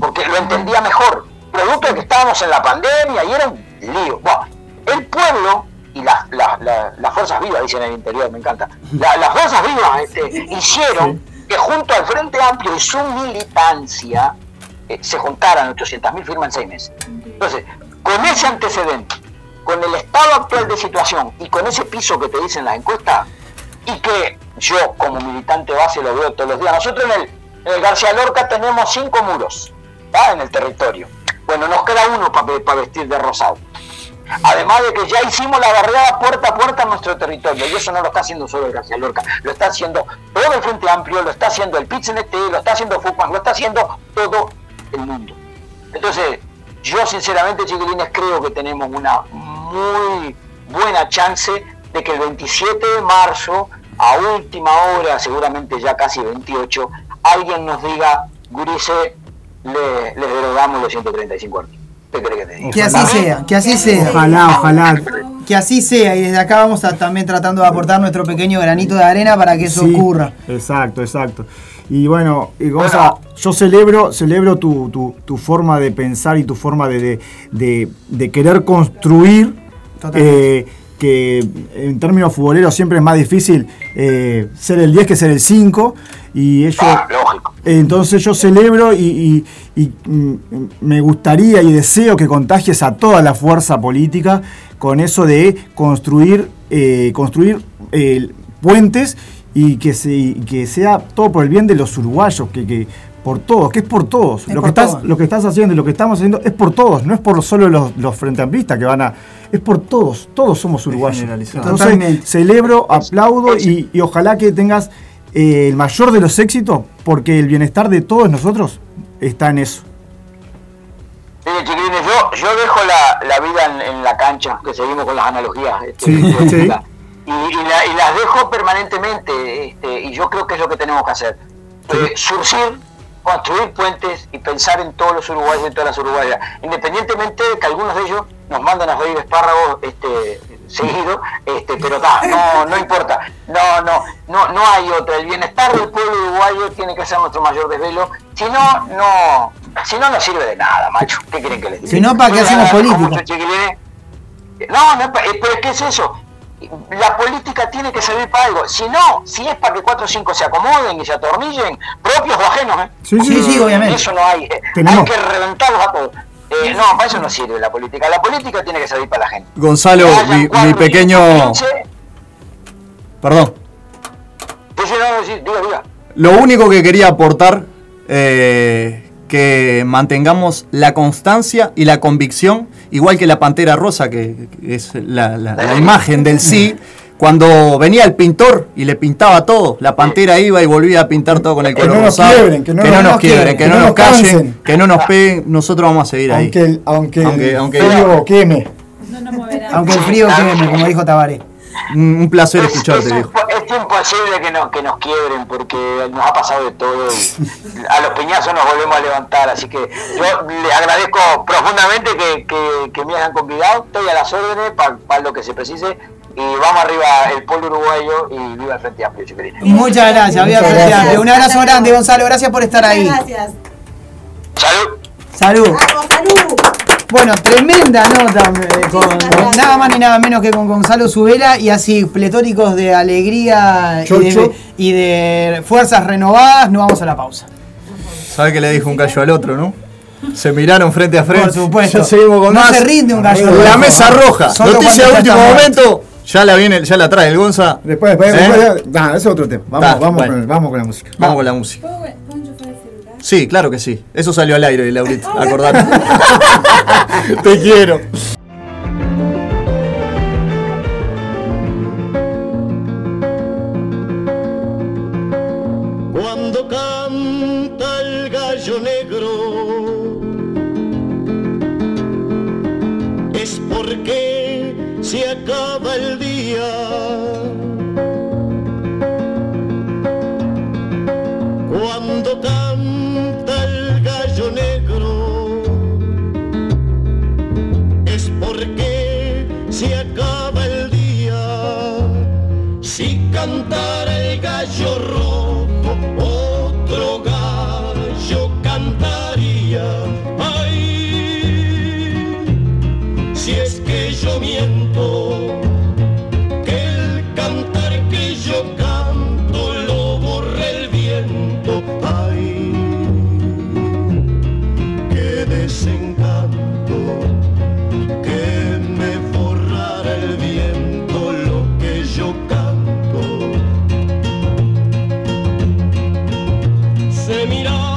Porque 0.00 0.26
lo 0.26 0.36
entendía 0.36 0.80
mejor. 0.80 1.26
Producto 1.52 1.88
de 1.88 1.94
que 1.94 2.00
estábamos 2.00 2.40
en 2.42 2.50
la 2.50 2.62
pandemia 2.62 3.24
y 3.24 3.32
era 3.32 3.48
un 3.48 3.64
lío. 3.80 4.18
Bueno, 4.20 4.46
el 4.86 5.06
pueblo 5.06 5.66
y 5.94 6.02
las, 6.02 6.28
las- 6.30 6.60
las 6.98 7.14
fuerzas 7.14 7.40
vivas, 7.40 7.62
dicen 7.62 7.82
en 7.82 7.88
el 7.88 7.94
interior, 7.94 8.30
me 8.30 8.38
encanta. 8.38 8.68
La- 8.92 9.16
las 9.16 9.30
fuerzas 9.30 9.62
vivas 9.66 10.00
este, 10.02 10.28
hicieron 10.50 11.22
que 11.48 11.56
junto 11.56 11.94
al 11.94 12.04
Frente 12.04 12.42
Amplio 12.42 12.74
y 12.74 12.80
su 12.80 12.98
militancia 13.00 14.34
eh, 14.88 14.98
se 15.00 15.18
juntaran 15.18 15.74
800.000 15.76 16.24
firmas 16.24 16.46
en 16.46 16.52
seis 16.52 16.68
meses. 16.68 16.92
Entonces, 17.08 17.64
con 18.06 18.24
ese 18.24 18.46
antecedente, 18.46 19.16
con 19.64 19.82
el 19.82 19.92
estado 19.96 20.34
actual 20.34 20.68
de 20.68 20.76
situación 20.76 21.34
y 21.40 21.48
con 21.50 21.66
ese 21.66 21.84
piso 21.84 22.20
que 22.20 22.28
te 22.28 22.40
dicen 22.40 22.64
las 22.64 22.76
encuestas, 22.76 23.26
y 23.84 23.98
que 23.98 24.38
yo 24.58 24.94
como 24.96 25.20
militante 25.20 25.72
base 25.72 26.00
lo 26.02 26.14
veo 26.14 26.32
todos 26.32 26.50
los 26.50 26.60
días. 26.60 26.74
Nosotros 26.74 27.04
en 27.04 27.22
el, 27.22 27.30
en 27.64 27.72
el 27.74 27.80
García 27.80 28.12
Lorca 28.12 28.48
tenemos 28.48 28.92
cinco 28.92 29.22
muros 29.24 29.72
¿tá? 30.12 30.32
en 30.32 30.40
el 30.40 30.50
territorio. 30.50 31.08
Bueno, 31.46 31.66
nos 31.66 31.82
queda 31.82 32.06
uno 32.14 32.30
para 32.30 32.80
vestir 32.80 33.08
de 33.08 33.18
rosado. 33.18 33.58
Además 34.42 34.82
de 34.82 34.92
que 34.92 35.08
ya 35.08 35.22
hicimos 35.22 35.58
la 35.58 35.72
barrera 35.72 36.18
puerta 36.20 36.48
a 36.48 36.54
puerta 36.54 36.82
en 36.84 36.88
nuestro 36.88 37.16
territorio, 37.16 37.66
y 37.66 37.74
eso 37.74 37.90
no 37.90 38.00
lo 38.02 38.06
está 38.06 38.20
haciendo 38.20 38.46
solo 38.46 38.66
el 38.66 38.72
García 38.72 38.96
Lorca, 38.98 39.22
lo 39.42 39.50
está 39.50 39.66
haciendo 39.66 40.04
todo 40.32 40.52
el 40.52 40.62
Frente 40.62 40.88
Amplio, 40.88 41.22
lo 41.22 41.30
está 41.30 41.48
haciendo 41.48 41.78
el 41.78 41.86
PITCNT, 41.86 42.34
lo 42.50 42.58
está 42.58 42.72
haciendo 42.72 43.00
FUCMAN, 43.00 43.30
lo 43.30 43.38
está 43.38 43.50
haciendo 43.50 43.98
todo 44.14 44.50
el 44.92 45.00
mundo. 45.00 45.34
Entonces, 45.92 46.40
yo 46.82 47.04
sinceramente, 47.06 47.64
chiquilines, 47.64 48.08
creo 48.12 48.40
que 48.42 48.50
tenemos 48.50 48.88
una 48.88 49.22
muy 49.32 50.34
buena 50.70 51.08
chance 51.08 51.50
de 51.92 52.04
que 52.04 52.12
el 52.12 52.18
27 52.20 52.78
de 52.96 53.02
marzo, 53.02 53.68
a 53.98 54.16
última 54.36 54.70
hora, 54.70 55.18
seguramente 55.18 55.80
ya 55.80 55.94
casi 55.96 56.20
28, 56.20 56.88
alguien 57.22 57.64
nos 57.66 57.82
diga, 57.82 58.26
Gurice, 58.50 59.16
le, 59.64 60.14
les 60.14 60.28
derogamos 60.28 60.82
los 60.82 60.92
135 60.92 61.58
artículos. 61.58 61.86
¿Qué 62.12 62.22
crees 62.22 62.40
que 62.40 62.46
te 62.46 62.54
diga? 62.56 62.70
Que 62.70 62.82
así 62.82 63.06
sea, 63.06 63.44
que 63.46 63.56
así 63.56 63.76
sea. 63.76 64.10
Ojalá, 64.10 64.58
ojalá. 64.58 65.02
Que 65.46 65.56
así 65.56 65.82
sea, 65.82 66.16
y 66.16 66.22
desde 66.22 66.38
acá 66.38 66.58
vamos 66.58 66.84
a 66.84 66.96
también 66.96 67.26
tratando 67.26 67.62
de 67.62 67.68
aportar 67.68 68.00
nuestro 68.00 68.24
pequeño 68.24 68.60
granito 68.60 68.94
de 68.94 69.04
arena 69.04 69.36
para 69.36 69.56
que 69.56 69.66
eso 69.66 69.82
Sí, 69.82 69.94
ocurra. 69.94 70.32
Exacto, 70.48 71.02
exacto. 71.02 71.46
Y 71.90 72.06
bueno, 72.08 72.50
Gonza, 72.58 73.14
yo 73.36 73.52
celebro, 73.52 74.12
celebro 74.12 74.56
tu, 74.56 74.88
tu- 74.90 75.14
tu 75.24 75.36
forma 75.36 75.78
de 75.78 75.92
pensar 75.92 76.36
y 76.38 76.44
tu 76.44 76.54
forma 76.54 76.88
de, 76.88 76.98
de- 77.00 77.18
de- 77.52 77.88
de 78.08 78.30
querer 78.30 78.64
construir. 78.64 79.54
Eh, 80.14 80.66
que 80.98 81.46
en 81.74 82.00
términos 82.00 82.32
futboleros 82.34 82.74
siempre 82.74 82.96
es 82.96 83.04
más 83.04 83.18
difícil 83.18 83.66
eh, 83.94 84.48
ser 84.58 84.78
el 84.78 84.92
10 84.92 85.06
que 85.06 85.14
ser 85.14 85.30
el 85.30 85.40
5. 85.40 85.94
Y 86.32 86.64
ello, 86.64 86.78
Ah, 86.80 87.06
entonces 87.66 88.22
yo 88.24 88.32
celebro 88.34 88.94
y, 88.94 89.44
y- 89.76 89.82
y, 89.82 89.92
mm, 90.08 90.34
me 90.80 91.00
gustaría 91.02 91.62
y 91.62 91.70
deseo 91.72 92.16
que 92.16 92.26
contagies 92.26 92.82
a 92.82 92.96
toda 92.96 93.20
la 93.20 93.34
fuerza 93.34 93.78
política 93.78 94.40
con 94.78 95.00
eso 95.00 95.26
de 95.26 95.56
construir, 95.74 96.48
eh, 96.70 97.10
construir 97.14 97.60
eh, 97.92 98.28
puentes 98.62 99.18
y 99.58 99.78
que, 99.78 99.94
se, 99.94 100.12
y 100.12 100.34
que 100.34 100.66
sea 100.66 100.98
todo 100.98 101.32
por 101.32 101.42
el 101.42 101.48
bien 101.48 101.66
de 101.66 101.74
los 101.74 101.96
uruguayos, 101.96 102.46
que, 102.50 102.66
que 102.66 102.86
por 103.24 103.38
todos, 103.38 103.72
que 103.72 103.78
es 103.78 103.86
por 103.86 104.04
todos. 104.06 104.42
Es 104.42 104.48
lo, 104.48 104.60
por 104.60 104.64
que 104.64 104.68
estás, 104.68 104.90
todos. 104.90 105.04
lo 105.04 105.16
que 105.16 105.24
estás 105.24 105.46
haciendo 105.46 105.72
y 105.72 105.76
lo 105.78 105.82
que 105.82 105.92
estamos 105.92 106.18
haciendo 106.18 106.42
es 106.44 106.52
por 106.52 106.74
todos, 106.74 107.06
no 107.06 107.14
es 107.14 107.20
por 107.20 107.42
solo 107.42 107.70
los, 107.70 107.96
los 107.96 108.14
frente 108.14 108.42
amplistas 108.42 108.78
que 108.78 108.84
van 108.84 109.00
a... 109.00 109.14
Es 109.50 109.60
por 109.60 109.78
todos, 109.78 110.28
todos 110.34 110.58
somos 110.58 110.86
uruguayos. 110.86 111.22
Entonces, 111.22 111.52
Totalmente. 111.62 112.26
celebro, 112.26 112.86
aplaudo 112.90 113.56
y, 113.56 113.88
y 113.94 114.00
ojalá 114.02 114.36
que 114.36 114.52
tengas 114.52 114.90
eh, 115.32 115.68
el 115.68 115.76
mayor 115.76 116.12
de 116.12 116.20
los 116.20 116.38
éxitos, 116.38 116.80
porque 117.02 117.38
el 117.38 117.46
bienestar 117.46 117.88
de 117.88 118.02
todos 118.02 118.28
nosotros 118.28 118.78
está 119.22 119.48
en 119.48 119.58
eso. 119.58 119.84
Mire, 121.46 121.60
chiquilines, 121.64 122.02
yo, 122.04 122.36
yo 122.36 122.48
dejo 122.60 122.80
la, 122.84 123.26
la 123.26 123.40
vida 123.40 123.64
en, 123.86 123.94
en 123.96 124.04
la 124.04 124.18
cancha, 124.18 124.58
que 124.62 124.74
seguimos 124.74 125.06
con 125.06 125.16
las 125.16 125.26
analogías. 125.28 125.82
este, 125.82 126.04
Sí, 126.04 126.48
sí. 126.50 126.68
Y, 127.26 127.30
y 127.32 127.64
la- 127.64 127.84
y 127.86 127.92
las 127.94 128.14
dejo 128.14 128.48
permanentemente, 128.50 129.66
este, 129.68 130.00
y 130.00 130.12
yo 130.14 130.30
creo 130.30 130.46
que 130.46 130.54
es 130.54 130.60
lo 130.60 130.68
que 130.68 130.76
tenemos 130.76 131.02
que 131.04 131.10
hacer. 131.10 131.36
Eh, 131.88 132.12
surcir, 132.16 132.78
construir 133.22 133.72
puentes 133.72 134.28
y 134.32 134.38
pensar 134.38 134.80
en 134.80 134.92
todos 134.92 135.12
los 135.16 135.28
uruguayos 135.28 135.66
y 135.68 135.70
todas 135.70 135.86
las 135.86 135.98
uruguayas, 135.98 136.38
independientemente 136.62 137.42
de 137.48 137.58
que 137.58 137.66
algunos 137.66 137.94
de 137.96 138.02
ellos 138.02 138.22
nos 138.48 138.60
manden 138.62 138.88
a 138.90 138.96
freír 138.96 139.18
espárragos 139.18 139.78
este, 139.82 140.40
seguido, 140.68 141.20
este, 141.44 141.76
pero 141.78 142.00
ta, 142.00 142.22
no, 142.28 142.66
no 142.66 142.76
importa, 142.76 143.18
no, 143.48 143.80
no, 143.82 144.04
no, 144.28 144.48
no 144.52 144.60
hay 144.68 144.88
otra. 144.90 145.16
El 145.16 145.26
bienestar 145.26 145.72
del 145.76 145.88
pueblo 145.90 146.12
uruguayo 146.28 146.70
tiene 146.72 146.94
que 146.94 147.04
ser 147.04 147.18
nuestro 147.18 147.42
mayor 147.42 147.68
desvelo, 147.68 148.08
si 148.34 148.44
no, 148.44 148.86
no, 148.96 149.52
si 149.84 149.98
no, 149.98 150.08
no 150.10 150.20
sirve 150.20 150.44
de 150.46 150.54
nada, 150.56 150.90
macho. 150.90 151.18
¿Qué 151.32 151.40
quieren 151.40 151.60
que 151.60 151.70
les 151.70 151.80
diga? 151.82 151.90
Si 151.90 152.00
no, 152.00 152.16
¿para 152.16 152.32
qué 152.32 152.40
hacemos 152.40 152.68
política? 152.70 153.24
No, 154.70 154.96
no, 154.96 155.04
eh, 155.04 155.38
pero 155.40 155.52
es 155.54 155.60
que 155.60 155.68
es 155.70 155.80
eso. 155.82 156.20
La 156.90 157.16
política 157.16 157.70
tiene 157.70 157.92
que 157.92 158.00
servir 158.00 158.28
para 158.30 158.44
algo. 158.46 158.66
Si 158.68 158.84
no, 158.88 159.22
si 159.26 159.46
es 159.46 159.54
para 159.56 159.74
que 159.74 159.82
cuatro 159.82 160.06
o 160.06 160.08
cinco 160.08 160.32
se 160.34 160.44
acomoden 160.44 160.98
y 161.00 161.04
se 161.04 161.12
atornillen, 161.12 161.78
propios 162.02 162.36
o 162.36 162.40
ajenos, 162.40 162.80
¿eh? 162.80 162.90
Sí, 163.02 163.20
Sí, 163.20 163.42
sí, 163.42 163.58
obviamente. 163.58 163.94
Eso 163.96 164.12
no 164.12 164.24
hay. 164.24 164.44
eh, 164.44 164.60
Tenemos- 164.74 165.00
Hay 165.00 165.04
que 165.04 165.16
reventarlos 165.22 165.80
a 165.86 165.92
todos. 165.92 166.10
Eh, 166.64 166.74
no, 166.74 166.82
para 166.96 167.06
eso 167.08 167.18
no 167.18 167.28
sirve 167.28 167.58
la 167.60 167.70
política. 167.70 168.08
La 168.08 168.22
política 168.22 168.62
tiene 168.64 168.78
que 168.80 168.88
servir 168.88 169.08
para 169.08 169.24
la 169.24 169.28
gente. 169.30 169.48
Gonzalo, 169.56 170.06
mi, 170.28 170.46
cuatro, 170.48 170.68
mi 170.68 170.74
pequeño... 170.74 171.52
Perdón. 173.20 173.54
Pues, 174.74 174.90
no, 174.90 174.96
no, 175.20 175.26
sí, 175.26 175.32
diga, 175.44 175.60
diga. 175.60 175.82
Lo 176.14 176.30
único 176.38 176.68
que 176.70 176.82
quería 176.82 177.08
aportar, 177.08 177.64
eh, 178.08 179.10
que 179.28 179.82
mantengamos 179.86 180.66
la 180.70 180.94
constancia 180.94 181.72
y 181.74 181.84
la 181.84 181.98
convicción, 182.00 182.68
igual 182.90 183.18
que 183.18 183.26
la 183.26 183.38
Pantera 183.38 183.76
Rosa, 183.76 184.08
que, 184.10 184.48
es 184.66 184.92
la, 184.94 185.36
la- 185.36 185.54
la 185.56 185.74
imagen 185.76 186.22
del 186.24 186.40
sí. 186.40 186.74
Cuando 187.18 187.78
venía 187.78 188.04
el 188.04 188.12
pintor 188.14 188.68
y 188.76 188.84
le 188.84 188.94
pintaba 188.94 189.46
todo, 189.46 189.78
la 189.80 189.96
pantera 189.96 190.38
iba 190.38 190.62
y 190.62 190.66
volvía 190.66 191.00
a 191.00 191.08
pintar 191.08 191.40
todo 191.40 191.54
con 191.54 191.64
el 191.64 191.74
color 191.74 191.96
rosado. 192.02 192.50
que 192.62 192.74
no 192.74 192.82
nos- 192.82 192.90
nos 192.92 193.02
no 193.02 193.10
nos 193.10 193.20
quiebren, 193.20 193.56
que 193.56 193.66
no 193.68 193.80
nos 193.80 193.94
callen, 193.94 194.54
que 194.62 194.76
no 194.76 194.86
nos 194.86 195.04
peguen, 195.06 195.44
nosotros 195.46 195.88
vamos 195.88 196.06
a 196.06 196.10
seguir 196.10 196.30
ahí. 196.32 196.44
Aunque 196.44 196.60
el, 196.60 196.82
aunque 196.84 197.24
Aunque- 197.24 197.50
el 197.52 197.56
aunque- 197.56 197.78
frío 197.82 198.24
queme. 198.26 198.66
No. 199.10 199.20
Aunque 199.72 199.92
el 199.94 200.00
frío 200.00 200.28
queme, 200.28 200.70
como 200.70 200.86
dijo 200.86 201.04
Tabaré. 201.06 201.40
Un, 201.94 202.28
placer 202.30 202.62
Es, 202.64 202.72
escucharte, 202.72 203.06
es 203.08 203.12
viejo. 203.14 203.30
Impo- 203.68 203.74
es 204.00 204.12
imposible 204.12 204.40
que 204.40 204.50
nos, 204.50 204.70
que 204.70 204.82
nos 204.82 204.98
quiebren 204.98 205.46
porque 205.46 206.08
nos 206.10 206.24
ha 206.26 206.32
pasado 206.32 206.64
de 206.64 206.72
todo 206.72 207.08
y 207.12 207.84
a 207.88 208.00
los 208.00 208.10
peñazos 208.10 208.52
nos 208.54 208.64
volvemos 208.64 208.96
a 208.96 209.00
levantar. 209.00 209.48
Así 209.48 209.68
que 209.68 209.78
yo 210.16 210.22
le 210.48 210.72
agradezco 210.72 211.44
profundamente 211.46 212.16
que, 212.16 212.46
que- 212.46 212.90
que 212.92 213.04
me 213.04 213.16
hayan 213.16 213.32
convidado. 213.32 213.84
Estoy 213.86 214.08
a 214.08 214.14
las 214.14 214.32
órdenes 214.32 214.72
para 214.72 215.20
lo 215.20 215.32
que 215.32 215.42
se 215.42 215.54
precise 215.54 215.98
y 216.36 216.56
vamos 216.56 216.84
arriba 216.84 217.06
el 217.34 217.44
pueblo 217.44 217.68
uruguayo 217.68 218.28
y 218.30 218.56
viva 218.56 218.74
el 218.74 218.80
Frente 218.80 219.04
Amplio, 219.04 219.24
chiquilines. 219.26 219.62
Muchas 219.62 220.12
gracias, 220.12 220.44
Vía 220.44 220.58
Muchas 220.58 220.60
Frente 220.72 220.78
gracias. 220.78 221.00
Amplio. 221.00 221.20
Un 221.22 221.28
abrazo 221.30 221.60
grande, 221.60 221.92
Gonzalo. 221.92 222.24
Gracias 222.26 222.50
por 222.50 222.62
estar 222.62 222.84
ahí. 222.84 223.06
Gracias. 223.06 223.52
Salud. 224.56 224.98
Salud. 225.34 225.68
Vamos, 225.68 226.06
salud. 226.08 226.95
Bueno, 227.10 227.34
tremenda 227.34 228.02
nota 228.08 228.52
eh, 228.60 228.88
con, 228.90 229.06
nada 229.56 229.78
más 229.78 229.88
ni 229.90 229.98
nada 229.98 230.18
menos 230.18 230.42
que 230.42 230.50
con 230.50 230.66
Gonzalo 230.66 231.08
Subela 231.08 231.58
y 231.58 231.70
así 231.70 232.04
pletóricos 232.04 232.74
de 232.74 232.92
alegría 232.94 233.98
y 234.04 234.08
de, 234.24 234.32
Chocho. 234.34 234.52
y 234.76 234.92
de 234.92 235.62
fuerzas 235.64 236.04
renovadas. 236.04 236.70
Nos 236.70 236.82
vamos 236.82 237.02
a 237.02 237.06
la 237.06 237.16
pausa. 237.16 237.46
¿Sabe 238.34 238.52
qué 238.52 238.60
le 238.60 238.72
dijo 238.72 238.90
un 238.90 238.96
gallo 238.96 239.22
al 239.22 239.30
otro, 239.30 239.56
no? 239.56 239.72
Se 240.34 240.50
miraron 240.52 240.92
frente 240.92 241.18
a 241.18 241.24
frente. 241.24 241.44
Por 241.46 241.54
supuesto. 241.54 241.98
Ya 241.98 242.04
seguimos 242.04 242.40
con 242.44 242.54
no 242.54 242.60
más. 242.60 242.70
se 242.76 242.84
rinde 242.84 243.14
un 243.14 243.22
gallo. 243.22 243.46
La 243.52 243.66
rojo. 243.66 243.78
mesa 243.78 244.10
roja. 244.10 244.50
Solo 244.50 244.72
Noticia 244.72 245.06
de 245.06 245.12
último 245.12 245.36
momento. 245.36 246.04
Ya 246.26 246.44
la 246.44 246.56
viene, 246.56 246.84
ya 246.84 246.96
la 246.96 247.08
trae 247.08 247.28
el 247.28 247.36
Gonza. 247.38 247.78
Después, 247.84 248.18
después, 248.18 248.34
¿Eh? 248.34 248.48
después 248.48 248.86
nah, 248.88 249.08
ese 249.10 249.16
es 249.18 249.26
otro 249.26 249.48
tema. 249.48 249.62
Vamos, 249.68 249.88
Ta, 249.88 249.94
vamos, 249.94 250.14
bueno. 250.16 250.32
con, 250.32 250.40
el- 250.42 250.46
vamos 250.48 250.70
con 250.70 250.78
la 250.80 250.84
música. 250.84 251.10
Vamos 251.18 251.36
con 251.36 251.44
la 251.44 251.52
música. 251.52 251.88
Sí, 253.26 253.48
claro 253.48 253.72
que 253.72 253.80
sí. 253.80 254.04
Eso 254.14 254.32
salió 254.32 254.54
al 254.54 254.62
aire, 254.62 254.92
Laurita. 254.92 255.32
Acordate. 255.42 255.84
Te 257.42 257.60
quiero. 257.60 258.00
Se 327.46 327.95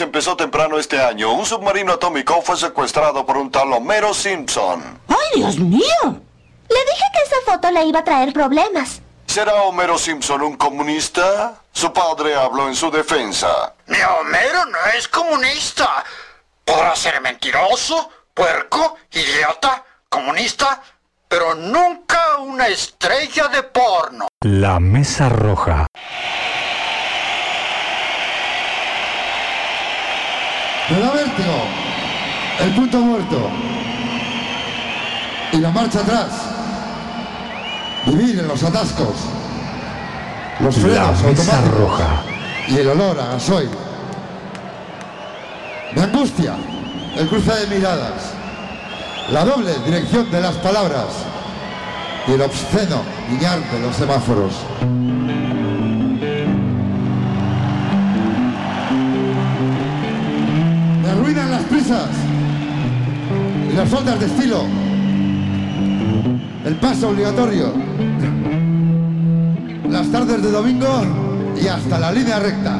empezó 0.00 0.36
temprano 0.36 0.78
este 0.78 1.00
año. 1.00 1.32
Un 1.32 1.44
submarino 1.44 1.92
atómico 1.92 2.40
fue 2.42 2.56
secuestrado 2.56 3.26
por 3.26 3.36
un 3.36 3.50
tal 3.50 3.72
Homero 3.72 4.14
Simpson. 4.14 4.98
¡Ay, 5.08 5.40
Dios 5.40 5.58
mío! 5.58 5.82
Le 6.02 6.76
dije 6.76 7.04
que 7.12 7.22
esa 7.22 7.52
foto 7.52 7.70
le 7.70 7.84
iba 7.84 8.00
a 8.00 8.04
traer 8.04 8.32
problemas. 8.32 9.02
¿Será 9.26 9.54
Homero 9.62 9.98
Simpson 9.98 10.42
un 10.42 10.56
comunista? 10.56 11.60
Su 11.72 11.92
padre 11.92 12.34
habló 12.34 12.68
en 12.68 12.74
su 12.74 12.90
defensa. 12.90 13.74
Mi 13.86 13.98
Homero 13.98 14.64
no 14.66 14.78
es 14.96 15.06
comunista. 15.08 16.04
Podrá 16.64 16.96
ser 16.96 17.20
mentiroso, 17.20 18.10
puerco, 18.32 18.96
idiota, 19.12 19.84
comunista, 20.08 20.82
pero 21.28 21.54
nunca 21.54 22.38
una 22.38 22.66
estrella 22.68 23.48
de 23.48 23.62
porno. 23.64 24.28
La 24.40 24.80
Mesa 24.80 25.28
Roja. 25.28 25.86
Me 30.90 30.98
da 30.98 31.10
vértigo. 31.12 31.54
El 32.70 32.76
punto 32.76 33.00
muerto. 33.00 33.50
Y 35.52 35.56
la 35.56 35.72
marcha 35.72 35.98
atrás. 35.98 36.28
Vivir 38.06 38.38
en 38.38 38.46
los 38.46 38.62
atascos. 38.62 39.16
Los 40.60 40.76
frenos 40.76 41.20
automáticos. 41.20 41.74
Roja. 41.76 42.22
Y 42.68 42.76
el 42.76 42.88
olor 42.90 43.18
a 43.18 43.26
gasoil. 43.32 43.70
Me 45.96 46.02
angustia 46.02 46.54
el 47.16 47.28
cruce 47.28 47.52
de 47.52 47.74
miradas. 47.74 48.34
La 49.32 49.44
doble 49.44 49.74
dirección 49.84 50.30
de 50.30 50.40
las 50.40 50.54
palabras. 50.58 51.08
Y 52.28 52.32
el 52.34 52.40
obsceno 52.40 53.02
guiñar 53.28 53.58
de 53.68 53.80
los 53.80 53.96
semáforos. 53.96 54.52
Me 61.02 61.10
arruinan 61.10 61.50
las 61.50 61.64
prisas 61.64 62.29
las 63.80 63.88
faltas 63.88 64.20
de 64.20 64.26
estilo. 64.26 64.64
El 66.66 66.74
paso 66.76 67.08
obligatorio. 67.08 67.72
Las 69.88 70.06
tardes 70.12 70.42
de 70.42 70.50
domingo 70.50 71.02
y 71.58 71.66
hasta 71.66 71.98
la 71.98 72.12
línea 72.12 72.40
recta. 72.40 72.76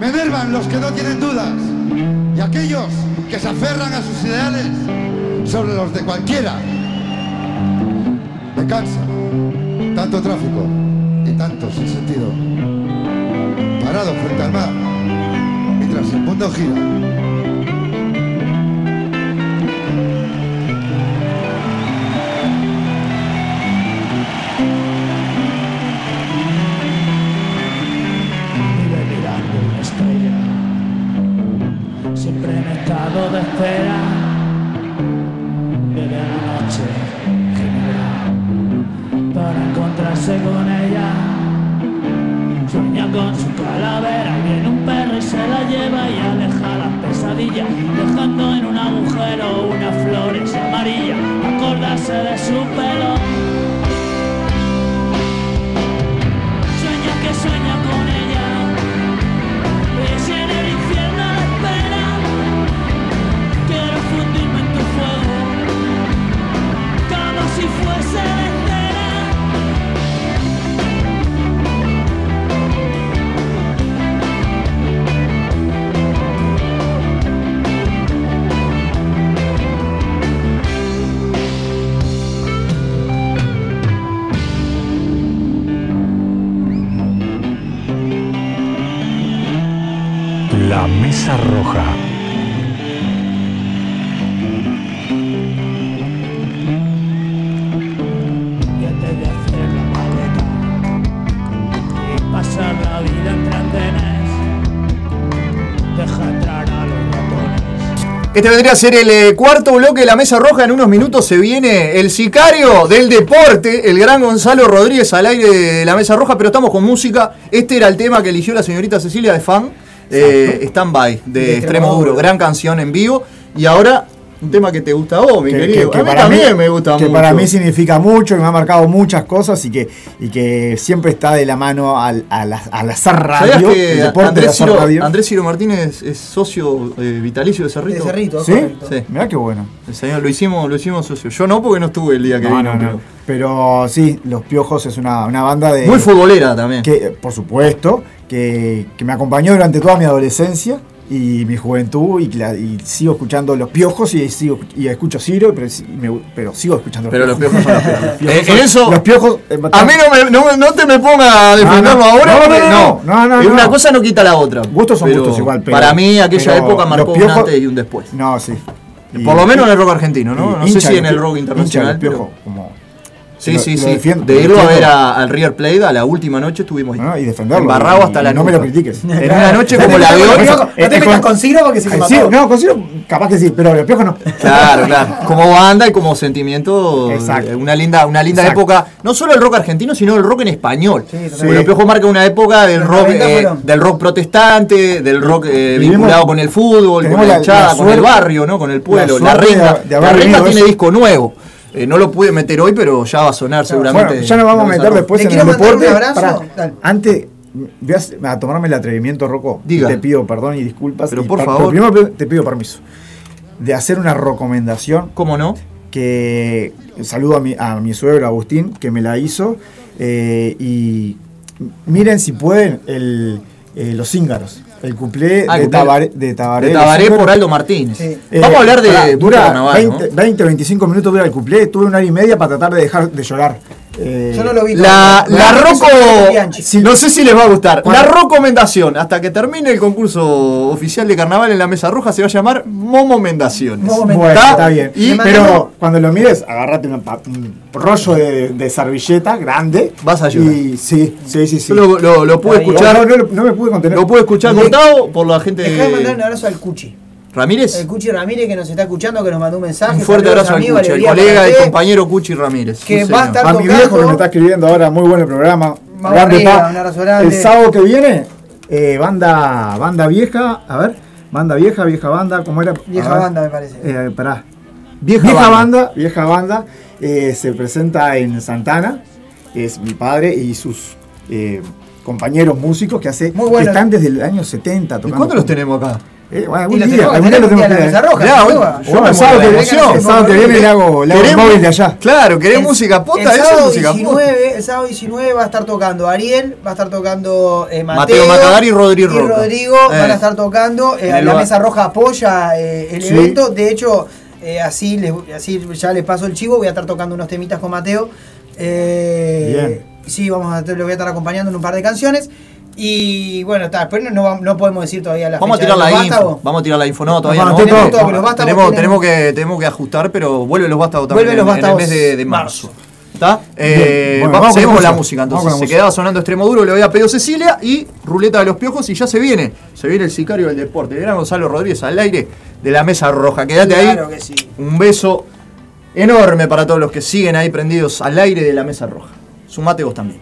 Me 0.00 0.08
enervan 0.08 0.54
los 0.54 0.66
que 0.68 0.78
no 0.78 0.90
tienen 0.92 1.20
dudas 1.20 1.52
y 2.34 2.40
aquellos 2.40 2.86
que 3.28 3.38
se 3.38 3.48
aferran 3.48 3.92
a 3.92 4.00
sus 4.00 4.24
ideales 4.24 4.68
sobre 5.44 5.74
los 5.74 5.92
de 5.92 6.00
cualquiera. 6.00 6.54
Me 8.56 8.66
cansa 8.66 9.00
tanto 9.94 10.22
tráfico 10.22 10.66
y 11.26 11.32
tanto 11.32 11.70
sin 11.72 11.88
sentido. 11.88 12.32
Parado 13.84 14.14
frente 14.14 14.42
al 14.44 14.52
mar 14.52 14.70
mientras 15.78 16.10
el 16.10 16.20
mundo 16.20 16.50
gira. 16.52 17.11
De 33.42 33.50
espera. 33.50 33.98
Vive 35.94 36.06
la 36.10 36.38
noche 36.48 36.86
para 39.34 39.64
encontrarse 39.68 40.32
con 40.42 40.68
ella. 40.68 41.08
Sueña 42.70 43.06
con 43.12 43.34
su 43.36 43.48
calavera, 43.54 44.32
viene 44.44 44.68
un 44.68 44.78
perro 44.86 45.18
y 45.18 45.22
se 45.22 45.36
la 45.36 45.62
lleva 45.68 46.08
y 46.08 46.18
aleja 46.18 46.78
las 46.78 46.94
pesadillas, 47.02 47.68
dejando 47.96 48.54
en 48.54 48.64
un 48.64 48.78
agujero 48.78 49.68
unas 49.68 49.94
flores 50.04 50.54
amarillas, 50.54 51.18
acordarse 51.44 52.12
de 52.12 52.38
su 52.38 52.58
Este 108.34 108.48
vendría 108.48 108.72
a 108.72 108.76
ser 108.76 108.94
el 108.94 109.10
eh, 109.10 109.34
cuarto 109.36 109.74
bloque 109.74 110.00
de 110.00 110.06
la 110.06 110.16
Mesa 110.16 110.38
Roja. 110.38 110.64
En 110.64 110.72
unos 110.72 110.88
minutos 110.88 111.26
se 111.26 111.36
viene 111.36 112.00
el 112.00 112.10
sicario 112.10 112.88
del 112.88 113.10
deporte, 113.10 113.90
el 113.90 113.98
gran 113.98 114.22
Gonzalo 114.22 114.66
Rodríguez 114.66 115.12
al 115.12 115.26
aire 115.26 115.50
de 115.50 115.84
la 115.84 115.94
Mesa 115.94 116.16
Roja, 116.16 116.38
pero 116.38 116.48
estamos 116.48 116.70
con 116.70 116.82
música. 116.82 117.34
Este 117.50 117.76
era 117.76 117.88
el 117.88 117.96
tema 117.98 118.22
que 118.22 118.30
eligió 118.30 118.54
la 118.54 118.62
señorita 118.62 118.98
Cecilia 119.00 119.34
de 119.34 119.40
Fan, 119.40 119.70
eh, 120.10 120.60
Stand 120.62 120.92
By, 120.92 121.20
de 121.26 121.58
Extremo 121.58 121.94
Duro. 121.94 122.16
Gran 122.16 122.38
canción 122.38 122.80
en 122.80 122.90
vivo. 122.90 123.22
Y 123.54 123.66
ahora, 123.66 124.06
un 124.42 124.50
tema 124.50 124.72
que 124.72 124.80
te 124.80 124.92
gusta 124.92 125.16
a 125.18 125.20
vos, 125.20 125.42
mi 125.42 125.50
que, 125.52 125.58
querido. 125.58 125.90
que- 125.90 125.96
que 125.96 125.98
a 125.98 126.02
mí 126.02 126.08
para 126.08 126.22
también 126.22 126.48
mí, 126.52 126.54
me 126.58 126.68
gusta 126.68 126.96
que 126.96 127.04
mucho. 127.04 127.12
para 127.12 127.32
mí 127.32 127.46
significa 127.46 127.98
mucho, 127.98 128.34
que 128.34 128.40
me 128.40 128.46
ha 128.48 128.50
marcado 128.52 128.88
muchas 128.88 129.24
cosas 129.24 129.64
y 129.64 129.70
que, 129.70 129.88
y 130.20 130.28
que 130.28 130.76
siempre 130.76 131.12
está 131.12 131.32
de 131.34 131.46
la 131.46 131.56
mano 131.56 132.00
al, 132.00 132.24
a 132.28 132.44
la, 132.44 132.60
¿Sabías 132.96 133.22
radio, 133.22 133.68
que 133.72 133.92
el 133.92 133.98
deporte 134.00 134.20
de 134.22 134.28
Andrés 134.28 134.48
hacer 134.50 134.66
Ciro, 134.68 134.78
radio. 134.80 135.04
Andrés 135.04 135.26
Ciro 135.28 135.44
Martínez 135.44 136.02
es 136.02 136.18
socio 136.18 136.92
eh, 136.98 137.20
vitalicio 137.22 137.64
de 137.64 137.70
Cerrito? 137.70 137.98
De 138.04 138.10
Cerrito, 138.10 138.44
¿Sí? 138.44 138.52
correcto. 138.52 138.86
Sí. 138.90 139.04
Mirá 139.08 139.28
qué 139.28 139.36
bueno. 139.36 139.66
El 139.86 139.94
señor, 139.94 140.20
lo 140.22 140.28
hicimos, 140.28 140.68
lo 140.68 140.74
hicimos 140.76 141.06
socio. 141.06 141.30
Yo 141.30 141.46
no 141.46 141.62
porque 141.62 141.78
no 141.80 141.86
estuve 141.86 142.16
el 142.16 142.22
día 142.22 142.40
que 142.40 142.48
No, 142.48 142.56
vino. 142.56 142.74
no, 142.74 142.92
no. 142.92 143.00
Pero 143.24 143.86
sí, 143.88 144.18
Los 144.24 144.42
Piojos 144.42 144.84
es 144.86 144.96
una, 144.98 145.26
una 145.26 145.42
banda 145.42 145.72
de. 145.72 145.86
Muy 145.86 146.00
futbolera 146.00 146.56
también. 146.56 146.82
Que, 146.82 147.16
por 147.20 147.30
supuesto, 147.32 148.02
que, 148.28 148.86
que 148.96 149.04
me 149.04 149.12
acompañó 149.12 149.52
durante 149.52 149.78
toda 149.80 149.96
mi 149.96 150.04
adolescencia 150.04 150.80
y 151.14 151.44
mi 151.44 151.56
juventud 151.56 152.20
y, 152.20 152.28
que 152.28 152.38
la- 152.38 152.54
y 152.54 152.78
sigo 152.84 153.12
escuchando 153.12 153.54
Los 153.54 153.68
Piojos 153.68 154.14
y, 154.14 154.28
sigo, 154.28 154.58
y 154.76 154.86
escucho 154.88 155.18
Ciro, 155.20 155.52
pero, 155.54 155.68
sí- 155.68 155.84
me- 155.84 156.20
pero 156.34 156.54
sigo 156.54 156.76
escuchando 156.76 157.10
Pero 157.10 157.26
los 157.26 157.36
piojos 157.38 157.62
son 157.62 157.72
los 157.72 157.82
piojos. 157.82 158.02
Los 158.02 158.16
piojos 158.18 158.34
Eh, 158.34 158.44
son- 158.46 158.56
en 158.58 158.64
eso- 158.64 158.90
Los 158.90 159.00
Piojos. 159.00 159.36
eh, 159.50 159.58
A 159.72 159.84
mí 159.84 159.92
no, 159.98 160.24
me, 160.24 160.30
no, 160.30 160.56
no 160.56 160.72
te 160.72 160.86
me 160.86 160.98
pongas 160.98 161.34
a 161.34 161.56
defenderlo 161.56 162.00
No, 162.00 162.04
no. 162.04 162.04
ahora. 162.10 162.32
No, 162.34 162.48
no, 162.48 163.02
no, 163.04 163.28
no, 163.28 163.42
no, 163.42 163.52
Una 163.52 163.64
no. 163.64 163.70
cosa 163.70 163.90
no 163.92 164.00
quita 164.00 164.22
la 164.24 164.34
otra. 164.36 164.62
Gustos 164.72 164.98
son 164.98 165.08
Pero 165.08 165.20
gustos 165.22 165.38
igual, 165.38 165.62
pero. 165.62 165.76
Para 165.76 165.92
mí, 165.94 166.18
aquella 166.18 166.52
pero 166.54 166.66
época 166.66 166.86
marcó 166.86 167.12
un 167.12 167.22
antes 167.30 167.60
y 167.60 167.66
un 167.66 167.74
después. 167.74 168.12
No, 168.14 168.38
sí. 168.40 168.54
Y- 169.14 169.22
Por 169.24 169.36
lo 169.36 169.46
menos 169.46 169.66
en 169.66 169.72
el 169.72 169.78
rock 169.78 169.90
argentino, 169.90 170.34
¿no? 170.34 170.56
y 170.66 170.72
No 170.72 170.80
sé 170.80 170.80
si 170.80 170.96
en 170.96 171.04
el 171.06 171.18
rock 171.18 171.36
internacional. 171.36 171.88
los 171.92 172.00
pero- 172.00 172.12
Piojos, 172.12 172.28
como- 172.44 172.72
Sí, 173.42 173.52
lo- 173.54 173.58
sí, 173.58 173.76
lo 173.76 173.82
sí. 173.82 173.98
de 174.24 174.34
lo 174.34 174.40
irlo 174.40 174.60
a 174.60 174.66
ver 174.66 174.84
a- 174.84 175.14
al 175.16 175.28
River 175.28 175.56
Plate 175.56 175.84
a 175.84 175.92
la 175.92 176.04
última 176.04 176.38
noche 176.38 176.62
estuvimos. 176.62 176.96
Ah, 177.00 177.18
y 177.18 177.24
defenderlo. 177.24 177.62
Embarrado 177.62 178.04
hasta 178.04 178.20
y 178.20 178.24
la 178.24 178.32
no 178.32 178.44
me 178.44 178.52
lo 178.52 178.60
critiques. 178.60 179.02
En 179.02 179.24
una 179.32 179.52
noche 179.52 179.76
como 179.78 179.98
la 179.98 180.14
de 180.14 180.22
hoy. 180.22 180.46
No 180.46 180.88
te 180.88 181.00
metas 181.00 181.20
con 181.20 181.36
Ciro 181.36 181.60
porque 181.64 181.80
se 181.80 181.90
sí, 181.90 181.96
mató. 181.96 182.30
no, 182.30 182.48
con 182.48 182.58
Ciro 182.58 182.76
capaz 183.08 183.28
que 183.30 183.38
sí, 183.38 183.50
pero 183.54 183.74
los 183.74 183.84
piojos 183.84 184.04
no. 184.04 184.14
Claro, 184.40 184.86
claro. 184.86 185.16
Como 185.26 185.50
banda 185.50 185.88
y 185.88 185.90
como 185.92 186.14
sentimiento, 186.14 187.10
Exacto. 187.10 187.50
eh, 187.50 187.56
una 187.56 187.74
linda, 187.74 188.06
una 188.06 188.22
linda 188.22 188.42
Exacto. 188.42 188.60
época. 188.60 188.86
No 189.02 189.12
solo 189.12 189.34
el 189.34 189.40
rock 189.40 189.56
argentino, 189.56 189.92
sino 189.94 190.14
el 190.14 190.22
rock 190.22 190.42
en 190.42 190.48
español. 190.48 191.02
totalmente. 191.02 191.36
Porque 191.38 191.52
Los 191.54 191.64
Piojos 191.64 191.84
marca 191.86 192.06
una 192.06 192.24
época 192.24 192.66
del 192.68 192.82
rock, 192.84 193.08
90 193.08 193.28
eh, 193.28 193.48
del 193.64 193.80
rock 193.80 193.98
protestante, 193.98 195.02
del 195.02 195.20
rock 195.20 195.46
eh, 195.50 195.78
vinculado 195.80 196.26
con 196.26 196.38
el 196.38 196.48
fútbol, 196.48 197.08
con 197.10 197.26
la 197.26 197.38
hinchada, 197.38 197.76
con 197.76 197.88
el 197.90 198.00
barrio, 198.00 198.46
¿no? 198.46 198.58
Con 198.58 198.70
el 198.70 198.80
pueblo. 198.82 199.18
la 199.18 199.34
La, 199.34 199.40
renga. 199.40 199.80
la 199.88 200.12
renga 200.12 200.44
tiene 200.44 200.62
disco 200.62 200.90
nuevo. 200.92 201.34
Eh, 201.74 201.86
no 201.86 201.96
lo 201.98 202.10
pude 202.10 202.32
meter 202.32 202.60
hoy, 202.60 202.72
pero 202.72 203.04
ya 203.04 203.22
va 203.22 203.30
a 203.30 203.32
sonar 203.32 203.64
seguramente. 203.66 204.08
Bueno, 204.14 204.22
ya 204.26 204.36
nos 204.36 204.44
vamos 204.44 204.64
a 204.64 204.68
meter 204.68 204.92
después 204.92 205.20
Le 205.20 205.24
en 205.24 205.28
quiero 205.30 205.42
el 205.42 205.48
mandar 205.58 205.66
deporte. 205.78 205.86
un 205.88 205.92
abrazo. 205.94 206.44
Antes, 206.82 207.26
voy 207.54 207.94
a, 208.22 208.30
a 208.32 208.38
tomarme 208.40 208.68
el 208.68 208.74
atrevimiento, 208.74 209.26
Rocco. 209.28 209.62
Diga. 209.64 209.88
Te 209.88 209.98
pido 209.98 210.26
perdón 210.26 210.56
y 210.56 210.62
disculpas. 210.64 211.10
Pero 211.10 211.22
y 211.22 211.26
por 211.26 211.38
par- 211.38 211.46
favor. 211.46 211.70
primero 211.70 212.10
te 212.10 212.26
pido 212.26 212.44
permiso. 212.44 212.80
De 213.58 213.74
hacer 213.74 213.98
una 213.98 214.12
recomendación 214.14 215.10
¿Cómo 215.14 215.38
no? 215.38 215.54
que 215.90 216.72
saludo 217.02 217.36
a 217.36 217.40
mi, 217.40 217.54
a 217.58 217.76
mi 217.80 217.94
suegro 217.94 218.26
Agustín, 218.26 218.72
que 218.74 218.90
me 218.90 219.00
la 219.02 219.18
hizo. 219.18 219.56
eh, 219.98 220.56
y 220.58 221.16
miren 221.86 222.18
si 222.18 222.32
pueden 222.32 222.80
el, 222.86 223.40
eh, 223.76 223.92
Los 223.94 224.10
Cíngaros. 224.10 224.62
El 224.82 224.94
cuplé 224.96 225.46
Ah, 225.48 225.58
de, 225.58 225.68
Tabaré, 225.68 226.10
de 226.14 226.34
Tabaré. 226.34 226.68
de 226.68 227.10
por 227.10 227.30
Aldo 227.30 227.48
Martínez. 227.48 228.00
Eh, 228.00 228.18
Vamos 228.40 228.56
a 228.56 228.60
hablar 228.60 228.82
de 228.82 229.16
dura 229.16 229.38
Carnaval, 229.44 229.84
¿no? 229.88 229.98
20, 229.98 230.14
20, 230.14 230.44
25 230.44 230.86
minutos 230.88 231.12
dura 231.12 231.24
el 231.24 231.30
cuplé. 231.30 231.66
Tuve 231.68 231.86
una 231.86 231.98
hora 231.98 232.06
y 232.06 232.10
media 232.10 232.36
para 232.36 232.50
tratar 232.50 232.74
de 232.74 232.82
dejar 232.82 233.10
de 233.10 233.22
llorar. 233.22 233.58
Eh, 233.98 234.32
Yo 234.34 234.42
no 234.42 234.52
lo 234.52 234.64
vi 234.64 234.74
La, 234.74 235.24
todo. 235.26 235.36
la 235.36 235.50
es 236.24 236.30
Bianchi. 236.30 236.78
no 236.78 236.96
sé 236.96 237.10
si 237.10 237.24
les 237.24 237.36
va 237.36 237.44
a 237.44 237.48
gustar. 237.48 237.82
¿Cuál? 237.82 237.94
La 237.96 238.02
recomendación, 238.04 238.96
hasta 238.96 239.20
que 239.20 239.30
termine 239.30 239.70
el 239.70 239.78
concurso 239.78 240.68
oficial 240.70 241.06
de 241.06 241.14
carnaval 241.16 241.52
en 241.52 241.58
la 241.58 241.66
Mesa 241.66 241.90
Roja, 241.90 242.12
se 242.12 242.22
va 242.22 242.26
a 242.26 242.30
llamar 242.30 242.64
Momo 242.66 243.18
Mendaciones. 243.18 243.84
Momo 243.84 244.06
Bueno, 244.06 244.28
¿Está? 244.30 244.50
está 244.52 244.68
bien. 244.68 244.92
Y- 244.94 245.14
pero 245.16 245.72
cuando 245.78 246.00
lo 246.00 246.10
mires, 246.12 246.42
agarrate 246.48 246.88
una 246.88 246.98
pa- 247.00 247.20
un 247.26 247.54
rollo 247.72 248.14
de, 248.14 248.48
de 248.50 248.70
servilleta 248.70 249.36
grande. 249.36 249.92
Vas 250.02 250.22
a 250.22 250.28
llorar. 250.28 250.52
Y 250.52 250.76
sí, 250.78 251.16
sí, 251.26 251.46
sí. 251.46 251.60
sí. 251.60 251.72
Lo, 251.74 251.98
lo- 251.98 252.24
lo 252.24 252.40
pude 252.40 252.58
escuchar. 252.58 253.06
No, 253.06 253.16
no, 253.16 253.24
no, 253.30 253.44
me 253.44 253.52
pude 253.52 253.70
contener. 253.70 253.98
Lo 253.98 254.06
pude 254.06 254.20
escuchar 254.20 254.54
cortado 254.54 255.08
por 255.10 255.26
la 255.26 255.38
gente 255.40 255.62
Dejá 255.62 255.84
de 255.84 255.90
mandar 255.90 256.14
un 256.16 256.22
abrazo 256.22 256.46
al 256.46 256.54
Cuchi. 256.58 256.96
Ramírez. 257.34 257.80
El 257.80 257.86
Cuchi 257.86 258.10
Ramírez 258.10 258.46
que 258.46 258.56
nos 258.56 258.68
está 258.68 258.82
escuchando, 258.82 259.24
que 259.24 259.30
nos 259.30 259.40
mandó 259.40 259.56
un 259.58 259.62
mensaje. 259.64 259.96
Un 259.96 260.02
fuerte 260.02 260.28
abrazo 260.28 260.50
al 260.50 260.56
amigo, 260.56 260.76
Cuchi, 260.78 260.90
el 260.92 261.04
colega 261.04 261.48
y 261.48 261.54
compañero 261.64 262.08
Cuchi 262.08 262.34
Ramírez. 262.34 262.84
Que 262.84 263.04
Sí, 263.06 263.12
va 263.12 263.22
a 263.24 263.26
estar 263.26 263.46
A 263.46 263.52
mi 263.54 263.66
viejo 263.66 263.98
que 263.98 264.04
me 264.04 264.12
está 264.12 264.24
escribiendo 264.26 264.66
ahora, 264.68 264.90
muy 264.90 265.02
bueno 265.08 265.22
el 265.22 265.26
programa. 265.28 265.74
Vamos 266.00 266.12
Grande, 266.12 266.36
arriba, 266.36 266.58
pa. 266.62 266.70
un 266.70 266.76
abrazo 266.76 267.00
grande. 267.00 267.26
El 267.36 267.42
sábado 267.42 267.70
que 267.70 267.80
viene, 267.80 268.26
eh, 268.68 268.98
banda, 268.98 269.76
banda 269.78 270.06
vieja, 270.08 270.62
a 270.68 270.76
ver, 270.78 270.96
banda 271.30 271.54
vieja, 271.54 271.84
vieja 271.84 272.08
banda, 272.08 272.42
¿cómo 272.44 272.60
era? 272.60 272.74
Vieja 272.86 273.08
banda, 273.16 273.42
me 273.42 273.48
parece. 273.48 273.76
Eh, 273.82 274.10
pará. 274.14 274.44
Vieja 275.00 275.22
Vieja, 275.28 275.48
banda. 275.48 275.78
banda. 275.78 275.92
vieja 275.96 276.24
banda, 276.24 276.66
eh, 277.00 277.34
se 277.38 277.52
presenta 277.54 278.16
en 278.18 278.40
Santana, 278.40 279.02
es 279.54 279.78
mi 279.80 279.94
padre 279.94 280.34
y 280.34 280.54
sus 280.54 280.96
eh, 281.30 281.62
compañeros 282.04 282.58
músicos 282.58 283.00
que 283.00 283.08
hace 283.08 283.32
Muy 283.32 283.48
bueno. 283.48 283.64
que 283.64 283.70
están 283.70 283.90
desde 283.90 284.08
el 284.08 284.22
año 284.22 284.44
70 284.44 284.96
¿Y 284.96 284.98
tocando. 284.98 285.16
cuándo 285.16 285.34
los 285.36 285.46
tenemos 285.46 285.82
acá? 285.82 285.98
Eh, 286.34 286.46
bueno, 286.48 286.62
algún 286.64 286.80
lo 286.80 286.86
día, 286.86 287.04
algún 287.10 287.30
lo 287.30 287.36
tenemos 287.48 287.50
que 287.50 287.56
yo 288.90 289.06
el 289.06 289.14
sábado 289.14 289.40
que- 289.40 289.58
el 289.58 289.66
sábado 290.02 290.26
que 290.26 290.32
viene 290.32 290.60
le 290.60 290.66
hago, 290.66 291.04
le 291.04 291.12
hago 291.12 291.22
el 291.22 291.28
Queremos- 291.28 291.44
móvil 291.46 291.60
de 291.60 291.66
allá. 291.68 291.96
Claro, 292.00 292.38
¿querés 292.38 292.56
El- 292.58 292.62
música 292.64 293.04
posta? 293.04 293.20
El 293.22 293.28
Eso 293.28 293.42
es 293.42 293.48
sábado, 293.48 293.66
música 293.66 293.88
posta. 293.92 293.98
19, 293.98 294.56
el 294.56 294.62
sábado 294.62 294.86
19 294.86 295.32
va 295.34 295.42
a 295.42 295.44
estar 295.44 295.64
tocando 295.66 296.08
Ariel, 296.08 296.56
va 296.66 296.70
a 296.70 296.72
estar 296.72 296.88
tocando 296.88 297.68
eh, 297.70 297.84
Mateo, 297.84 298.00
Mateo 298.16 298.26
Macadar 298.26 298.64
y 298.64 298.70
Rodrigo 298.70 299.12
y. 299.14 299.28
Rodrigo 299.28 299.76
Eh. 299.92 299.98
van 299.98 300.10
a 300.10 300.14
estar 300.14 300.34
tocando. 300.34 300.96
eh, 300.98 301.20
la 301.22 301.34
Mesa 301.34 301.58
Roja 301.58 301.84
apoya 301.84 302.58
eh, 302.58 302.88
el 302.92 303.02
Sí. 303.02 303.08
evento. 303.10 303.50
De 303.50 303.68
hecho, 303.70 304.06
eh, 304.42 304.58
así, 304.60 304.96
les, 304.96 305.12
así 305.36 305.60
ya 305.74 305.92
les 305.92 306.02
paso 306.04 306.24
el 306.24 306.32
chivo. 306.32 306.56
Voy 306.56 306.66
a 306.66 306.70
estar 306.70 306.86
tocando 306.86 307.14
unos 307.14 307.28
temitas 307.28 307.58
con 307.58 307.70
Mateo. 307.70 308.08
Eh, 308.56 309.52
Bien. 309.54 309.92
Sí, 310.06 310.28
vamos 310.30 310.52
a, 310.52 310.62
lo 310.62 310.82
voy 310.82 310.90
a 310.90 310.94
estar 310.94 311.06
acompañando 311.08 311.50
en 311.50 311.56
un 311.56 311.62
par 311.62 311.74
de 311.74 311.82
canciones. 311.82 312.28
Y 312.76 313.44
bueno, 313.44 313.66
está, 313.66 313.80
después 313.80 314.02
no, 314.02 314.10
no, 314.10 314.40
no 314.40 314.56
podemos 314.56 314.82
decir 314.82 315.02
todavía 315.02 315.28
la 315.28 315.38
Vamos 315.38 315.56
a 315.56 315.60
fecha 315.60 315.74
tirar 315.74 315.86
de 315.88 315.94
la 315.94 316.02
info. 316.04 316.10
vástagos. 316.14 316.42
Vamos 316.42 316.60
a 316.60 316.62
tirar 316.62 316.78
la 316.78 316.86
info. 316.86 317.04
No, 317.04 317.20
todavía 317.22 317.44
Vamos, 317.44 317.58
no. 317.60 317.64
tenemos 317.66 317.90
todo, 317.90 318.70
tenemos, 318.72 319.00
que, 319.00 319.32
tenemos 319.34 319.60
que 319.60 319.66
ajustar, 319.66 320.10
pero 320.10 320.46
vuelven 320.46 320.70
los 320.70 320.78
vástagos 320.78 321.08
también 321.08 321.26
Vuelven 321.28 321.44
los 321.46 321.54
en- 321.58 321.64
en, 321.64 321.70
el 321.70 321.76
mes 321.76 321.90
de, 321.90 322.16
de 322.16 322.24
marzo. 322.24 322.70
¿Está? 323.12 323.40
Eh, 323.56 324.16
bueno, 324.20 324.32
va- 324.32 324.40
vamos 324.40 324.56
con 324.74 324.82
la 324.82 324.92
música. 324.92 325.22
Vamos 325.22 325.32
entonces. 325.40 325.42
con 325.44 325.52
Se 325.52 325.58
música. 325.64 325.76
quedaba 325.76 325.90
sonando 325.92 326.20
extremo 326.20 326.46
duro, 326.46 326.64
le 326.64 326.72
voy 326.72 326.80
a 326.80 326.90
pedir 326.90 327.08
Cecilia 327.10 327.58
y 327.60 327.86
Ruleta 328.06 328.38
de 328.38 328.46
los 328.46 328.56
Piojos 328.56 328.88
y 328.88 328.94
ya 328.94 329.06
se 329.06 329.20
viene. 329.20 329.52
Se 329.74 329.86
viene 329.86 330.04
el 330.06 330.10
sicario 330.10 330.46
del 330.48 330.56
deporte. 330.56 330.96
Gran 330.96 331.16
Gonzalo 331.16 331.46
Rodríguez 331.48 331.82
al 331.82 331.98
aire 331.98 332.26
de 332.62 332.70
la 332.70 332.82
Mesa 332.84 333.10
Roja. 333.12 333.46
Quédate 333.46 333.74
Claro 333.74 334.06
ahí. 334.08 334.14
que 334.14 334.20
sí. 334.20 334.34
Un 334.58 334.78
beso 334.78 335.26
enorme 335.94 336.48
para 336.48 336.66
todos 336.66 336.80
los 336.80 336.90
que 336.90 337.02
siguen 337.02 337.36
ahí 337.36 337.50
prendidos 337.50 338.00
al 338.00 338.18
aire 338.18 338.42
de 338.42 338.52
la 338.54 338.64
Mesa 338.64 338.86
Roja. 338.86 339.10
Sumate 339.46 339.84
vos 339.84 339.92
también. 339.94 340.20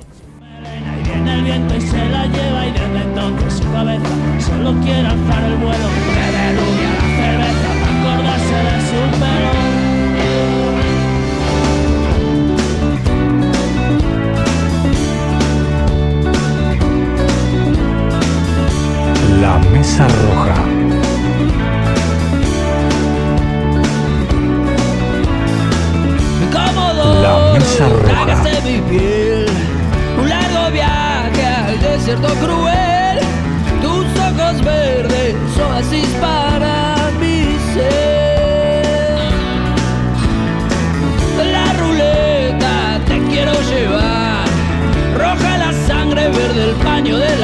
El 1.41 1.47
viento 1.47 1.75
y 1.75 1.81
se 1.81 1.97
la 1.97 2.27
lleva 2.27 2.67
y 2.67 2.71
desde 2.71 3.01
entonces 3.03 3.55
su 3.55 3.73
cabeza 3.73 4.05
solo 4.47 4.75
quiere 4.83 5.09
alzar 5.09 5.43
el 5.43 5.57
vuelo. 5.57 5.89
Bebe 6.15 6.53
rubia 6.53 6.91
la 6.93 7.01
cerveza 7.17 7.69
para 7.81 7.93
acordarse 7.99 8.57
de 8.69 8.77
su 8.89 9.01
pelo. 9.17 9.51
La 19.41 19.55
Mesa 19.71 20.05
Roja. 20.09 20.59
La 27.23 27.35
Mesa 27.55 27.87
Roja. 27.89 29.30
Desierto 31.91 32.29
cruel. 32.35 33.19
Tus 33.83 34.07
ojos 34.19 34.65
verdes, 34.65 35.35
oasis 35.59 36.09
para 36.21 36.97
mi 37.21 37.57
ser. 37.75 39.19
La 41.53 41.73
ruleta 41.75 43.01
te 43.07 43.19
quiero 43.29 43.53
llevar. 43.71 44.47
Roja 45.19 45.59
la 45.59 45.73
sangre, 45.87 46.29
verde 46.29 46.71
el 46.71 46.77
paño 46.77 47.19
de 47.19 47.37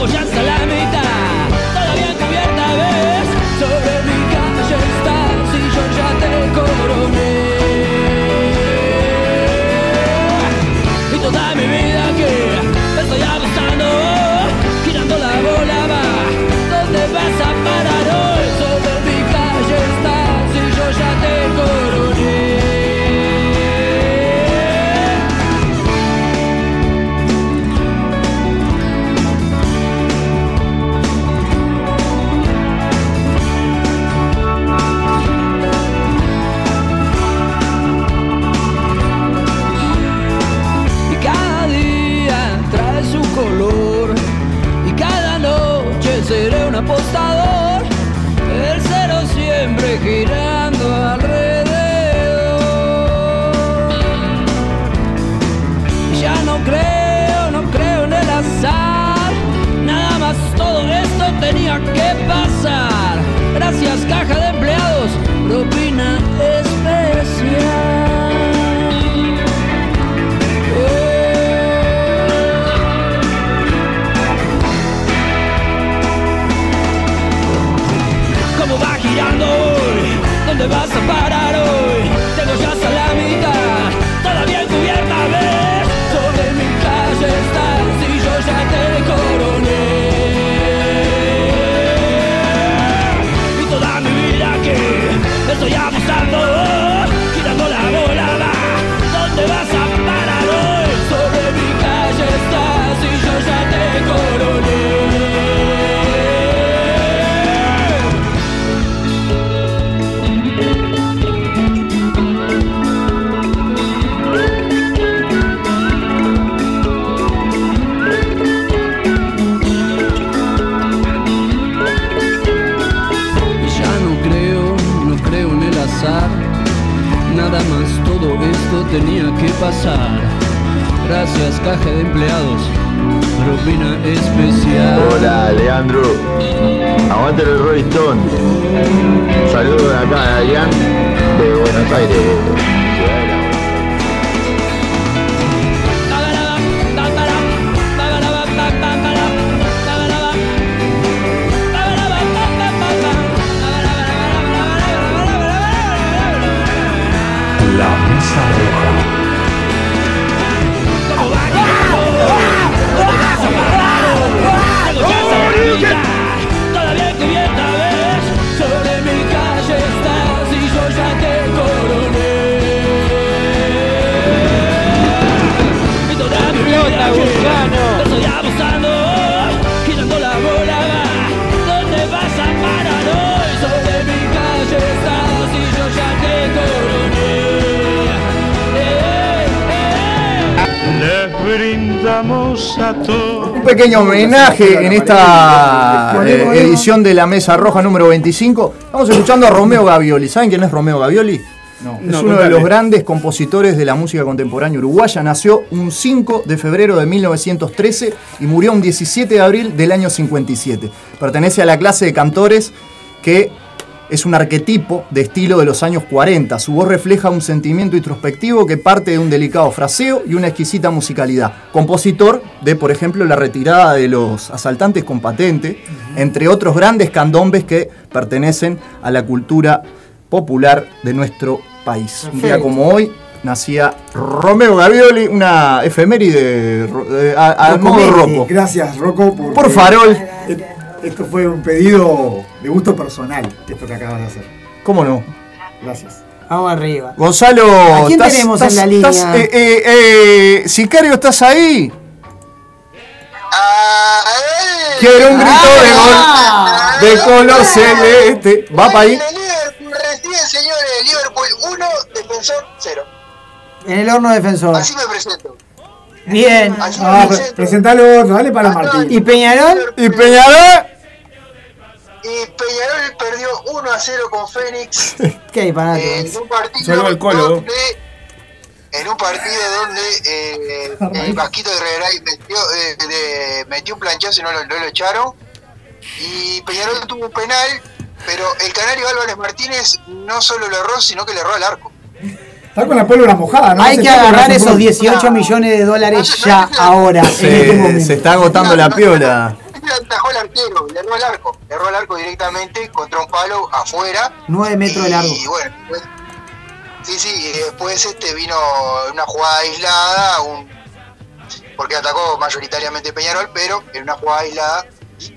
hoy? 0.00 0.08
Tengo 0.08 0.92
ya 0.92 0.99
tenía 128.90 129.24
que 129.36 129.48
pasar. 129.60 130.20
Gracias, 131.08 131.60
caja 131.60 131.90
de 131.90 132.00
empleados. 132.00 132.62
Propina 133.44 133.96
especial. 134.04 135.00
Hola, 135.12 135.52
Leandro. 135.52 136.02
Aguante 137.10 137.42
el 137.42 137.58
Rolling 137.58 137.84
Stone. 137.84 138.20
Saludos 139.52 139.94
acá 139.94 140.36
Adrián, 140.36 140.70
de 141.38 141.54
Buenos 141.54 141.92
Aires. 141.92 142.59
Pequeño 193.70 194.00
homenaje 194.00 194.84
en 194.84 194.92
esta 194.92 196.20
eh, 196.26 196.44
edición 196.54 197.04
de 197.04 197.14
la 197.14 197.24
Mesa 197.26 197.56
Roja 197.56 197.80
número 197.80 198.08
25. 198.08 198.74
Estamos 198.86 199.08
escuchando 199.08 199.46
a 199.46 199.50
Romeo 199.50 199.84
Gavioli. 199.84 200.28
¿Saben 200.28 200.48
quién 200.48 200.64
es 200.64 200.72
Romeo 200.72 200.98
Gavioli? 200.98 201.40
No. 201.84 202.00
Es 202.00 202.06
No, 202.06 202.20
uno 202.22 202.38
de 202.38 202.50
los 202.50 202.64
grandes 202.64 203.04
compositores 203.04 203.76
de 203.76 203.84
la 203.84 203.94
música 203.94 204.24
contemporánea 204.24 204.80
uruguaya. 204.80 205.22
Nació 205.22 205.62
un 205.70 205.92
5 205.92 206.42
de 206.46 206.58
febrero 206.58 206.96
de 206.96 207.06
1913 207.06 208.12
y 208.40 208.46
murió 208.46 208.72
un 208.72 208.80
17 208.80 209.34
de 209.34 209.40
abril 209.40 209.76
del 209.76 209.92
año 209.92 210.10
57. 210.10 210.90
Pertenece 211.20 211.62
a 211.62 211.64
la 211.64 211.78
clase 211.78 212.06
de 212.06 212.12
cantores 212.12 212.72
que 213.22 213.52
es 214.10 214.26
un 214.26 214.34
arquetipo 214.34 215.04
de 215.10 215.20
estilo 215.22 215.58
de 215.58 215.64
los 215.64 215.82
años 215.82 216.02
40. 216.10 216.58
Su 216.58 216.72
voz 216.72 216.88
refleja 216.88 217.30
un 217.30 217.40
sentimiento 217.40 217.96
introspectivo 217.96 218.66
que 218.66 218.76
parte 218.76 219.12
de 219.12 219.18
un 219.18 219.30
delicado 219.30 219.70
fraseo 219.70 220.22
y 220.26 220.34
una 220.34 220.48
exquisita 220.48 220.90
musicalidad. 220.90 221.52
Compositor 221.72 222.42
de, 222.62 222.74
por 222.76 222.90
ejemplo, 222.90 223.24
La 223.24 223.36
retirada 223.36 223.94
de 223.94 224.08
los 224.08 224.50
asaltantes 224.50 225.04
con 225.04 225.20
patente, 225.20 225.82
entre 226.16 226.48
otros 226.48 226.74
grandes 226.74 227.10
candombes 227.10 227.64
que 227.64 227.88
pertenecen 228.12 228.78
a 229.02 229.10
la 229.10 229.24
cultura 229.24 229.82
popular 230.28 230.86
de 231.02 231.14
nuestro 231.14 231.60
país. 231.84 232.28
Un 232.32 232.42
día 232.42 232.60
como 232.60 232.88
hoy 232.88 233.10
nacía 233.42 233.94
Romeo 234.14 234.76
Gavioli, 234.76 235.26
una 235.28 235.82
efeméride 235.84 236.86
ro- 236.86 237.06
eh, 237.10 237.34
a, 237.36 237.72
a 237.72 237.76
modo 237.78 238.10
Rocco, 238.10 238.16
roco. 238.26 238.46
Gracias, 238.48 238.96
Rocco. 238.98 239.34
Por 239.54 239.70
farol. 239.70 240.12
e- 240.48 240.56
Esto 241.02 241.24
fue 241.24 241.48
un 241.48 241.62
pedido 241.62 242.44
de 242.62 242.68
gusto 242.68 242.94
personal, 242.96 243.46
esto 243.68 243.86
que 243.86 243.94
acabas 243.94 244.18
de 244.20 244.26
hacer. 244.26 244.44
¿Cómo 244.84 245.04
no? 245.04 245.22
Gracias. 245.82 246.22
Vamos 246.48 246.72
arriba. 246.72 247.14
Gonzalo, 247.16 247.64
¿A 247.72 248.06
quién 248.06 248.20
estás- 248.20 248.32
tenemos 248.32 248.60
en 248.60 248.76
la 248.76 248.86
línea? 248.86 249.08
estás, 249.10 249.34
eh, 249.36 249.50
eh, 249.52 249.82
eh, 250.64 250.68
Sicario, 250.68 251.14
¿estás 251.14 251.42
ahí? 251.42 251.92
Quiero 254.98 255.30
un 255.30 255.38
grito 255.38 255.50
Ah. 255.52 256.98
de 257.00 257.16
gol 257.16 257.16
de 257.16 257.22
color 257.24 257.64
celeste. 257.64 258.66
¿Va 258.78 258.86
para 258.88 259.00
ahí? 259.00 259.18
Recién, 259.18 260.34
señores, 260.46 260.90
Liverpool 261.04 261.46
1, 261.72 261.86
defensor 262.14 262.66
0. 262.78 263.02
En 263.86 263.98
el 264.00 264.10
horno 264.10 264.30
defensor. 264.30 264.76
Así 264.76 264.94
me 264.94 265.06
presento. 265.06 265.56
Bien. 266.26 266.76
Ah, 267.00 267.26
pre- 267.28 267.52
presentalo 267.56 268.20
otro, 268.20 268.34
dale 268.34 268.52
para 268.52 268.70
Martín. 268.72 269.06
¿Y 269.08 269.20
Peñarol? 269.20 269.94
¿Y 269.96 270.10
Peñarol? 270.10 270.86
Y 272.22 272.46
Peñarol 272.50 273.16
perdió 273.18 273.48
1 273.72 273.90
a 273.92 273.98
0 273.98 274.24
con 274.30 274.48
Fénix 274.48 275.14
¿Qué 275.52 275.60
hay 275.62 275.72
para 275.72 275.98
en 275.98 276.26
un 276.36 276.48
partido 276.48 277.18
Colo. 277.18 277.48
donde 277.48 277.72
en 278.92 279.08
un 279.08 279.16
partido 279.16 279.54
donde 279.82 280.00
eh, 280.24 280.96
el 281.26 281.32
Vasquito 281.32 281.70
de 281.70 281.80
Regaray 281.80 282.20
metió, 282.22 282.56
eh, 282.74 282.96
de- 283.08 283.64
metió 283.68 283.94
un 283.94 284.00
planchazo 284.00 284.40
y 284.40 284.44
no 284.44 284.52
lo, 284.52 284.64
no 284.66 284.78
lo 284.80 284.84
echaron 284.86 285.32
y 286.20 286.60
Peñarol 286.62 287.06
tuvo 287.06 287.26
un 287.26 287.32
penal 287.32 287.80
pero 288.26 288.44
el 288.66 288.72
canario 288.72 289.08
Álvarez 289.08 289.36
Martínez 289.36 289.98
no 290.08 290.42
solo 290.42 290.68
lo 290.68 290.76
erró 290.76 291.00
sino 291.00 291.24
que 291.24 291.32
le 291.34 291.40
erró 291.40 291.54
al 291.54 291.62
arco 291.62 291.92
Está 292.68 292.86
con 292.86 292.96
la 292.96 293.04
pólvora 293.06 293.34
mojada, 293.34 293.74
¿no? 293.74 293.82
Hay 293.82 293.98
que 293.98 294.08
agarrar 294.08 294.48
esos 294.52 294.68
pólvora- 294.68 294.76
18 294.78 295.30
millones 295.32 295.76
de 295.78 295.84
dólares 295.84 296.36
ya, 296.44 296.68
ahora, 296.78 297.20
en 297.22 297.26
este 297.26 297.66
Se, 297.66 297.72
momento. 297.72 298.06
se 298.06 298.14
está 298.14 298.32
agotando 298.34 298.76
la 298.76 298.88
piola. 298.90 299.56
Le 299.82 299.92
atajó 299.92 300.30
el 300.30 300.36
arquero 300.36 300.86
le 300.86 301.00
erró 301.00 301.14
al 301.14 301.22
arco 301.24 301.58
le 301.68 301.74
erró 301.74 301.88
al 301.88 301.94
arco 301.94 302.16
directamente 302.16 302.90
contra 302.90 303.20
un 303.20 303.28
palo 303.28 303.68
afuera 303.72 304.32
9 304.48 304.76
metros 304.76 305.04
de 305.04 305.10
largo. 305.10 305.28
Y 305.28 305.46
bueno, 305.46 305.76
pues, 305.88 306.02
sí, 307.02 307.18
sí, 307.18 307.28
y 307.28 307.58
después 307.58 308.04
este 308.04 308.34
vino 308.34 308.56
una 309.12 309.24
jugada 309.26 309.58
aislada, 309.58 310.40
un, 310.42 310.70
porque 311.76 311.96
atacó 311.96 312.38
mayoritariamente 312.38 313.12
Peñarol, 313.12 313.50
pero 313.54 313.82
en 313.94 314.02
una 314.02 314.14
jugada 314.14 314.40
aislada, 314.40 314.86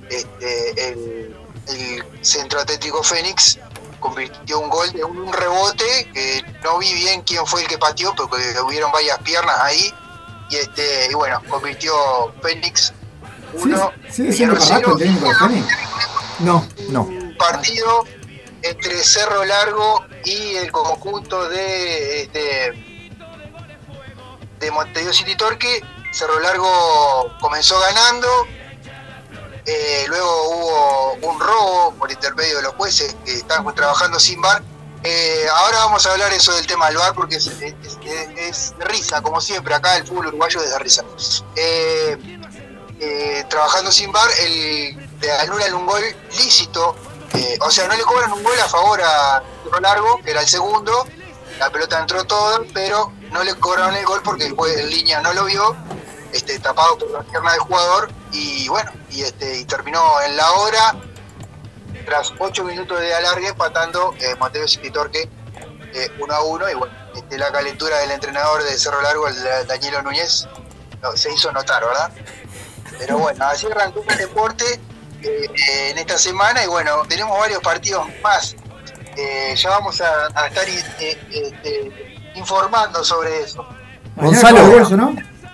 este, 0.09 0.89
el, 0.89 1.35
el 1.67 2.25
centro 2.25 2.59
atlético 2.59 3.03
Fénix 3.03 3.59
convirtió 3.99 4.59
un 4.59 4.69
gol 4.69 4.91
de 4.91 5.03
un, 5.03 5.17
un 5.17 5.33
rebote, 5.33 6.09
que 6.13 6.43
no 6.63 6.77
vi 6.77 6.93
bien 6.93 7.21
quién 7.21 7.45
fue 7.47 7.61
el 7.61 7.67
que 7.67 7.77
pateó, 7.77 8.13
porque 8.15 8.59
hubieron 8.61 8.91
varias 8.91 9.17
piernas 9.19 9.57
ahí, 9.61 9.93
y 10.49 10.57
este, 10.57 11.07
y 11.09 11.13
bueno, 11.13 11.41
convirtió 11.47 11.93
Fénix 12.41 12.93
uno, 13.53 13.91
¿Sigue 14.11 14.31
siendo 14.33 14.55
Peñarol 14.55 14.57
Carrasco 14.57 14.75
el 14.75 14.83
cero, 14.83 14.97
técnico 14.97 15.27
de 15.27 15.35
Fénix? 15.35 15.67
No, 16.39 16.67
no. 16.89 17.09
partido 17.37 18.05
entre 18.61 19.03
Cerro 19.03 19.43
Largo 19.45 20.05
y 20.25 20.55
el 20.55 20.71
conjunto 20.71 21.49
de 21.49 22.21
este, 22.23 22.71
de 24.59 24.71
Montevideo 24.71 25.13
City 25.13 25.35
Torque. 25.35 25.81
Cerro 26.11 26.39
Largo 26.39 27.35
comenzó 27.41 27.79
ganando, 27.79 28.27
eh, 29.65 30.05
luego 30.07 30.49
hubo 30.49 31.13
un 31.31 31.39
robo 31.39 31.93
por 31.95 32.11
intermedio 32.11 32.57
de 32.57 32.63
los 32.63 32.73
jueces 32.75 33.15
que 33.25 33.33
están 33.35 33.65
trabajando 33.75 34.19
sin 34.19 34.41
bar. 34.41 34.61
Eh, 35.05 35.45
ahora 35.53 35.79
vamos 35.79 36.05
a 36.05 36.11
hablar 36.11 36.31
eso 36.31 36.53
del 36.55 36.65
tema 36.65 36.87
del 36.87 36.97
bar 36.97 37.13
porque 37.13 37.35
es, 37.35 37.47
es- 37.47 37.61
es- 37.83 37.97
es 38.37 38.77
de 38.77 38.85
risa, 38.85 39.21
como 39.21 39.41
siempre, 39.41 39.73
acá 39.73 39.97
el 39.97 40.07
fútbol 40.07 40.27
uruguayo 40.27 40.61
es 40.63 40.69
de 40.69 40.79
risa. 40.79 41.03
Eh, 41.57 42.17
eh, 43.03 43.45
trabajando 43.49 43.91
sin 43.91 44.11
bar, 44.11 44.29
el, 44.39 44.95
le 45.19 45.31
anulan 45.31 45.73
un 45.73 45.85
gol 45.85 46.03
lícito, 46.37 46.95
eh, 47.33 47.57
o 47.61 47.69
sea, 47.69 47.87
no 47.87 47.95
le 47.95 48.03
cobran 48.03 48.31
un 48.31 48.43
gol 48.43 48.57
a 48.59 48.67
favor 48.67 49.01
a 49.01 49.43
Cerro 49.63 49.79
Largo, 49.81 50.19
que 50.23 50.31
era 50.31 50.41
el 50.41 50.47
segundo, 50.47 51.05
la 51.59 51.69
pelota 51.69 51.99
entró 51.99 52.23
toda, 52.23 52.61
pero 52.73 53.11
no 53.31 53.43
le 53.43 53.55
cobraron 53.55 53.95
el 53.95 54.05
gol 54.05 54.21
porque 54.23 54.45
el 54.45 54.55
en 54.79 54.89
línea 54.89 55.21
no 55.21 55.33
lo 55.33 55.45
vio, 55.45 55.75
este, 56.31 56.57
tapado 56.59 56.97
por 56.97 57.11
la 57.11 57.23
pierna 57.23 57.51
del 57.51 57.59
jugador, 57.61 58.09
y 58.31 58.67
bueno, 58.69 58.91
y, 59.09 59.23
este, 59.23 59.57
y 59.57 59.65
terminó 59.65 60.21
en 60.21 60.37
la 60.37 60.51
hora, 60.51 60.95
tras 62.05 62.33
8 62.39 62.63
minutos 62.63 62.99
de 62.99 63.13
alargue, 63.13 63.49
empatando 63.49 64.13
eh, 64.19 64.35
Mateo 64.39 64.67
City 64.67 64.91
Torque 64.91 65.29
1 66.19 66.33
a 66.33 66.41
1, 66.41 66.69
y 66.69 66.73
bueno, 66.73 66.93
este, 67.15 67.37
la 67.37 67.51
calentura 67.51 67.97
del 67.99 68.11
entrenador 68.11 68.63
de 68.63 68.77
Cerro 68.77 69.01
Largo, 69.01 69.27
el 69.27 69.67
Danielo 69.67 70.01
Núñez, 70.01 70.47
se 71.15 71.31
hizo 71.33 71.51
notar, 71.51 71.85
¿verdad? 71.85 72.11
Pero 72.99 73.17
bueno, 73.17 73.45
así 73.45 73.65
arrancó 73.67 74.03
el 74.07 74.17
deporte 74.17 74.65
eh, 75.21 75.45
eh, 75.45 75.89
en 75.91 75.97
esta 75.97 76.17
semana 76.17 76.63
y 76.63 76.67
bueno, 76.67 76.91
tenemos 77.07 77.37
varios 77.39 77.61
partidos 77.61 78.05
más. 78.23 78.55
Eh, 79.15 79.53
ya 79.55 79.69
vamos 79.69 80.01
a, 80.01 80.05
a 80.33 80.47
estar 80.47 80.63
eh, 80.67 81.17
este, 81.31 81.91
informando 82.35 83.03
sobre 83.03 83.41
eso. 83.41 83.65
Gonzalo, 84.15 84.61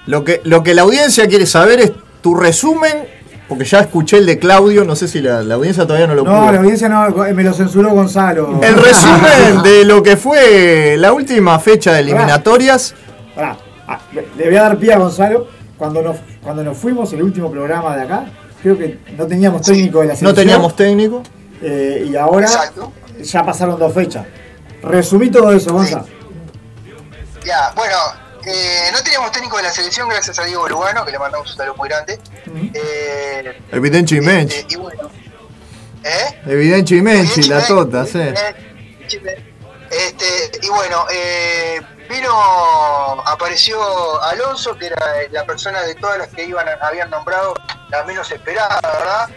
lo, 0.05 0.23
que, 0.23 0.41
lo 0.43 0.63
que 0.63 0.73
la 0.73 0.81
audiencia 0.83 1.27
quiere 1.27 1.45
saber 1.45 1.79
es 1.79 1.91
tu 2.21 2.35
resumen, 2.35 3.07
porque 3.47 3.65
ya 3.65 3.79
escuché 3.79 4.17
el 4.17 4.25
de 4.25 4.39
Claudio, 4.39 4.83
no 4.85 4.95
sé 4.95 5.07
si 5.07 5.21
la, 5.21 5.41
la 5.41 5.55
audiencia 5.55 5.85
todavía 5.85 6.07
no 6.07 6.15
lo 6.15 6.23
No, 6.23 6.31
pudo. 6.31 6.51
la 6.51 6.59
audiencia 6.59 6.89
no, 6.89 7.09
me 7.09 7.43
lo 7.43 7.53
censuró 7.53 7.89
Gonzalo. 7.91 8.59
El 8.61 8.75
resumen 8.81 9.61
de 9.63 9.85
lo 9.85 10.01
que 10.03 10.17
fue 10.17 10.95
la 10.97 11.13
última 11.13 11.59
fecha 11.59 11.93
de 11.93 11.99
eliminatorias. 11.99 12.95
Pará, 13.35 13.57
ah, 13.87 13.99
le 14.37 14.45
voy 14.45 14.55
a 14.55 14.63
dar 14.63 14.77
pie 14.77 14.93
a 14.93 14.97
Gonzalo. 14.97 15.47
Cuando 15.79 16.01
nos, 16.03 16.17
cuando 16.43 16.63
nos 16.63 16.77
fuimos, 16.77 17.11
el 17.13 17.23
último 17.23 17.49
programa 17.49 17.95
de 17.95 18.03
acá, 18.03 18.25
creo 18.61 18.77
que 18.77 18.99
no 19.17 19.25
teníamos 19.25 19.61
técnico 19.63 20.01
de 20.01 20.07
la 20.07 20.13
No 20.13 20.19
selección. 20.19 20.35
teníamos 20.45 20.75
técnico. 20.75 21.23
Eh, 21.61 22.07
y 22.11 22.15
ahora 22.15 22.47
ya 23.21 23.43
pasaron 23.43 23.79
dos 23.79 23.93
fechas. 23.93 24.25
Resumí 24.83 25.31
todo 25.31 25.51
eso, 25.53 25.73
Gonza. 25.73 26.03
Ya, 27.45 27.71
bueno, 27.75 27.95
eh, 28.45 28.89
no 28.93 29.01
teníamos 29.01 29.31
técnico 29.31 29.57
de 29.57 29.63
la 29.63 29.69
selección 29.71 30.07
gracias 30.09 30.37
a 30.39 30.43
Diego 30.43 30.67
Lugano, 30.67 31.03
que 31.05 31.11
le 31.11 31.19
mandamos 31.19 31.49
un 31.49 31.57
saludo 31.57 31.75
muy 31.75 31.89
grande. 31.89 32.19
Eh, 32.73 33.57
Evidenci 33.71 34.17
y 34.17 34.21
Menchi. 34.21 34.55
este, 34.57 34.73
y 34.73 34.77
bueno, 34.77 35.09
¿eh? 36.03 36.39
Evidenci 36.45 36.97
y 36.97 37.01
Menchi, 37.01 37.43
la 37.43 37.65
tota, 37.65 38.05
sí. 38.05 38.19
Este, 39.09 40.59
y 40.61 40.69
bueno, 40.69 41.05
eh, 41.11 41.81
vino, 42.09 42.33
apareció 43.25 44.21
Alonso, 44.23 44.75
que 44.77 44.87
era 44.87 44.99
la 45.31 45.45
persona 45.45 45.81
de 45.83 45.95
todas 45.95 46.17
las 46.17 46.27
que 46.29 46.43
iban, 46.43 46.67
habían 46.81 47.09
nombrado, 47.09 47.53
la 47.89 48.03
menos 48.03 48.29
esperada, 48.31 48.79
¿verdad? 48.81 49.29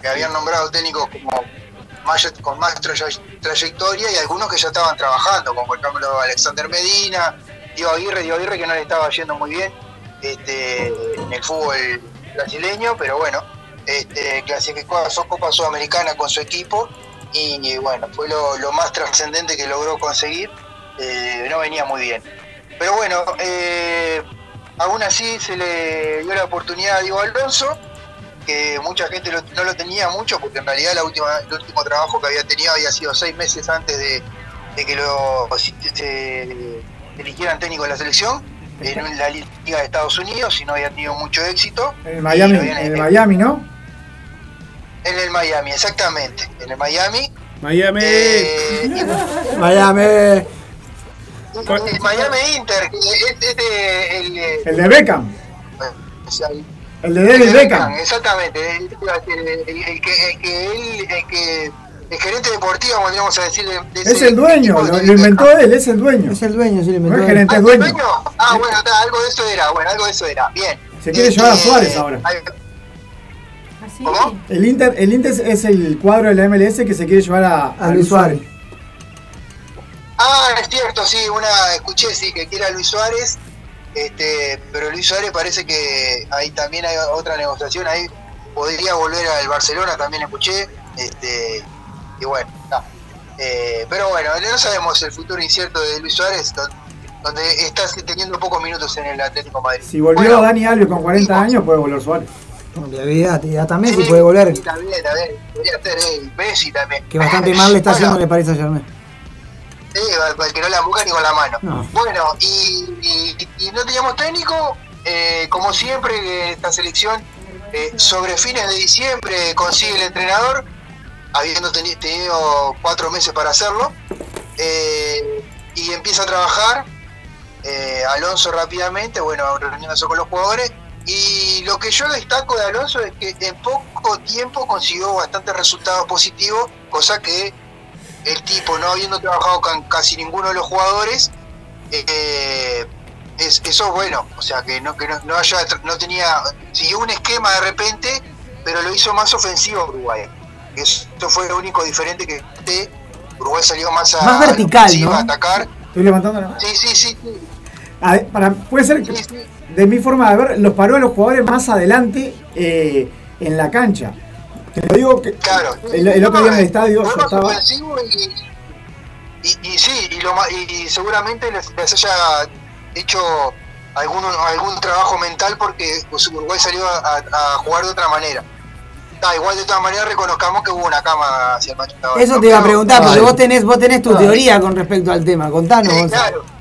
Que 0.00 0.08
habían 0.08 0.32
nombrado 0.32 0.70
técnicos 0.70 1.08
como 1.10 1.44
con 2.40 2.58
más 2.60 2.80
trayectoria 2.80 4.12
y 4.12 4.16
algunos 4.16 4.48
que 4.48 4.56
ya 4.56 4.68
estaban 4.68 4.96
trabajando, 4.96 5.52
como 5.52 5.66
por 5.66 5.80
ejemplo 5.80 6.20
Alexander 6.20 6.68
Medina, 6.68 7.36
Diego 7.74 7.90
Aguirre, 7.90 8.22
Diego 8.22 8.36
Aguirre 8.36 8.58
que 8.58 8.66
no 8.66 8.74
le 8.74 8.82
estaba 8.82 9.08
yendo 9.10 9.34
muy 9.34 9.50
bien 9.50 9.74
este, 10.22 10.86
en 10.86 11.32
el 11.32 11.42
fútbol 11.42 12.00
brasileño, 12.34 12.96
pero 12.96 13.18
bueno, 13.18 13.42
este, 13.86 14.44
clasificó 14.46 14.98
a 14.98 15.10
su 15.10 15.24
Copa 15.24 15.50
Sudamericana 15.50 16.16
con 16.16 16.30
su 16.30 16.40
equipo 16.40 16.88
y, 17.32 17.76
bueno, 17.78 18.06
fue 18.12 18.28
lo 18.28 18.72
más 18.72 18.92
trascendente 18.92 19.56
que 19.56 19.66
logró 19.66 19.98
conseguir, 19.98 20.48
eh, 20.98 21.46
no 21.50 21.58
venía 21.58 21.84
muy 21.84 22.00
bien. 22.02 22.22
Pero 22.78 22.94
bueno, 22.94 23.22
eh, 23.38 24.22
aún 24.78 25.02
así 25.02 25.38
se 25.40 25.56
le 25.56 26.22
dio 26.22 26.34
la 26.34 26.44
oportunidad 26.44 26.98
a 26.98 27.00
Diego 27.00 27.20
Alonso, 27.20 27.78
que 28.46 28.78
mucha 28.82 29.08
gente 29.08 29.32
lo- 29.32 29.42
no 29.54 29.64
lo 29.64 29.74
tenía 29.74 30.08
mucho, 30.10 30.38
porque 30.38 30.58
en 30.58 30.66
realidad 30.66 30.92
la 30.94 31.04
última, 31.04 31.26
el 31.38 31.52
último 31.52 31.82
trabajo 31.84 32.20
que 32.20 32.26
había 32.28 32.44
tenido 32.44 32.72
había 32.72 32.92
sido 32.92 33.14
seis 33.14 33.34
meses 33.36 33.68
antes 33.68 33.98
de, 33.98 34.22
de 34.76 34.86
que 34.86 34.94
lo 34.94 35.48
se, 35.58 35.72
se 35.94 36.42
eligieran 37.18 37.58
técnico 37.58 37.84
de 37.84 37.88
la 37.90 37.96
selección, 37.96 38.42
en 38.82 39.18
la 39.18 39.30
Liga 39.30 39.78
de 39.78 39.84
Estados 39.84 40.18
Unidos, 40.18 40.60
y 40.60 40.66
no 40.66 40.74
había 40.74 40.90
tenido 40.90 41.14
mucho 41.14 41.42
éxito. 41.46 41.94
En 42.04 42.16
el 42.18 42.22
Miami, 42.22 42.58
en 42.58 42.76
el 42.76 42.96
Miami, 42.98 43.36
¿no? 43.38 43.64
en 45.02 45.18
el 45.18 45.30
Miami, 45.30 45.70
exactamente, 45.70 46.48
en 46.60 46.70
el 46.72 46.76
Miami. 46.76 47.32
Miami. 47.62 48.00
Eh, 48.02 48.90
Miami. 49.58 50.46
El 51.60 52.00
Miami 52.00 52.36
Inter, 52.56 52.90
que 52.90 52.98
es, 52.98 53.36
es 53.40 53.56
de- 53.56 54.18
el, 54.18 54.38
eh, 54.38 54.60
El 54.64 54.76
de 54.76 54.88
Beckham. 54.88 55.32
o 56.26 56.30
sea, 56.30 56.48
el- 56.48 56.64
El 57.02 57.14
de 57.14 57.24
David 57.26 57.52
Beckham. 57.52 57.92
Exactamente, 57.94 58.76
el, 58.76 58.84
el- 58.84 59.82
el 59.84 60.00
que, 60.00 60.30
el 60.32 60.40
que 60.40 60.66
él, 60.66 61.06
el 61.10 61.26
que 61.26 61.64
el 62.10 62.18
gerente 62.20 62.50
deportivo, 62.50 63.00
podríamos 63.02 63.36
a 63.38 63.44
decir, 63.44 63.64
de, 63.68 64.02
de 64.04 64.10
Es 64.10 64.22
el 64.22 64.36
dueño, 64.36 64.80
lo, 64.82 65.02
lo 65.02 65.12
inventó 65.12 65.50
él, 65.58 65.72
es 65.72 65.88
el 65.88 65.98
dueño. 65.98 66.32
Es 66.32 66.42
el 66.42 66.54
dueño, 66.54 66.82
sí, 66.84 66.92
lo 66.92 67.00
No 67.00 67.06
inventó. 67.08 67.16
es 67.16 67.20
él. 67.22 67.26
gerente, 67.26 67.54
Ah, 67.54 67.58
es 67.58 67.58
¿el 67.58 67.64
dueño. 67.64 67.80
dueño? 67.92 68.04
Ah, 68.38 68.56
bueno, 68.58 68.78
está, 68.78 69.00
algo 69.02 69.20
de 69.22 69.28
eso 69.28 69.48
era, 69.48 69.70
bueno, 69.72 69.90
algo 69.90 70.04
de 70.04 70.10
eso 70.12 70.26
era, 70.26 70.48
bien. 70.50 70.78
Se 71.02 71.10
quiere 71.12 71.30
llevar 71.30 71.50
a 71.50 71.54
Este, 71.54 71.68
Suárez 71.68 71.96
ahora. 71.96 72.20
ay, 72.24 72.36
¿Así? 73.84 74.02
¿Cómo? 74.04 74.38
El 74.48 74.64
Inter, 74.66 74.94
el 74.96 75.12
Inter 75.12 75.32
es- 75.32 75.38
es 75.40 75.64
el 75.64 75.98
cuadro 76.00 76.28
de 76.28 76.34
la 76.34 76.44
MLS 76.48 76.84
que 76.84 76.94
se 76.94 77.06
quiere 77.06 77.22
llevar 77.22 77.44
a, 77.44 77.66
A 77.78 77.90
Luis 77.90 78.08
Suárez. 78.08 78.40
Ah, 80.18 80.48
es 80.60 80.68
cierto, 80.68 81.04
sí, 81.04 81.28
una 81.28 81.74
escuché, 81.74 82.14
sí, 82.14 82.32
que 82.32 82.46
quiera 82.46 82.70
Luis 82.70 82.86
Suárez, 82.86 83.36
este, 83.94 84.60
pero 84.72 84.90
Luis 84.90 85.06
Suárez 85.06 85.30
parece 85.30 85.64
que 85.66 86.26
ahí 86.30 86.50
también 86.50 86.84
hay 86.86 86.96
otra 87.12 87.36
negociación, 87.36 87.86
ahí 87.86 88.06
podría 88.54 88.94
volver 88.94 89.26
al 89.26 89.48
Barcelona, 89.48 89.96
también 89.96 90.22
escuché, 90.22 90.68
este, 90.96 91.62
y 92.20 92.24
bueno, 92.24 92.48
está. 92.64 92.82
Eh, 93.38 93.86
pero 93.90 94.08
bueno, 94.08 94.30
no 94.50 94.56
sabemos 94.58 95.02
el 95.02 95.12
futuro 95.12 95.42
incierto 95.42 95.78
de 95.80 96.00
Luis 96.00 96.14
Suárez, 96.14 96.54
don- 96.54 96.70
donde 97.22 97.42
está 97.66 97.82
teniendo 98.06 98.38
pocos 98.38 98.62
minutos 98.62 98.96
en 98.96 99.04
el 99.06 99.20
Atlético 99.20 99.58
de 99.58 99.62
Madrid. 99.64 99.82
Si 99.86 100.00
volvió 100.00 100.40
Dani 100.40 100.64
Alves 100.64 100.86
con 100.88 101.02
40 101.02 101.40
años, 101.42 101.62
puede 101.64 101.78
volver 101.78 102.00
Suárez. 102.00 102.28
Olvídate, 102.76 103.48
ya 103.50 103.66
también 103.66 103.94
Sí, 103.94 104.02
si 104.02 104.08
puede 104.08 104.22
volver. 104.22 104.54
sí, 104.56 104.62
También, 104.62 105.02
también, 105.02 105.30
podría 105.54 105.82
ser 105.82 105.98
eh, 105.98 106.30
Messi 106.36 106.72
también. 106.72 107.04
Que 107.08 107.18
bastante 107.18 107.52
mal 107.54 107.72
le 107.72 107.78
está 107.78 107.90
Bueno, 107.92 108.06
haciendo 108.06 108.20
el 108.22 108.28
Paris 108.28 108.46
Saint 108.46 108.60
Germain. 108.60 108.95
Sí, 109.96 110.12
al 110.38 110.52
que 110.52 110.60
no 110.60 110.68
la 110.68 110.80
busca 110.82 111.04
ni 111.04 111.10
con 111.10 111.22
la 111.22 111.32
mano. 111.32 111.58
No. 111.62 111.82
Bueno, 111.92 112.34
y, 112.40 112.86
y- 113.02 113.48
y 113.58 113.70
no 113.72 113.84
teníamos 113.84 114.14
técnico, 114.16 114.76
eh, 115.04 115.46
como 115.48 115.72
siempre, 115.72 116.52
esta 116.52 116.70
selección 116.72 117.22
eh, 117.72 117.92
sobre 117.96 118.36
fines 118.36 118.68
de 118.68 118.74
diciembre 118.74 119.54
consigue 119.54 119.94
el 119.96 120.02
entrenador, 120.02 120.64
habiendo 121.32 121.72
teni- 121.72 121.98
tenido 121.98 122.74
cuatro 122.82 123.10
meses 123.10 123.32
para 123.32 123.50
hacerlo, 123.50 123.92
eh, 124.58 125.44
y 125.74 125.92
empieza 125.92 126.22
a 126.22 126.26
trabajar. 126.26 126.84
Alonso 128.10 128.52
rápidamente, 128.52 129.20
bueno, 129.20 129.58
reuniéndose 129.58 130.06
con 130.06 130.16
los 130.18 130.28
jugadores. 130.28 130.70
Y 131.04 131.62
lo 131.64 131.78
que 131.78 131.90
yo 131.90 132.08
destaco 132.08 132.56
de 132.56 132.64
Alonso 132.64 133.00
es 133.00 133.12
que 133.18 133.34
en 133.40 133.56
poco 133.62 134.18
tiempo 134.20 134.66
consiguió 134.68 135.14
bastantes 135.14 135.54
resultados 135.56 136.06
positivos, 136.06 136.70
cosa 136.90 137.20
que 137.20 137.52
el 138.26 138.42
tipo, 138.42 138.76
no 138.78 138.88
habiendo 138.88 139.18
trabajado 139.20 139.60
con 139.60 139.82
casi 139.84 140.16
ninguno 140.16 140.48
de 140.48 140.54
los 140.54 140.66
jugadores, 140.66 141.30
eh, 141.92 142.84
es, 143.38 143.62
eso 143.64 143.86
es 143.86 143.92
bueno. 143.92 144.26
O 144.36 144.42
sea, 144.42 144.62
que 144.62 144.80
no, 144.80 144.96
que 144.96 145.06
no, 145.06 145.18
no 145.24 145.36
haya, 145.36 145.58
no 145.84 145.96
tenía, 145.96 146.26
siguió 146.72 146.98
un 146.98 147.08
esquema 147.08 147.52
de 147.52 147.60
repente, 147.60 148.08
pero 148.64 148.82
lo 148.82 148.92
hizo 148.92 149.14
más 149.14 149.32
ofensivo 149.32 149.86
Uruguay. 149.86 150.22
Eso 150.74 151.06
fue 151.28 151.48
lo 151.48 151.56
único 151.56 151.84
diferente 151.84 152.26
que 152.26 152.42
Uruguay 153.38 153.62
salió 153.62 153.90
más 153.92 154.14
a, 154.14 154.24
Más 154.24 154.40
vertical, 154.40 155.00
¿no? 155.00 155.12
a 155.12 155.20
atacar. 155.20 155.68
Estoy 155.86 156.02
levantando 156.02 156.40
la 156.40 156.48
mano. 156.48 156.60
Sí, 156.60 156.74
sí, 156.74 156.88
sí. 156.88 157.16
sí. 157.22 157.38
A 158.00 158.12
ver, 158.12 158.26
para, 158.26 158.52
puede 158.52 158.84
ser 158.84 159.02
que, 159.02 159.46
de 159.74 159.86
mi 159.86 159.98
forma 159.98 160.30
de 160.30 160.36
ver, 160.36 160.58
los 160.58 160.74
paró 160.74 160.96
a 160.96 160.98
los 160.98 161.12
jugadores 161.12 161.44
más 161.44 161.68
adelante 161.68 162.34
eh, 162.54 163.10
en 163.40 163.56
la 163.56 163.70
cancha. 163.70 164.12
Te 164.76 164.86
lo 164.86 164.94
digo 164.94 165.22
que 165.22 165.32
Claro. 165.34 165.74
el, 165.92 166.06
el 166.08 166.24
otro 166.26 166.40
día 166.42 166.52
en 166.52 166.58
el 166.58 166.64
estadio 166.66 167.02
yo 167.02 167.08
estaba. 167.22 167.52
y, 167.54 169.48
y, 169.48 169.58
y 169.72 169.78
sí, 169.78 170.08
y, 170.10 170.20
lo, 170.20 170.34
ma- 170.34 170.48
y, 170.50 170.72
y 170.82 170.88
seguramente 170.88 171.50
les, 171.50 171.70
les 171.76 171.92
haya 171.94 172.48
hecho 172.94 173.18
algún, 173.94 174.24
algún 174.24 174.78
trabajo 174.80 175.16
mental 175.18 175.56
porque 175.58 176.02
Uruguay 176.32 176.58
salió 176.58 176.86
a, 176.86 177.16
a 177.32 177.58
jugar 177.64 177.84
de 177.84 177.90
otra 177.90 178.08
manera. 178.08 178.42
Da, 179.20 179.34
igual 179.34 179.56
de 179.56 179.64
todas 179.64 179.80
maneras 179.80 180.06
reconozcamos 180.08 180.62
que 180.62 180.70
hubo 180.70 180.84
una 180.84 181.02
cama 181.02 181.54
hacia 181.54 181.72
el 181.72 181.78
macho 181.78 181.96
Tavares. 182.02 182.28
Eso 182.28 182.38
te 182.38 182.48
iba 182.48 182.58
a 182.58 182.62
preguntar, 182.62 183.02
porque 183.02 183.20
vos 183.20 183.34
tenés, 183.34 183.64
vos 183.64 183.78
tenés 183.78 184.02
tu 184.02 184.14
teoría 184.14 184.60
con 184.60 184.76
respecto 184.76 185.10
al 185.10 185.24
tema. 185.24 185.50
Contanos, 185.50 185.90
Sí, 185.92 186.00
Gonzalo. 186.00 186.42
claro. 186.42 186.56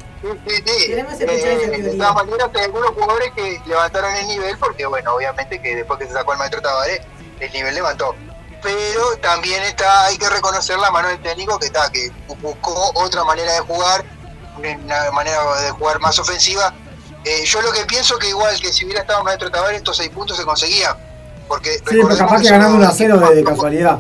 Sí, 0.48 0.56
sí, 0.56 0.64
sí. 0.66 0.88
Queremos 0.88 1.14
escuchar 1.14 1.36
esa 1.38 1.50
Eh, 1.76 1.82
de 1.82 1.98
todas 1.98 2.16
maneras, 2.16 2.50
hay 2.56 2.64
algunos 2.64 2.92
jugadores 2.92 3.32
que 3.36 3.62
levantaron 3.66 4.16
el 4.16 4.28
nivel, 4.28 4.58
porque 4.58 4.86
bueno, 4.86 5.14
obviamente 5.16 5.62
que 5.62 5.76
después 5.76 6.00
que 6.00 6.08
se 6.08 6.14
sacó 6.14 6.32
el 6.32 6.38
maestro 6.40 6.62
Tavares, 6.62 7.02
el 7.40 7.52
nivel 7.54 7.76
levantó. 7.76 8.16
Pero 8.62 9.18
también 9.22 9.62
está, 9.64 10.06
hay 10.06 10.18
que 10.18 10.30
reconocer 10.30 10.78
la 10.80 10.90
mano 10.90 11.10
del 11.10 11.20
técnico 11.22 11.60
que 11.60 11.68
está, 11.68 11.90
que 11.92 12.12
buscó 12.42 12.92
otra 12.96 13.24
manera 13.24 13.54
de 13.54 13.60
jugar, 13.60 14.04
una 14.58 15.12
manera 15.12 15.38
de 15.62 15.72
jugar 15.72 16.00
más 16.00 16.18
ofensiva. 16.18 16.74
Eh, 17.24 17.44
yo 17.46 17.62
lo 17.62 17.72
que 17.72 17.86
pienso 17.86 18.18
que 18.18 18.30
igual 18.30 18.60
que 18.60 18.72
si 18.74 18.86
hubiera 18.86 19.02
estado 19.02 19.24
maestro 19.24 19.52
Tavares, 19.52 19.78
estos 19.78 19.98
seis 19.98 20.10
puntos 20.10 20.38
se 20.38 20.46
conseguían. 20.46 20.96
Porque 21.48 21.74
Sí, 21.78 21.84
pero 21.86 22.18
capaz 22.18 22.42
que 22.42 22.50
ganando 22.50 22.78
1 22.78 22.88
a 22.88 22.92
0 22.92 23.16
equipos 23.16 23.30
de, 23.30 23.36
de 23.36 23.44
casualidad. 23.44 24.00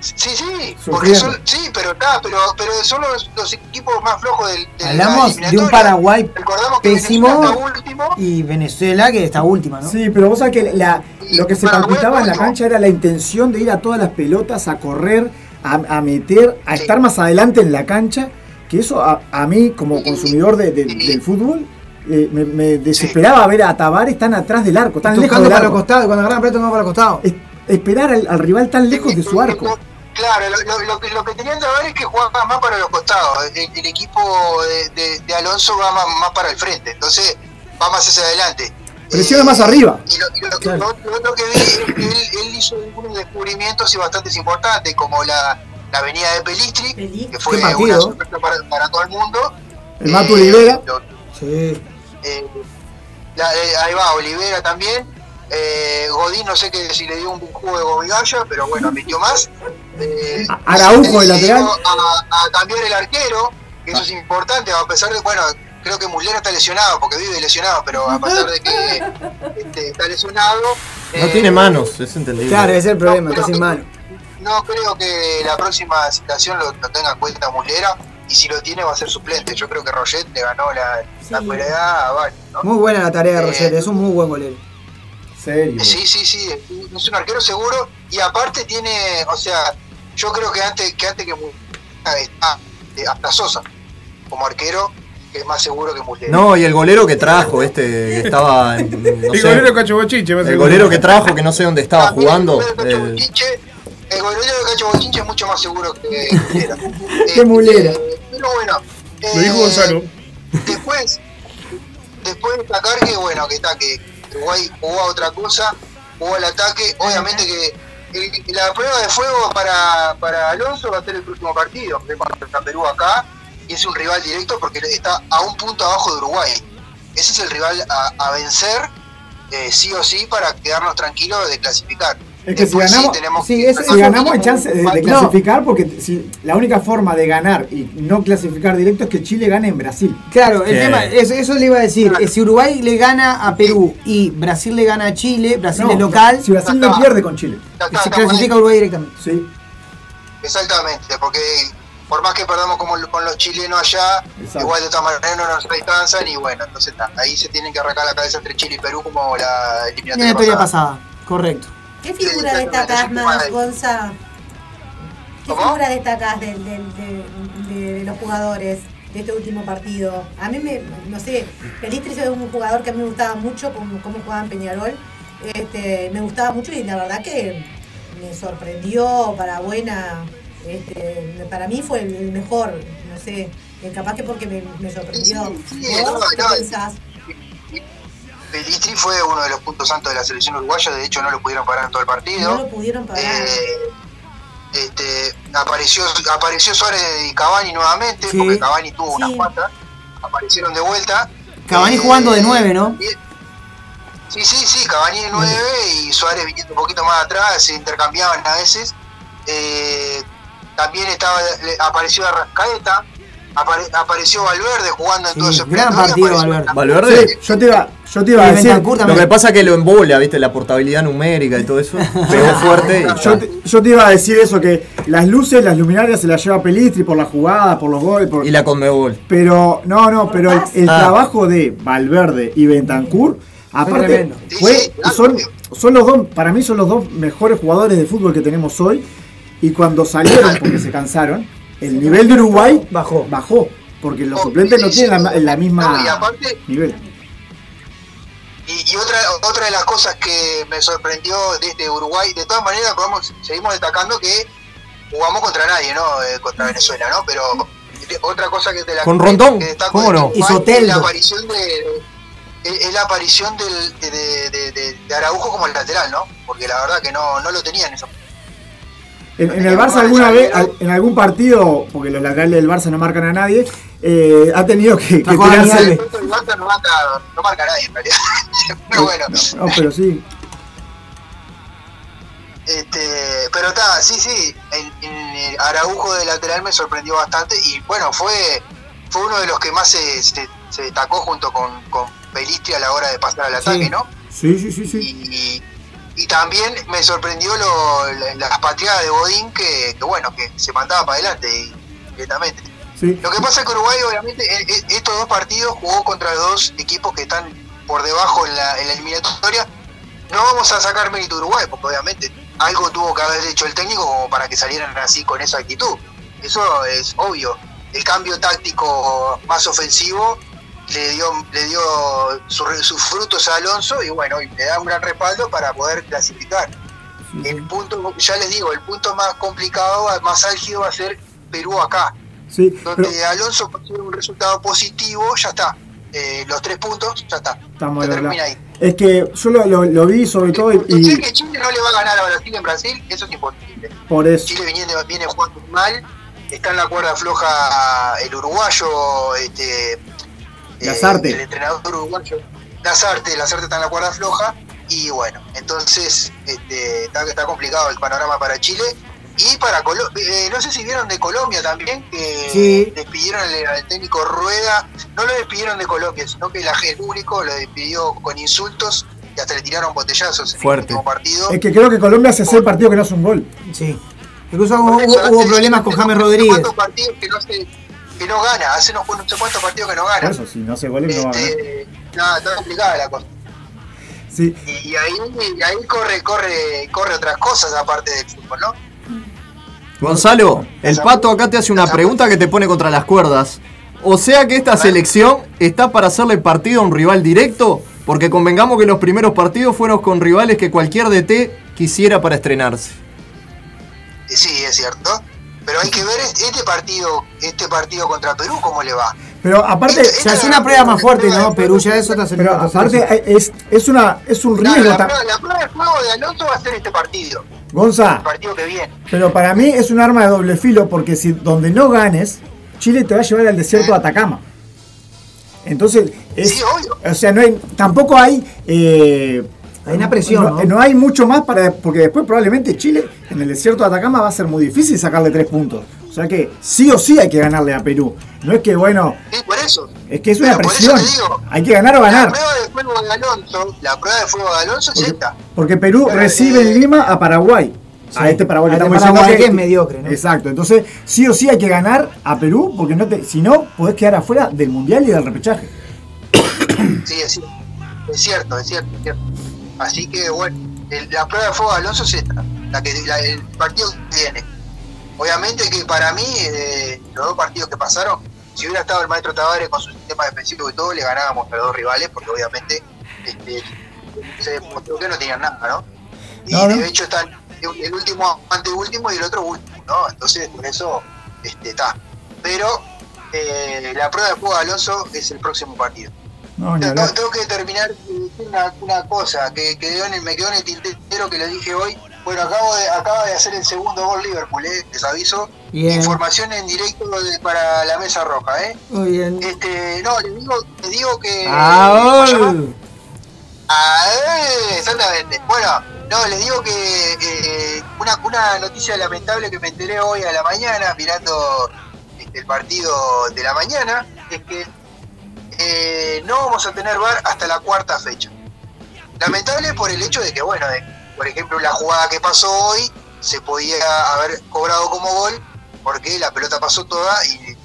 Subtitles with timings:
[0.00, 4.48] Sí, sí, porque son, sí, pero está, pero, pero son los, los equipos más flojos
[4.52, 8.04] del, del Hablamos de un Paraguay Recordamos que pésimo está último.
[8.16, 9.88] y Venezuela que está última, ¿no?
[9.90, 11.02] Sí, pero vos sabés que la,
[11.32, 14.10] lo que se palpitaba en la cancha era la intención de ir a todas las
[14.10, 15.30] pelotas, a correr,
[15.64, 18.28] a, a meter, a estar más adelante en la cancha,
[18.68, 21.66] que eso a, a mí como consumidor de- de- del fútbol
[22.08, 25.52] eh, me, me desesperaba ver a Tavares tan atrás del arco, tan lejos Tocando del
[25.52, 25.78] para los arco.
[25.80, 27.20] costados, cuando agarran pelota tocando para los costados.
[27.68, 29.78] Es- esperar al, al rival tan lejos de su arco.
[30.14, 32.76] Claro, lo, lo- lo que, lo que tenían que ver es que jugaba más para
[32.78, 33.44] los costados.
[33.54, 34.20] El, el equipo
[34.64, 37.36] de, de- de Alonso va más, más para el frente, entonces
[37.80, 38.72] va más hacia adelante.
[39.10, 40.00] Presiona más arriba.
[40.06, 42.74] Y lo, y lo que- lo- lo otro que vi es que él, él hizo
[42.76, 45.58] algunos descubrimientos y bastante importantes, como la,
[45.92, 46.94] la avenida de Pelistri,
[47.30, 48.00] que fue una partido.
[48.00, 49.38] sorpresa para, para todo el mundo.
[50.00, 50.80] El Mato Eh, Olivera.
[50.84, 51.00] lo-
[51.38, 51.80] Sí.
[52.24, 52.46] eh,
[53.36, 55.06] la- eh, ahí va, Olivera también.
[55.50, 58.92] Eh, Godín, no sé que si le dio un buen juego de Gobigalla, pero bueno,
[58.92, 59.48] metió más.
[59.98, 61.64] eh, Araujo, el lateral.
[61.84, 63.50] A, a cambiar el arquero,
[63.84, 65.42] que eso es importante, a pesar de, bueno,
[65.82, 69.02] creo que Muslera está lesionado, porque vive lesionado, pero a pesar de que
[69.56, 70.60] este, está lesionado,
[71.14, 72.50] No eh, tiene manos, es entendible.
[72.50, 73.84] Claro, ese es el problema, No, está sin mano.
[74.40, 77.96] no creo que la próxima citación lo, lo tenga en cuenta Muslera,
[78.28, 79.54] y si lo tiene va a ser suplente.
[79.54, 82.30] Yo creo que Roget le ganó la, la pelea a.
[82.62, 84.54] Muy buena la tarea de Eh, Roger, es un muy buen golero.
[85.54, 85.84] Serio.
[85.84, 86.48] Sí, sí, sí,
[86.94, 89.74] es un arquero seguro y aparte tiene, o sea,
[90.16, 92.18] yo creo que antes que antes que está
[92.96, 93.62] eh, hasta Sosa
[94.28, 94.90] como arquero,
[95.32, 96.32] que es más seguro que Muslera.
[96.32, 98.78] No, y el golero que trajo, este, que estaba.
[98.78, 100.58] en- No El sé, golero Cacho Bochinche, el seguro.
[100.58, 102.60] golero que trajo, que no sé dónde estaba jugando.
[102.60, 103.60] El golero eh,
[104.10, 106.76] el golero de Cacho Bochinche es mucho más seguro que Muslera.
[107.34, 107.90] Qué mulera.
[107.92, 108.78] Eh, pero bueno,
[109.34, 110.02] Lo dijo eh, Gonzalo.
[110.66, 111.20] Después,
[112.24, 114.00] después de destacar que bueno, que está que
[114.30, 115.74] Uruguay jugó a otra cosa,
[116.18, 121.16] jugó al ataque, obviamente que la prueba de fuego para, para Alonso va a ser
[121.16, 123.24] el próximo partido, que contra Perú acá,
[123.66, 126.52] y es un rival directo porque está a un punto abajo de Uruguay.
[127.14, 128.88] Ese es el rival a, a vencer,
[129.50, 132.16] eh, sí o sí, para quedarnos tranquilos de clasificar.
[132.46, 134.76] Es que si sí ganamos, tenemos sí, que es- sacar si ganamos hay chance de,
[134.76, 139.10] de No, clasificar porque si, la única forma de ganar y no clasificar directo es
[139.10, 140.16] que Chile gane en Brasil.
[140.32, 143.54] Claro, el tema, eso, eso le iba a decir, eh, si Uruguay le gana a
[143.54, 147.22] Perú y Brasil le gana a Chile, Brasil No, es local, Si Brasil no pierde
[147.22, 147.58] con Chile.
[148.02, 149.14] se clasifica Uruguay directamente.
[149.22, 149.46] Sí.
[150.42, 151.40] Exactamente, porque
[152.08, 154.60] por más que perdamos como con los chilenos allá, Exacto.
[154.60, 157.78] igual de todas maneras no nos alcanzan y bueno, entonces está, ahí se tienen que
[157.80, 160.84] arrancar la cabeza entre Chile y Perú como la En la eliminatoria historia pasada.
[160.92, 161.66] pasada, correcto.
[162.02, 164.12] ¿Qué figura Sí, destacás más, Gonza?
[165.44, 165.62] ¿Qué ¿Cómo?
[165.62, 167.24] figura destacás de, de-
[167.74, 168.80] de los jugadores
[169.12, 170.24] de este último partido?
[170.40, 171.46] A mí me, no sé,
[171.80, 174.94] Pelistri es un jugador que a mí me gustaba mucho, como, como jugaba en Peñarol.
[175.54, 177.64] Este, me gustaba mucho y la verdad que
[178.20, 180.24] me sorprendió para buena.
[180.66, 182.74] Este, para mí fue el, mejor,
[183.10, 183.48] no sé,
[183.94, 185.52] capaz que porque me, me sorprendió.
[185.70, 186.92] Sí, ¿Vos no, qué no, pensás?
[188.50, 191.40] Pelistri fue uno de los puntos santos de la selección uruguaya, de hecho no lo
[191.40, 192.50] pudieron parar en todo el partido.
[192.50, 193.22] No lo pudieron parar.
[193.24, 193.78] Eh,
[194.72, 198.36] este, apareció, apareció Suárez y Cavani nuevamente, Sí.
[198.36, 199.70] porque Cavani tuvo unas cuantas,
[200.22, 201.28] aparecieron de vuelta.
[201.68, 202.96] Cavani Eh, jugando de 9, ¿no?
[204.28, 205.62] Sí, sí, sí, Cavani de 9
[206.02, 208.94] y Suárez viniendo un poquito más atrás, se intercambiaban a veces.
[209.46, 210.22] Eh,
[210.76, 211.38] también estaba,
[211.80, 213.04] apareció Arrascaeta,
[213.64, 216.66] apare- apareció Valverde jugando en todo ese gran partido, Valverde.
[216.74, 217.28] Valverde.
[217.28, 218.82] Sí, yo te iba, yo te iba a decir.
[219.06, 221.98] Lo que pasa es que lo embola, viste, la portabilidad numérica y todo eso.
[222.30, 225.76] Pegó fuerte y Yo te, yo te iba a decir eso, que las luces, las
[225.76, 229.18] luminarias se las lleva Pelistri por la jugada, por los goles, por, Y la Conmebol.
[229.28, 230.98] pero no, no, pero el, el Ah.
[231.00, 233.38] trabajo de Valverde y Bentancur,
[233.72, 235.36] aparte, fue, son,
[235.72, 239.04] son los dos, para mí son los dos mejores jugadores de fútbol que tenemos hoy.
[239.60, 241.44] Y cuando salieron, porque se cansaron,
[241.80, 243.24] el nivel de Uruguay Bajó.
[243.28, 243.68] bajó,
[244.02, 246.94] porque los suplentes no tienen la, la misma No, y aparte- nivel.
[248.66, 249.18] Y, y otra,
[249.48, 254.18] otra de las cosas que me sorprendió desde Uruguay, de todas maneras podemos, seguimos destacando
[254.20, 254.46] que
[255.10, 256.22] jugamos contra nadie, ¿no?
[256.22, 257.24] Eh, contra Venezuela, ¿no?
[257.26, 257.42] Pero
[258.08, 260.18] de- otra cosa que de la Con que- Rondón, que destaco ¿cómo no?
[260.26, 260.86] Uruguay Y Soteldo.
[260.88, 262.02] La aparición de,
[262.64, 266.24] es- la aparición del, de, de- de- de- de Araujo como el lateral, ¿no?
[266.46, 268.06] Porque la verdad que no, no lo tenían eso.
[269.38, 272.86] En, en el Barça alguna vez, al- en algún partido, porque los laterales del Barça
[272.90, 273.64] no marcan a nadie,
[274.02, 275.92] eh, ha tenido que, que tirarse.
[275.92, 275.98] El
[276.28, 276.90] Barça no marca,
[277.36, 278.16] no marca a nadie en realidad.
[278.90, 279.26] Pero bueno.
[279.56, 280.22] No, pero sí.
[282.66, 283.00] Este,
[283.50, 288.62] pero está, sí, sí, el, el Araujo de lateral me sorprendió bastante y bueno, fue,
[289.08, 292.04] fue uno de los que más se, se- se destacó junto con, con
[292.34, 294.06] Pelistri a la hora de pasar al ataque, ¿no?
[294.28, 294.98] Sí, sí, sí, sí.
[295.00, 295.62] Y, y
[296.26, 301.06] también me sorprendió lo, la- las pateadas de Bodín que, que bueno, que se mandaba
[301.06, 301.74] para adelante y-
[302.12, 302.62] directamente.
[302.98, 303.14] Sí.
[303.22, 306.74] Lo que pasa es que Uruguay, obviamente, e- e- estos dos partidos jugó contra dos
[306.78, 307.52] equipos que están
[307.86, 309.66] por debajo en la, en la eliminatoria.
[310.30, 313.74] No vamos a sacar mérito a Uruguay, porque obviamente algo tuvo que haber hecho el
[313.74, 315.96] técnico como para que salieran así con esa actitud.
[316.42, 317.56] Eso es obvio.
[317.92, 320.38] El cambio táctico más ofensivo
[320.94, 321.80] le dio, le dio
[322.46, 326.04] su- sus frutos a Alonso y bueno, y le da un gran respaldo para poder
[326.04, 326.68] clasificar.
[327.44, 331.18] El punto, ya les digo, el punto más complicado, más álgido va a ser
[331.50, 332.14] Perú acá
[332.50, 335.76] Sí, donde pero Alonso consigue un resultado positivo, ya está.
[336.10, 337.58] Eh, los tres puntos, ya está.
[337.70, 338.56] estamos Se de termina ahí.
[338.80, 341.80] Es que yo lo, lo- lo vi sobre todo y, sé que Chile no le
[341.80, 343.90] va a ganar a Brasil en Brasil, eso es imposible.
[344.08, 344.46] por eso.
[344.46, 346.02] Chile viene, viene jugando mal,
[346.50, 349.98] está en la cuerda floja el uruguayo, este,
[350.80, 351.30] eh, Lazarte.
[351.30, 352.38] el entrenador uruguayo,
[352.82, 354.54] Lazarte, Lazarte está en la cuerda floja,
[354.88, 358.84] y bueno, entonces este, está, está complicado el panorama para Chile,
[359.40, 362.92] Y para Colo- eh, no sé si vieron de Colombia también, que Sí.
[362.96, 367.44] despidieron al, al técnico Rueda, no lo despidieron de Colombia, sino que la, el público
[367.44, 369.06] lo despidió con insultos
[369.36, 370.86] y hasta le tiraron botellazos en Fuerte.
[370.92, 371.50] el último partido.
[371.52, 373.46] Es que creo que Colombia hace seis partidos que no hace un gol.
[373.72, 373.96] Sí.
[374.50, 376.48] Incluso hubo, problemas con James Rodríguez.
[376.50, 377.66] cuántos partidos que no, se-
[378.18, 380.28] que no gana, hace no, no sé cuántos partidos que no gana.
[380.30, 381.48] eso, si no hace goles no va a ganar.
[381.50, 381.86] Este,
[382.16, 383.26] nada, está complicada la cosa.
[384.30, 384.54] Sí.
[384.66, 385.12] Y, y ahí,
[385.56, 388.88] y ahí corre, corre, corre otras cosas aparte del fútbol, ¿no?
[390.00, 393.60] Gonzalo, el pato acá te hace una pregunta que te pone contra las cuerdas.
[394.02, 398.78] O sea que esta selección está para hacerle partido a un rival directo, porque convengamos
[398.78, 402.92] que los primeros partidos fueron con rivales que cualquier DT quisiera para estrenarse.
[404.28, 405.20] Sí, es cierto.
[405.68, 409.14] Pero hay que ver este, partido, este partido contra Perú cómo le va.
[409.42, 411.54] Pero aparte, Se hace una prueba más fuerte, ¿no?
[411.54, 414.84] Perú ya es otra pero aparte es, es, una, es un riesgo.
[414.84, 418.16] la, ta- prueba, la prueba de fuego de Alonso va a ser este partido, Gonza,
[418.16, 418.90] el partido que viene.
[419.10, 422.38] pero para mí es un arma de doble filo porque si donde no ganes,
[422.78, 424.40] Chile te va a llevar al desierto de Atacama.
[425.66, 426.64] Entonces, es,
[427.04, 428.42] o sea, no hay, tampoco hay...
[428.66, 429.46] eh,
[429.88, 430.80] Hay una presión, no, ¿no?
[430.80, 431.72] hay mucho más para...
[431.72, 435.30] Porque después probablemente Chile en el desierto de Atacama va a ser muy difícil sacarle
[435.30, 435.82] tres puntos.
[436.08, 438.14] O sea que sí o sí hay que ganarle a Perú.
[438.42, 439.88] No es que, bueno, Sí, por eso.
[440.08, 440.98] es que es una Pero por eso presión.
[440.98, 442.30] te digo, Hay que ganar o La ganar.
[442.32, 445.34] prueba de fuego de Alonso, la prueba de fuego de Alonso es esta.
[445.54, 447.72] Porque Perú Pero, recibe eh, en Lima a Paraguay.
[448.16, 450.08] A este Paraguay que A este estamos diciendo Paraguay que es mediocre, ¿no?
[450.10, 450.48] Exacto.
[450.48, 453.94] Entonces, sí o sí hay que ganar a Perú, porque no te, si no, podés
[453.96, 455.68] quedar afuera del mundial y del repechaje.
[457.04, 457.50] Sí, es cierto,
[458.12, 458.96] es cierto, es cierto.
[458.96, 459.20] es cierto.
[459.78, 460.56] Así que bueno,
[460.90, 464.16] el- la prueba de fuego de Alonso es esta, la que, la- el partido que
[464.16, 464.44] viene.
[465.16, 468.20] Obviamente que para mí, eh, los dos partidos que pasaron,
[468.54, 471.56] si hubiera estado el maestro Tavares con su sistema defensivo y todo, le ganábamos a
[471.56, 472.82] los dos rivales, porque obviamente
[473.24, 473.62] este,
[474.40, 475.84] se demostró que no tenían nada, ¿no?
[476.46, 476.76] Y No, no.
[476.76, 477.28] de hecho están
[477.60, 480.08] el último anteúltimo y el otro último, ¿no?
[480.08, 481.02] Entonces por eso
[481.42, 481.96] este, está.
[482.42, 482.66] Pero
[483.32, 486.10] eh, la prueba de fuego de Alonso es el próximo partido.
[486.58, 490.48] No, Tengo, que terminar de decir una, una cosa que quedó en el, me quedó
[490.48, 491.96] en el tintero que le dije hoy.
[492.24, 494.84] Bueno, acabo de, acaba de hacer el segundo gol Liverpool, ¿eh?
[494.92, 495.48] les aviso.
[495.72, 495.92] Bien.
[495.92, 498.76] Información en directo de- para la mesa roja, ¿eh?
[498.90, 499.38] Muy bien.
[499.42, 501.46] Este, no, les digo, les digo que.
[501.48, 502.26] Ah.
[503.68, 505.40] Ah, eh, exactamente.
[505.46, 505.68] Bueno,
[506.10, 510.42] no, les digo que eh, una, una noticia lamentable que me enteré hoy a la
[510.42, 511.70] mañana, mirando
[512.18, 514.66] este, el partido de la mañana, es que
[515.58, 518.30] eh, no vamos a tener VAR hasta la cuarta fecha.
[519.18, 520.82] Lamentable por el hecho de que, bueno, de-
[521.16, 522.90] por ejemplo, la jugada que pasó hoy
[523.20, 525.42] se podía haber cobrado como gol
[525.82, 527.56] porque la pelota pasó toda y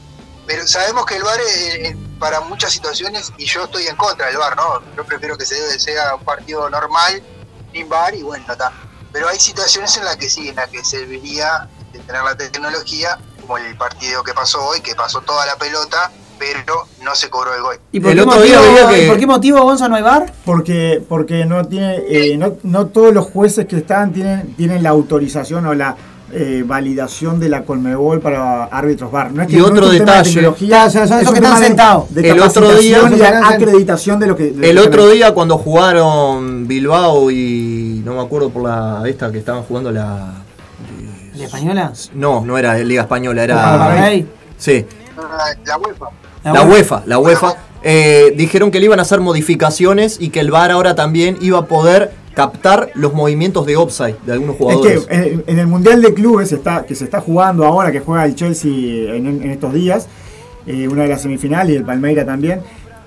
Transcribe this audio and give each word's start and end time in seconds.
pero 0.45 0.68
sabemos 0.68 1.06
que 1.06 1.15
el 1.15 1.24
VAR 1.24 1.40
eh, 1.40 1.88
eh, 1.88 1.98
para 2.20 2.41
muchas 2.41 2.74
situaciones 2.74 3.32
y 3.38 3.45
yo 3.45 3.64
estoy 3.64 3.88
en 3.88 3.95
contra 3.95 4.28
del 4.28 4.38
VAR, 4.38 4.56
¿no? 4.57 4.82
Yo 4.95 5.06
prefiero 5.06 5.38
que 5.38 5.45
se 5.45 5.80
sea 5.80 6.15
un 6.15 6.24
partido 6.26 6.70
normal 6.70 7.24
sin 7.72 7.88
VAR 7.88 8.14
y 8.14 8.24
bueno, 8.24 8.52
está. 8.52 8.72
Pero 9.14 9.30
hay 9.30 9.40
situaciones 9.40 9.95
en 9.98 10.03
las 10.06 10.18
que 10.18 10.30
sí, 10.30 10.49
en 10.49 10.56
las 10.56 10.68
que 10.70 10.84
serviría 10.84 11.70
de 11.94 11.99
tener 11.99 12.24
la 12.24 12.36
tecnología, 12.36 13.18
como 13.40 13.57
el 13.57 13.78
partido 13.78 14.22
que 14.24 14.34
pasó 14.34 14.65
hoy, 14.65 14.82
que 14.82 14.95
pasó 14.95 15.22
toda 15.22 15.45
la 15.45 15.56
pelota, 15.56 16.11
pero 16.65 16.74
no 17.03 17.15
se 17.15 17.30
cobró 17.30 17.53
el 17.56 17.61
gol. 17.61 17.76
¿Y 17.91 17.99
por, 17.99 18.11
El 18.11 18.18
qué 18.18 18.24
otro 18.24 18.41
día 18.41 18.57
motivo, 18.60 18.74
veía 18.76 18.90
que- 18.90 19.06
¿y 19.06 19.07
por 19.10 19.20
qué 19.20 19.28
motivo, 19.28 19.61
Gonza, 19.61 19.88
no 19.88 19.95
hay 19.95 20.03
bar? 20.03 20.34
Porque, 20.45 21.02
porque 21.07 21.45
no 21.45 21.65
tiene, 21.65 21.98
eh, 22.10 22.38
no, 22.38 22.53
no 22.64 22.88
todos 22.88 23.14
los 23.14 23.26
jueces 23.26 23.65
que 23.68 23.78
están 23.78 24.11
tienen, 24.14 24.53
tienen 24.56 24.84
la 24.84 24.90
autorización 24.90 25.65
o 25.68 25.74
la 25.74 25.95
eh, 26.36 26.64
validación 26.65 27.40
de 27.40 27.48
la 27.48 27.64
Colmebol 27.64 28.20
para 28.20 28.64
árbitros 28.64 29.11
VAR. 29.11 29.32
No 29.32 29.44
es 29.44 29.48
que 29.49 29.53
Y 29.53 29.60
no 29.60 29.68
otro 29.68 29.86
es 29.86 29.91
de 29.91 29.99
detalle. 29.99 30.34
tecnología, 30.34 30.68
Claro, 30.68 30.90
son- 30.91 31.07
son 31.07 31.18
es 31.18 31.22
esos 31.22 31.34
un 31.36 31.40
que 31.40 31.45
están 31.45 31.61
sentados. 31.64 32.14
De 32.15 32.30
El 32.32 32.40
otro 32.41 32.76
día- 32.76 33.02
sentados. 33.07 33.52
acreditación 33.53 34.20
de 34.20 34.26
lo 34.28 34.36
que. 34.36 34.49
de 34.52 34.70
El 34.72 34.76
lo 34.78 34.82
que 34.82 34.88
otro 34.88 35.10
día 35.10 35.32
cuando 35.36 35.60
jugaron 35.60 36.68
Bilbao 36.68 37.30
y 37.30 38.02
no 38.03 38.15
me 38.15 38.22
acuerdo 38.22 38.49
por 38.49 38.64
la 38.64 39.03
esta 39.06 39.32
que 39.32 39.38
estaban 39.38 39.61
jugando 39.61 39.91
la 39.91 40.34
¿La 41.36 41.45
española? 41.45 41.94
no, 42.15 42.41
no 42.44 42.57
era 42.57 42.80
Liga 42.80 43.03
Española, 43.03 43.41
¿Para 43.45 43.53
era 43.53 43.78
Paraguay? 43.78 44.28
Sí, 44.57 44.86
La, 45.15 45.56
la 45.65 45.78
UEFA. 45.78 46.06
La 46.44 46.64
UEFA, 46.64 47.03
la 47.06 47.20
UEFA 47.20 47.56
eh, 47.84 48.34
dijeron 48.36 48.72
que 48.72 48.80
le 48.80 48.86
iban 48.86 48.99
a 48.99 49.03
hacer 49.03 49.20
modificaciones 49.22 50.18
y 50.20 50.30
que 50.30 50.40
el 50.40 50.52
VAR 50.52 50.72
ahora 50.72 50.95
también 50.95 51.38
iba 51.41 51.60
a 51.60 51.65
poder 51.65 52.11
captar 52.34 52.90
los 52.95 53.14
movimientos 53.14 53.65
de 53.65 53.76
offside 53.78 54.15
de 54.26 54.34
algunos 54.34 54.56
Es 54.56 54.60
jugadores. 54.60 55.06
que 55.06 55.15
en, 55.15 55.44
en 55.45 55.60
el 55.60 55.68
Mundial 55.68 56.02
de 56.02 56.14
Clubes 56.14 56.52
está, 56.52 56.84
que 56.86 56.95
se 56.95 57.03
está 57.03 57.22
jugando 57.22 57.65
ahora, 57.65 57.91
que 57.91 57.99
juega 57.99 58.26
el 58.26 58.36
Chelsea 58.36 58.72
en, 58.72 59.28
en 59.28 59.52
estos 59.52 59.74
días, 59.74 60.07
eh, 60.65 60.88
una 60.88 61.03
de 61.03 61.10
las 61.10 61.22
semifinales 61.22 61.74
y 61.74 61.78
el 61.78 61.84
Palmeira 61.84 62.26
también, 62.26 62.61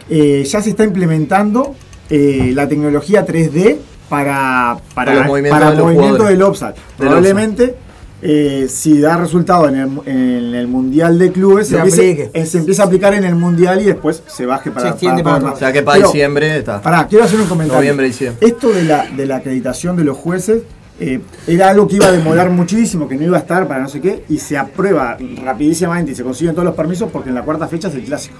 eh, 0.08 0.44
ya 0.46 0.62
se 0.62 0.70
está 0.70 0.84
implementando 0.84 1.74
eh, 2.10 2.52
la 2.54 2.68
tecnología 2.68 3.26
3D 3.26 3.78
para, 4.08 4.78
para, 4.94 5.12
Para 5.12 5.14
los 5.16 5.26
movimientos 5.26 5.60
para 5.60 5.76
de 5.76 5.82
movimiento 5.82 6.24
del 6.24 6.42
offside. 6.42 6.74
Probablemente, 6.96 7.74
eh, 8.22 8.66
si 8.70 8.98
da 9.00 9.16
resultado 9.18 9.68
en 9.68 9.76
el, 9.76 9.90
en 10.06 10.54
el 10.54 10.66
Mundial 10.68 11.18
de 11.18 11.32
Clubes, 11.32 11.68
se 11.68 12.30
eh, 12.32 12.46
se 12.46 12.58
empieza 12.58 12.82
a 12.82 12.86
aplicar 12.86 13.12
en 13.14 13.24
el 13.24 13.34
Mundial 13.34 13.80
y 13.82 13.84
después 13.84 14.22
se 14.26 14.46
baje 14.46 14.70
para, 14.70 14.86
Se 14.86 14.88
extiende 14.92 15.22
para 15.22 15.36
para 15.36 15.44
otro. 15.46 15.56
o 15.56 15.58
sea 15.58 15.72
que 15.72 15.82
para 15.82 15.96
Pero, 15.98 16.08
diciembre 16.08 16.56
está. 16.58 16.80
Pará, 16.80 17.06
quiero 17.06 17.24
hacer 17.24 17.40
un 17.40 17.46
comentario. 17.46 17.78
Noviembre, 17.80 18.06
diciembre. 18.06 18.46
Esto 18.46 18.70
de 18.70 18.84
la, 18.84 19.06
de 19.06 19.26
la 19.26 19.36
acreditación 19.36 19.96
de 19.96 20.04
los 20.04 20.16
jueces 20.16 20.62
eh, 20.98 21.20
era 21.46 21.68
algo 21.68 21.86
que 21.86 21.96
iba 21.96 22.06
a 22.06 22.12
demorar 22.12 22.48
muchísimo, 22.48 23.06
que 23.06 23.16
no 23.16 23.24
iba 23.24 23.36
a 23.36 23.40
estar 23.40 23.68
para 23.68 23.80
no 23.82 23.88
sé 23.90 24.00
qué, 24.00 24.24
y 24.30 24.38
se 24.38 24.56
aprueba 24.56 25.18
rapidísimamente 25.44 26.12
y 26.12 26.14
se 26.14 26.22
consiguen 26.24 26.54
todos 26.54 26.64
los 26.64 26.74
permisos 26.74 27.10
porque 27.12 27.28
en 27.28 27.34
la 27.34 27.42
cuarta 27.42 27.68
fecha 27.68 27.88
es 27.88 27.94
el 27.96 28.04
clásico. 28.04 28.36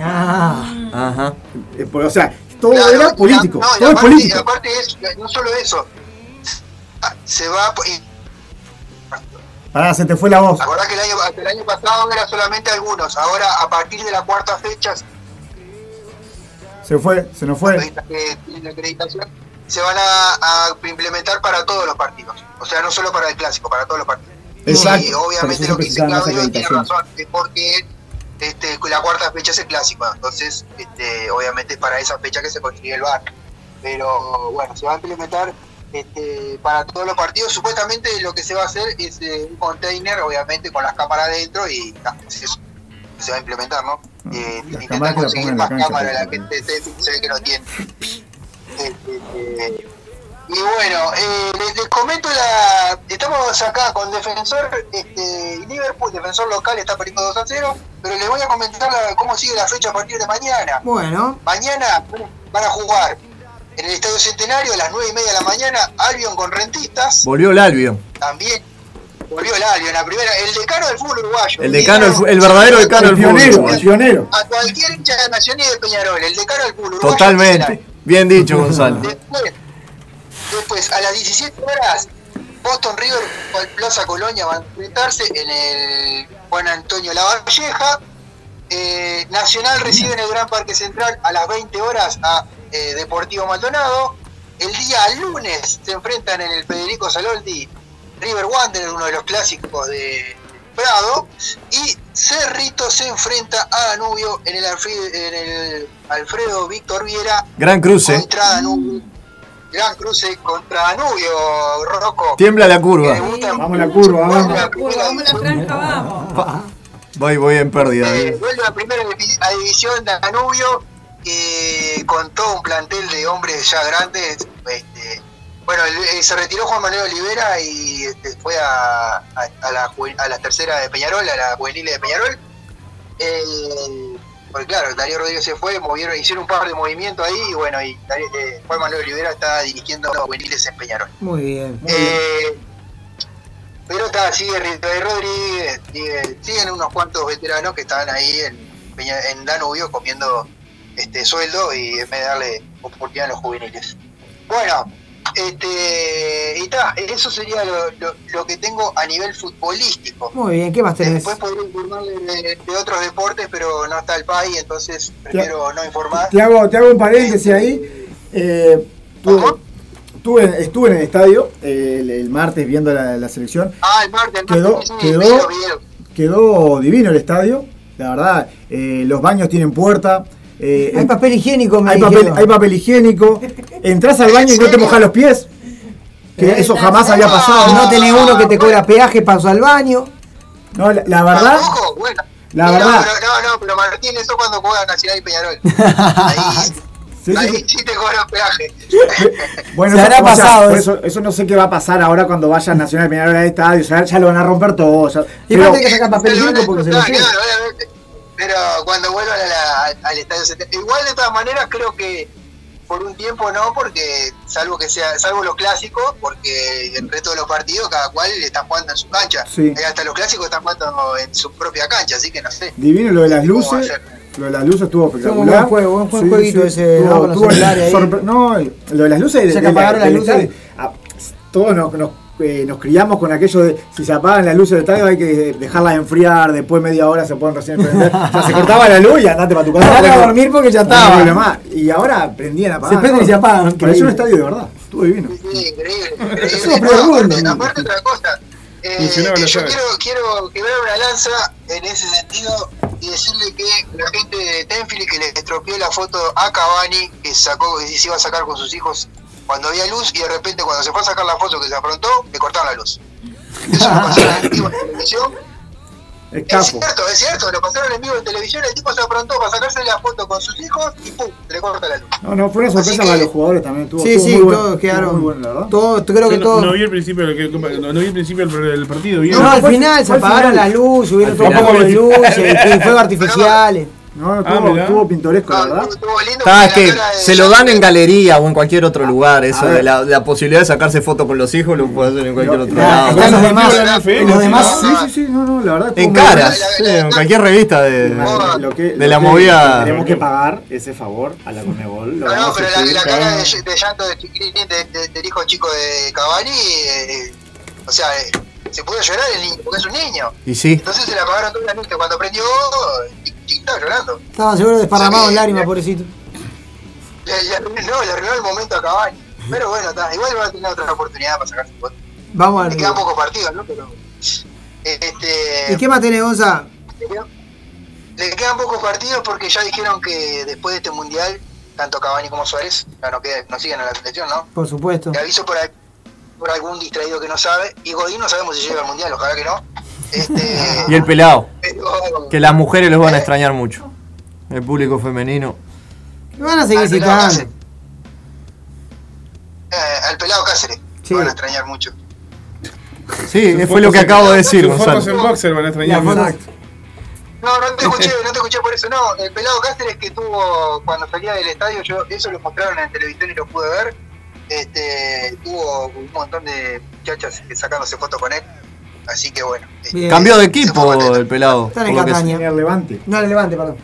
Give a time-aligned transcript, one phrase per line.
[0.00, 1.34] Ah, Ajá.
[1.76, 3.58] Eh, pues, o sea, todo Claro, era político.
[3.60, 4.36] no, y todo es aparte, político.
[4.36, 5.84] y aparte es, no solo eso,
[7.24, 7.74] se va.
[7.86, 8.15] y-
[9.76, 10.58] Pará, se te fue la voz.
[10.58, 14.22] Acordá que el año, el año pasado era solamente algunos, ahora a partir de la
[14.22, 14.94] cuarta fecha
[16.82, 17.76] Se fue, se nos fue.
[17.76, 19.28] la acreditación,
[19.66, 22.42] se van a, a implementar para todos los partidos.
[22.58, 24.34] O sea, no solo para el clásico, para todos los partidos.
[24.64, 27.86] Exacto, Y obviamente lo que dice Claudio tiene razón, es porque
[28.40, 32.48] este, la cuarta fecha es el clásico, entonces este, obviamente es para esa fecha que
[32.48, 33.20] se consigue el VAR.
[33.82, 35.52] Pero bueno, se va a implementar
[35.92, 37.52] este, para todos los partidos.
[37.52, 41.28] Supuestamente lo que se va a hacer es eh, un container, obviamente con las cámaras
[41.28, 42.58] dentro y ah, es eso
[43.18, 43.98] se va a implementar, ¿no?
[44.32, 47.64] Eh, cámaras que la conseguir más cámaras, la gente se ve que no tiene.
[48.78, 49.88] Este, eh,
[50.48, 52.98] y bueno, eh, les, les comento la.
[53.08, 58.28] Estamos acá con Defensor este, Liverpool, Defensor local está perdiendo 2 a 0, pero les
[58.28, 60.80] voy a comentar la- cómo sigue la fecha a partir de mañana.
[60.84, 62.04] Bueno, Mañana
[62.52, 63.18] van a jugar
[63.76, 67.24] en el Estadio Centenario a las 9 y media de la mañana, Albion con Rentistas,
[67.24, 68.00] Volvió el Albion.
[68.18, 68.62] también
[69.28, 71.62] volvió el Albion, la primera, el decano del fútbol uruguayo.
[71.62, 73.34] El decano, el, verdadero decano del fútbol.
[73.34, 73.80] Pionero, uruguayo.
[73.80, 74.28] pionero.
[74.32, 77.16] A cualquier hincha de Nacional y de Peñarol, el decano del fútbol uruguayo.
[77.16, 77.84] Totalmente.
[78.04, 79.00] Bien dicho, Gonzalo.
[79.00, 79.52] Después,
[80.52, 82.08] después, a las 17 horas,
[82.62, 83.20] Boston River
[83.76, 88.00] Plaza Colonia van a enfrentarse en el Juan Antonio Lavalleja.
[88.68, 93.46] Eh, Nacional recibe en el Gran Parque Central a las 20 horas a eh, Deportivo
[93.46, 94.14] Maldonado.
[94.58, 97.68] El día lunes se enfrentan en el Federico Saloldi
[98.20, 100.36] River Wanderer, uno de los clásicos de
[100.74, 101.28] Prado.
[101.70, 107.80] Y Cerrito se enfrenta a Danubio en el, Alfredo, en el Alfredo Víctor Viera Gran
[107.80, 108.18] cruce.
[108.18, 109.02] contra Danubio.
[109.72, 112.34] Gran cruce contra Danubio, Rocco.
[112.38, 113.18] Tiembla la curva.
[113.18, 114.48] Vamos a la curva, vamos.
[114.48, 116.62] La Vamos a la franja, vamos.
[117.18, 118.14] Voy, voy en pérdida.
[118.14, 120.82] eh, vuelve a primera a división Danubio
[121.30, 124.46] que con todo un plantel de hombres ya grandes.
[124.68, 125.20] Este,
[125.64, 130.14] bueno, eh, se retiró Juan Manuel Olivera y este, fue a, a- a la, juve-
[130.18, 132.38] a la tercera de Peñarol, a la juvenil de Peñarol.
[133.18, 134.16] Eh,
[134.52, 137.82] porque claro, Darío Rodríguez se fue, movieron, hicieron un par de movimientos ahí y bueno,
[137.82, 141.08] y eh, Juan Manuel Olivera está dirigiendo a los juveniles en Peñarol.
[141.20, 141.80] muy bien.
[141.88, 142.56] Eh,
[143.88, 144.58] pero está, sigue
[145.00, 148.40] Rodríguez, sigue- siguen unos cuantos veteranos que están ahí
[148.98, 150.48] en Danubio comiendo
[150.96, 153.96] este sueldo y en vez de darle oportunidad a los juveniles.
[154.48, 154.90] Bueno,
[155.34, 160.30] este, y está, eso sería lo, lo- lo que tengo a nivel futbolístico.
[160.34, 161.14] Muy bien, ¿qué más tenés?
[161.14, 165.84] Después podría informarle de, de otros deportes, pero no está el país, entonces prefiero no
[165.84, 166.28] informar.
[166.30, 168.06] Te hago, te hago un paréntesis ahí.
[168.32, 168.86] Eh,
[169.22, 169.58] tuve-
[170.22, 173.72] tuve- estuve en el estadio eh, el, el martes viendo la, la selección.
[173.82, 174.90] Ah, el martes, el Quedó, martes,
[176.14, 177.64] quedó divino el estadio.
[177.98, 180.24] La verdad, eh, los baños tienen puerta.
[180.60, 183.40] Eh, Hay papel higiénico, me hay papel, hay papel higiénico.
[183.82, 185.46] Entras al baño y no te mojas los pies.
[186.36, 187.72] Que eso jamás había pasado.
[187.72, 190.04] No tenés uno que te cobra peaje para usar el baño.
[190.76, 191.58] No, la, la verdad,
[191.96, 192.22] bueno.
[192.52, 193.06] la no, verdad.
[193.18, 195.58] pero, no, no, pero Martín, eso cuando juega Nacional y Peñarol.
[196.16, 196.72] Ahí,
[197.24, 197.64] Sí, ahí sí.
[197.66, 198.72] sí te cobran peaje.
[199.74, 201.02] Bueno, Se eso, habrá sea, pasado eso.
[201.02, 203.82] eso, no sé qué va a pasar ahora cuando vaya Nacional Peñarol al estadio.
[203.82, 205.08] Ya, ya lo van a romper todo.
[205.08, 205.22] ya.
[205.48, 207.88] Y Pero- aparte hay que sacar papel higiénico porque se lo obviamente.
[208.36, 208.54] Pero
[208.84, 210.76] cuando vuelvan a la- al estadio 70.
[210.76, 212.28] Igual de todas maneras creo que
[212.86, 217.36] por un tiempo no, porque salvo que sea, salvo los clásicos, porque el resto de
[217.36, 219.44] los partidos cada cual está jugando en su cancha.
[219.52, 219.74] Sí.
[219.76, 222.72] Eh, Hasta los clásicos están jugando en su propia cancha, así que no sé.
[222.76, 224.00] Divino lo de las ¿Cómo va a luces.
[224.38, 225.56] Lo de las luces estuvo Fue un espectacular.
[225.66, 227.00] buen juego, un buen jueguito ese,
[228.22, 228.52] ¿no?
[228.54, 228.72] Ahí.
[228.92, 230.50] lo de las luces de, Se de- apagaron las luces.
[230.78, 230.92] Ah,
[231.50, 234.80] todos nos, nos, eh, nos criamos con aquello de si se apagan las luces del
[234.80, 238.12] estadio hay que dejarlas enfriar, después media hora se pueden recién prender.
[238.14, 239.88] o sea, se cortaba la luz y andate para tu casa.
[239.88, 241.58] Andate a dormir porque ya no estaba.
[241.72, 242.96] Y ahora prendían a apagar.
[242.96, 244.02] Se prenden y se apagan, Pareció increíble.
[244.04, 244.68] un estadio de verdad.
[244.82, 245.28] Estuvo divino.
[245.30, 246.14] Sí, increíble.
[246.20, 246.46] increíble.
[246.46, 248.40] Eso No, es aparte, aparte otra cosa.
[248.82, 251.30] eh, yo quiero, quiero quebrar una lanza
[251.68, 253.64] en ese sentido y decirle que
[253.96, 258.06] la gente de Tenfield que le estropeó la foto a Cavani que sacó que se
[258.08, 259.08] iba a sacar con sus hijos
[259.46, 261.74] cuando había luz y de repente cuando se fue a sacar la foto que se
[261.74, 263.00] aprontó le cortaron la luz.
[263.72, 265.32] Eso lo pasaron en vivo en televisión.
[266.32, 269.48] Es cierto, es cierto, lo pasaron en vivo en televisión, el tipo se aprontó para
[269.50, 272.08] sacarse la foto con sus hijos y pum, le corta la luz.
[272.20, 273.84] No, no, fue una sorpresa que- para los jugadores también.
[273.84, 275.12] Estuvo, Sí, estuvo sí, muy todos quedaron.
[275.14, 275.68] muy bueno, verdad.
[275.70, 276.60] Todo, creo que no, todo.
[276.62, 279.22] no vi el principio del, no, no vi el principio del, del partido.
[279.22, 283.00] No, No, al final se apagaron las luces, hubieron todo poco de luces, y fuegos
[283.00, 283.88] artificiales.
[284.16, 284.82] No, no, Ah, estuvo, mirá.
[284.84, 285.88] estuvo pintoresco, la No, verdad.
[285.90, 289.04] estuvo- lindo Ah, es que de se lo dan en galería o en cualquier otro
[289.04, 289.44] lugar.
[289.44, 292.32] Eso de la, la posibilidad de sacarse fotos con los hijos lo puede hacer en
[292.34, 293.08] cualquier otro Ah, lado.
[293.10, 293.72] están los demás.
[293.72, 294.38] de la NFL, Los ¿no?
[294.40, 294.78] demás.
[294.80, 295.92] Sí, sí, sí, no, no, la verdad.
[295.96, 298.08] En caras, sí, en cualquier revista de,
[298.58, 299.84] Lo que- de lo la que movida.
[299.84, 302.18] Tenemos que pagar ese favor a la Conmebol.
[302.18, 305.44] lo No, no, pero la, cara de, de llanto de chiquitín de- de- del hijo
[305.44, 307.32] chico de Cavani, eh,
[307.86, 308.30] o sea, eh,
[308.72, 310.32] se pudo llorar el niño, porque es un niño.
[310.44, 310.72] Y sí.
[310.74, 311.96] Entonces se le apagaron todas las luces.
[311.96, 312.42] Cuando prendió,
[313.46, 314.20] estaba llorando.
[314.30, 315.34] Estaban seguro desparramados en Sí.
[315.36, 316.04] lágrimas, pobrecito.
[317.24, 319.22] Le, le arruinó- no, le arruinó el momento a Cavani.
[319.50, 321.94] Pero bueno, igual va a tener otra oportunidad para sacar su foto.
[322.34, 323.02] Vamos a Le quedan ver.
[323.02, 323.64] pocos partidos, ¿no?
[323.64, 323.88] Pero.
[324.84, 326.64] Este, ¿Y qué más tenés, Gonza?
[328.16, 331.40] le quedan- pocos partidos porque ya dijeron que después de este mundial,
[331.76, 334.46] tanto Cavani como Suárez ya no, quedan- no siguen a la selección, ¿no?
[334.54, 335.10] Por supuesto.
[335.12, 335.70] Te aviso por, a-
[336.38, 337.74] por algún distraído que no sabe.
[337.84, 339.62] Y Godín no sabemos si llega al mundial, ojalá que no.
[340.12, 341.48] Este, Y el pelado.
[341.60, 343.90] pero- Que las mujeres los van a extrañar mucho.
[344.50, 345.56] El público femenino.
[346.38, 347.52] Me van a seguir Al pelado citando.
[349.72, 349.76] eh,
[350.10, 350.78] al pelado Cáceres.
[351.02, 351.14] Sí.
[351.14, 351.90] Lo van a extrañar mucho.
[353.28, 355.00] Sí, Sus fue lo que acabo de decir, Gonzalo.
[355.00, 356.02] en boxer van a extrañar.
[356.02, 356.16] Foto-
[357.42, 359.14] No, no te escuché, no te escuché por eso, no.
[359.16, 363.30] El pelado Cáceres que tuvo, cuando salía del estadio, yo eso lo mostraron en televisión
[363.30, 363.96] y lo pude ver.
[364.48, 368.40] Este, tuvo un montón de muchachas sacándose fotos con él.
[369.08, 369.66] Así que bueno.
[369.84, 371.68] este, Cambió de equipo el pelado.
[371.68, 371.96] Está en.
[371.96, 372.36] Cataña.
[372.36, 373.76] En el Levante, No, el Levante, perdón.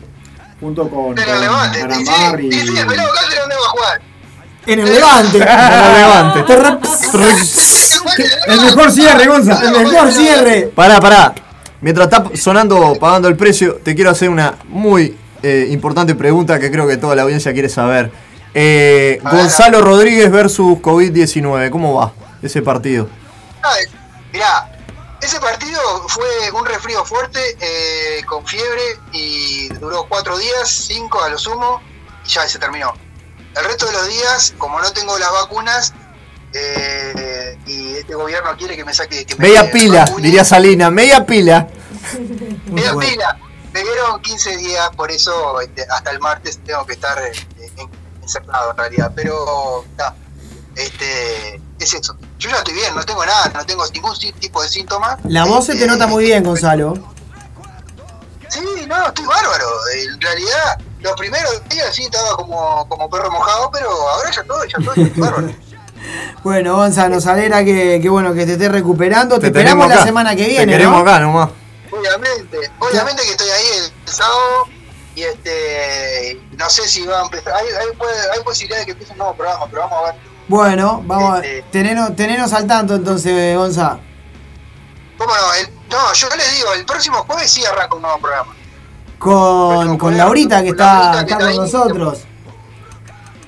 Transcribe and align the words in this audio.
junto 0.59 0.89
con, 0.89 1.17
En 1.17 1.29
el 1.29 1.41
Levante. 1.41 1.81
Aramar 1.81 2.39
sí, 2.39 2.47
y... 2.47 2.51
sí, 2.51 2.77
el 2.77 2.87
pelado 2.87 3.09
Cáceres 3.13 3.39
dónde 3.39 3.55
va 3.55 3.65
a 3.65 3.69
jugar. 3.69 4.01
En 4.65 4.79
el 4.79 4.93
Levante. 4.93 5.37
En 5.43 5.49
el 5.49 5.93
Levante. 5.93 6.45
El 8.47 8.61
mejor 8.61 8.91
cierre, 8.91 9.27
Gonza. 9.27 9.61
El 9.63 9.85
mejor 9.85 10.11
cierre. 10.11 10.71
Pará, 10.73 10.99
pará. 10.99 11.33
Mientras 11.81 12.07
está 12.07 12.23
sonando, 12.35 12.95
pagando 12.99 13.27
el 13.27 13.35
precio, 13.35 13.75
te 13.83 13.93
quiero 13.93 14.09
hacer 14.09 14.29
una 14.29 14.55
muy 14.69 15.17
eh, 15.41 15.67
importante 15.69 16.15
pregunta 16.15 16.57
que 16.59 16.71
creo 16.71 16.87
que 16.87 16.95
toda 16.95 17.15
la 17.15 17.23
audiencia 17.23 17.51
quiere 17.51 17.67
saber. 17.67 18.09
Eh, 18.53 19.19
Gonzalo 19.23 19.81
Rodríguez 19.81 20.31
versus 20.31 20.77
COVID-19, 20.79 21.69
¿cómo 21.71 21.95
va 21.95 22.13
ese 22.41 22.61
partido? 22.61 23.09
Ay, 23.63 23.85
mirá, 24.31 24.69
ese 25.21 25.39
partido 25.39 25.79
fue 26.09 26.51
un 26.51 26.65
resfrío 26.65 27.03
fuerte, 27.05 27.39
eh, 27.59 28.23
con 28.25 28.45
fiebre, 28.45 28.81
y 29.13 29.69
duró 29.69 30.05
cuatro 30.07 30.37
días, 30.37 30.69
cinco 30.69 31.23
a 31.23 31.29
lo 31.29 31.37
sumo, 31.37 31.81
y 32.25 32.29
ya 32.29 32.47
se 32.47 32.59
terminó. 32.59 32.93
El 33.55 33.65
resto 33.65 33.85
de 33.85 33.93
los 33.93 34.07
días, 34.09 34.53
como 34.57 34.79
no 34.81 34.91
tengo 34.91 35.17
las 35.17 35.31
vacunas, 35.31 35.93
eh, 36.53 37.57
y 37.65 37.95
este 37.95 38.13
gobierno 38.13 38.55
quiere 38.57 38.75
que 38.75 38.85
me 38.85 38.93
saque... 38.93 39.25
Que 39.25 39.35
me 39.35 39.47
Media 39.47 39.63
me 39.63 39.69
pila, 39.69 39.99
vacune, 40.05 40.27
diría 40.27 40.43
Salina, 40.43 40.91
media 40.91 41.25
pila. 41.25 41.67
Media 42.65 42.93
pila. 42.95 43.39
Me 43.71 43.81
dieron 43.81 44.21
15 44.21 44.57
días, 44.57 44.89
por 44.95 45.09
eso 45.09 45.59
este, 45.61 45.83
hasta 45.89 46.11
el 46.11 46.19
martes 46.19 46.59
tengo 46.63 46.85
que 46.85 46.93
estar 46.93 47.17
eh, 48.23 48.25
en- 48.25 48.29
encerrado 48.43 48.71
en 48.71 48.77
realidad. 48.77 49.11
Pero, 49.15 49.85
ta, 49.97 50.15
este, 50.75 51.55
es 51.79 51.93
eso. 51.93 52.15
Yo 52.39 52.49
ya 52.49 52.57
estoy 52.57 52.73
bien, 52.73 52.93
no 52.95 53.03
tengo 53.03 53.25
nada, 53.25 53.51
no 53.53 53.65
tengo 53.65 53.85
ningún 53.93 54.13
tipo 54.17 54.61
de 54.61 54.67
síntoma. 54.69 55.17
La 55.25 55.45
voz 55.45 55.65
se 55.65 55.75
te 55.75 55.87
nota 55.87 56.07
muy 56.07 56.25
bien, 56.25 56.43
Gonzalo. 56.43 56.93
Sí, 58.49 58.59
no, 58.87 59.07
estoy 59.07 59.25
bárbaro. 59.25 59.65
En 59.97 60.21
realidad, 60.21 60.77
los 61.01 61.13
primeros 61.13 61.61
días 61.69 61.95
sí 61.95 62.03
estaba 62.03 62.35
como, 62.35 62.87
como 62.87 63.09
perro 63.09 63.31
mojado, 63.31 63.69
pero 63.71 63.89
ahora 63.89 64.29
ya 64.31 64.43
todo, 64.43 64.63
ya 64.65 64.77
todo, 64.77 64.93
estoy 64.95 65.09
bárbaro. 65.21 65.55
Bueno, 66.43 66.75
Gonza, 66.75 67.07
nos 67.07 67.25
alegra 67.27 67.63
que, 67.63 67.99
que 68.01 68.09
bueno 68.09 68.33
que 68.33 68.45
te 68.45 68.53
estés 68.53 68.71
recuperando. 68.71 69.35
Te, 69.35 69.41
Te 69.41 69.47
esperamos 69.59 69.87
la 69.87 69.95
acá. 69.95 70.03
semana 70.03 70.35
que 70.35 70.43
Te 70.43 70.49
viene, 70.49 70.71
queremos 70.73 71.03
¿no? 71.03 71.09
acá 71.09 71.19
nomás. 71.21 71.49
Obviamente, 71.91 72.57
obviamente 72.79 73.23
que 73.23 73.31
estoy 73.31 73.49
ahí 73.49 73.65
el 74.05 74.11
sábado 74.13 74.65
y 75.15 75.23
este 75.23 76.39
no 76.57 76.69
sé 76.69 76.87
si 76.87 77.05
va 77.05 77.21
a 77.21 77.23
empezar, 77.23 77.53
hay, 77.53 77.67
hay, 77.67 77.87
hay 78.37 78.43
posibilidad 78.43 78.79
de 78.79 78.85
que 78.85 78.91
empiece 78.91 79.11
un 79.13 79.19
nuevo 79.19 79.35
programa, 79.35 79.65
pero 79.69 79.81
vamos 79.83 79.99
a 79.99 80.11
ver. 80.11 80.15
Bueno, 80.47 81.01
vamos 81.05 81.33
a 81.35 81.37
Este- 81.39 81.63
tenernos, 81.71 82.15
tenernos 82.15 82.51
al 82.53 82.67
tanto 82.67 82.95
entonces, 82.95 83.55
Gonza. 83.57 83.99
¿Cómo 85.17 85.31
no? 85.33 85.53
El- 85.53 85.69
no, 85.89 86.13
yo 86.13 86.27
les 86.35 86.55
digo, 86.57 86.73
el 86.73 86.85
próximo 86.85 87.17
jueves 87.25 87.51
sí 87.51 87.63
arranca 87.65 87.95
un 87.95 88.01
nuevo 88.01 88.17
programa. 88.19 88.53
Con, 89.19 89.97
con 89.97 90.17
Laurita 90.17 90.57
que 90.61 90.69
Con 90.69 90.79
está, 90.79 90.85
Laurita, 91.13 91.25
que 91.25 91.31
está 91.31 91.33
está 91.33 91.37
con 91.37 91.47
ahí. 91.47 91.57
nosotros. 91.57 92.19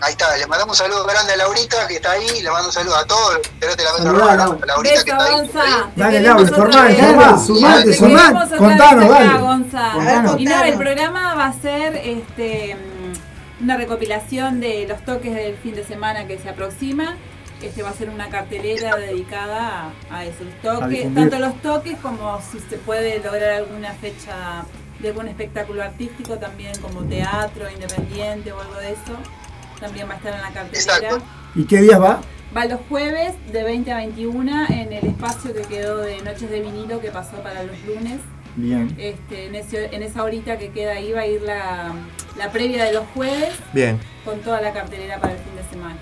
Ahí 0.01 0.11
está, 0.11 0.35
le 0.38 0.45
mandamos 0.47 0.80
un 0.80 0.85
saludo 0.85 1.05
grande 1.05 1.34
a 1.34 1.38
Laurita 1.38 1.88
que 1.88 1.95
está 1.95 2.11
ahí, 2.11 2.41
le 2.41 2.51
mando 2.51 2.67
un 2.67 2.73
saludo 2.73 2.95
a 2.97 3.05
todos 3.05 3.39
los 3.61 3.77
de 3.77 3.84
la 3.84 3.91
mesa 3.93 4.03
Saludá, 4.03 4.22
roja, 4.23 4.35
Lau. 4.35 4.59
a 4.61 4.65
Laurita 4.65 5.03
que 5.03 5.11
está 5.11 5.23
ahí. 5.23 5.49
Dale, 5.95 6.11
queremos 6.19 6.51
Lau, 6.51 6.61
otra 6.67 6.91
informá, 6.91 7.26
vez. 7.31 7.49
informá, 7.49 7.84
Te 7.84 7.93
sumate, 7.93 7.93
sumate, 7.93 8.57
contanos, 8.57 9.05
acá, 9.05 9.13
dale. 9.23 9.39
Gonza. 9.39 9.91
Contanos. 9.93 10.35
Y 10.41 10.45
no, 10.45 10.63
el 10.63 10.77
programa 10.77 11.35
va 11.35 11.45
a 11.47 11.53
ser 11.53 11.95
este 11.95 12.77
una 13.61 13.77
recopilación 13.77 14.59
de 14.59 14.85
los 14.88 15.03
toques 15.05 15.34
del 15.34 15.55
fin 15.57 15.76
de 15.76 15.85
semana 15.85 16.27
que 16.27 16.38
se 16.38 16.49
aproxima. 16.49 17.15
Este 17.61 17.81
va 17.81 17.89
a 17.89 17.93
ser 17.93 18.09
una 18.09 18.30
cartelera 18.30 18.97
dedicada 18.97 19.91
a, 20.11 20.15
a 20.17 20.26
eso, 20.26 20.43
los 20.43 20.61
toques, 20.61 20.89
difundir. 20.89 21.30
tanto 21.31 21.39
los 21.39 21.61
toques 21.61 21.97
como 21.99 22.39
si 22.41 22.59
se 22.59 22.77
puede 22.77 23.19
lograr 23.23 23.49
alguna 23.51 23.93
fecha 23.93 24.65
de 24.99 25.07
algún 25.07 25.30
espectáculo 25.30 25.81
artístico 25.81 26.38
también 26.38 26.77
como 26.81 27.01
teatro 27.05 27.69
independiente 27.72 28.51
o 28.51 28.59
algo 28.59 28.76
de 28.76 28.91
eso. 28.91 29.17
También 29.80 30.07
va 30.10 30.14
a 30.14 30.18
estar 30.18 30.34
en 30.34 30.41
la 30.41 30.52
cartelera. 30.52 30.77
Exacto. 30.97 31.22
¿Y 31.56 31.65
qué 31.65 31.81
días 31.81 32.02
va? 32.02 32.22
Va 32.56 32.65
los 32.65 32.80
jueves 32.88 33.34
de 33.52 33.64
20 33.64 33.91
a 33.91 33.97
21 33.97 34.65
en 34.69 34.93
el 34.93 35.06
espacio 35.07 35.53
que 35.53 35.61
quedó 35.64 35.97
de 35.97 36.22
Noches 36.22 36.49
de 36.49 36.61
Vinilo 36.61 37.02
que 37.02 37.11
pasó 37.11 37.38
para 37.43 37.64
los 37.64 37.76
lunes. 37.85 38.19
Bien. 38.56 38.95
Este, 38.97 39.47
en, 39.47 39.56
ese- 39.56 39.93
en 39.93 40.02
esa 40.03 40.23
horita 40.23 40.57
que 40.57 40.69
queda 40.72 40.93
ahí 40.93 41.11
va 41.11 41.22
a 41.22 41.27
ir 41.27 41.41
la, 41.41 41.91
la 42.38 42.52
previa 42.52 42.85
de 42.85 42.93
los 42.93 43.03
jueves 43.14 43.53
Bien. 43.73 43.99
con 44.23 44.39
toda 44.39 44.61
la 44.61 44.72
cartelera 44.72 45.19
para 45.19 45.34
el 45.34 45.39
fin 45.39 45.56
de 45.57 45.64
semana. 45.69 45.97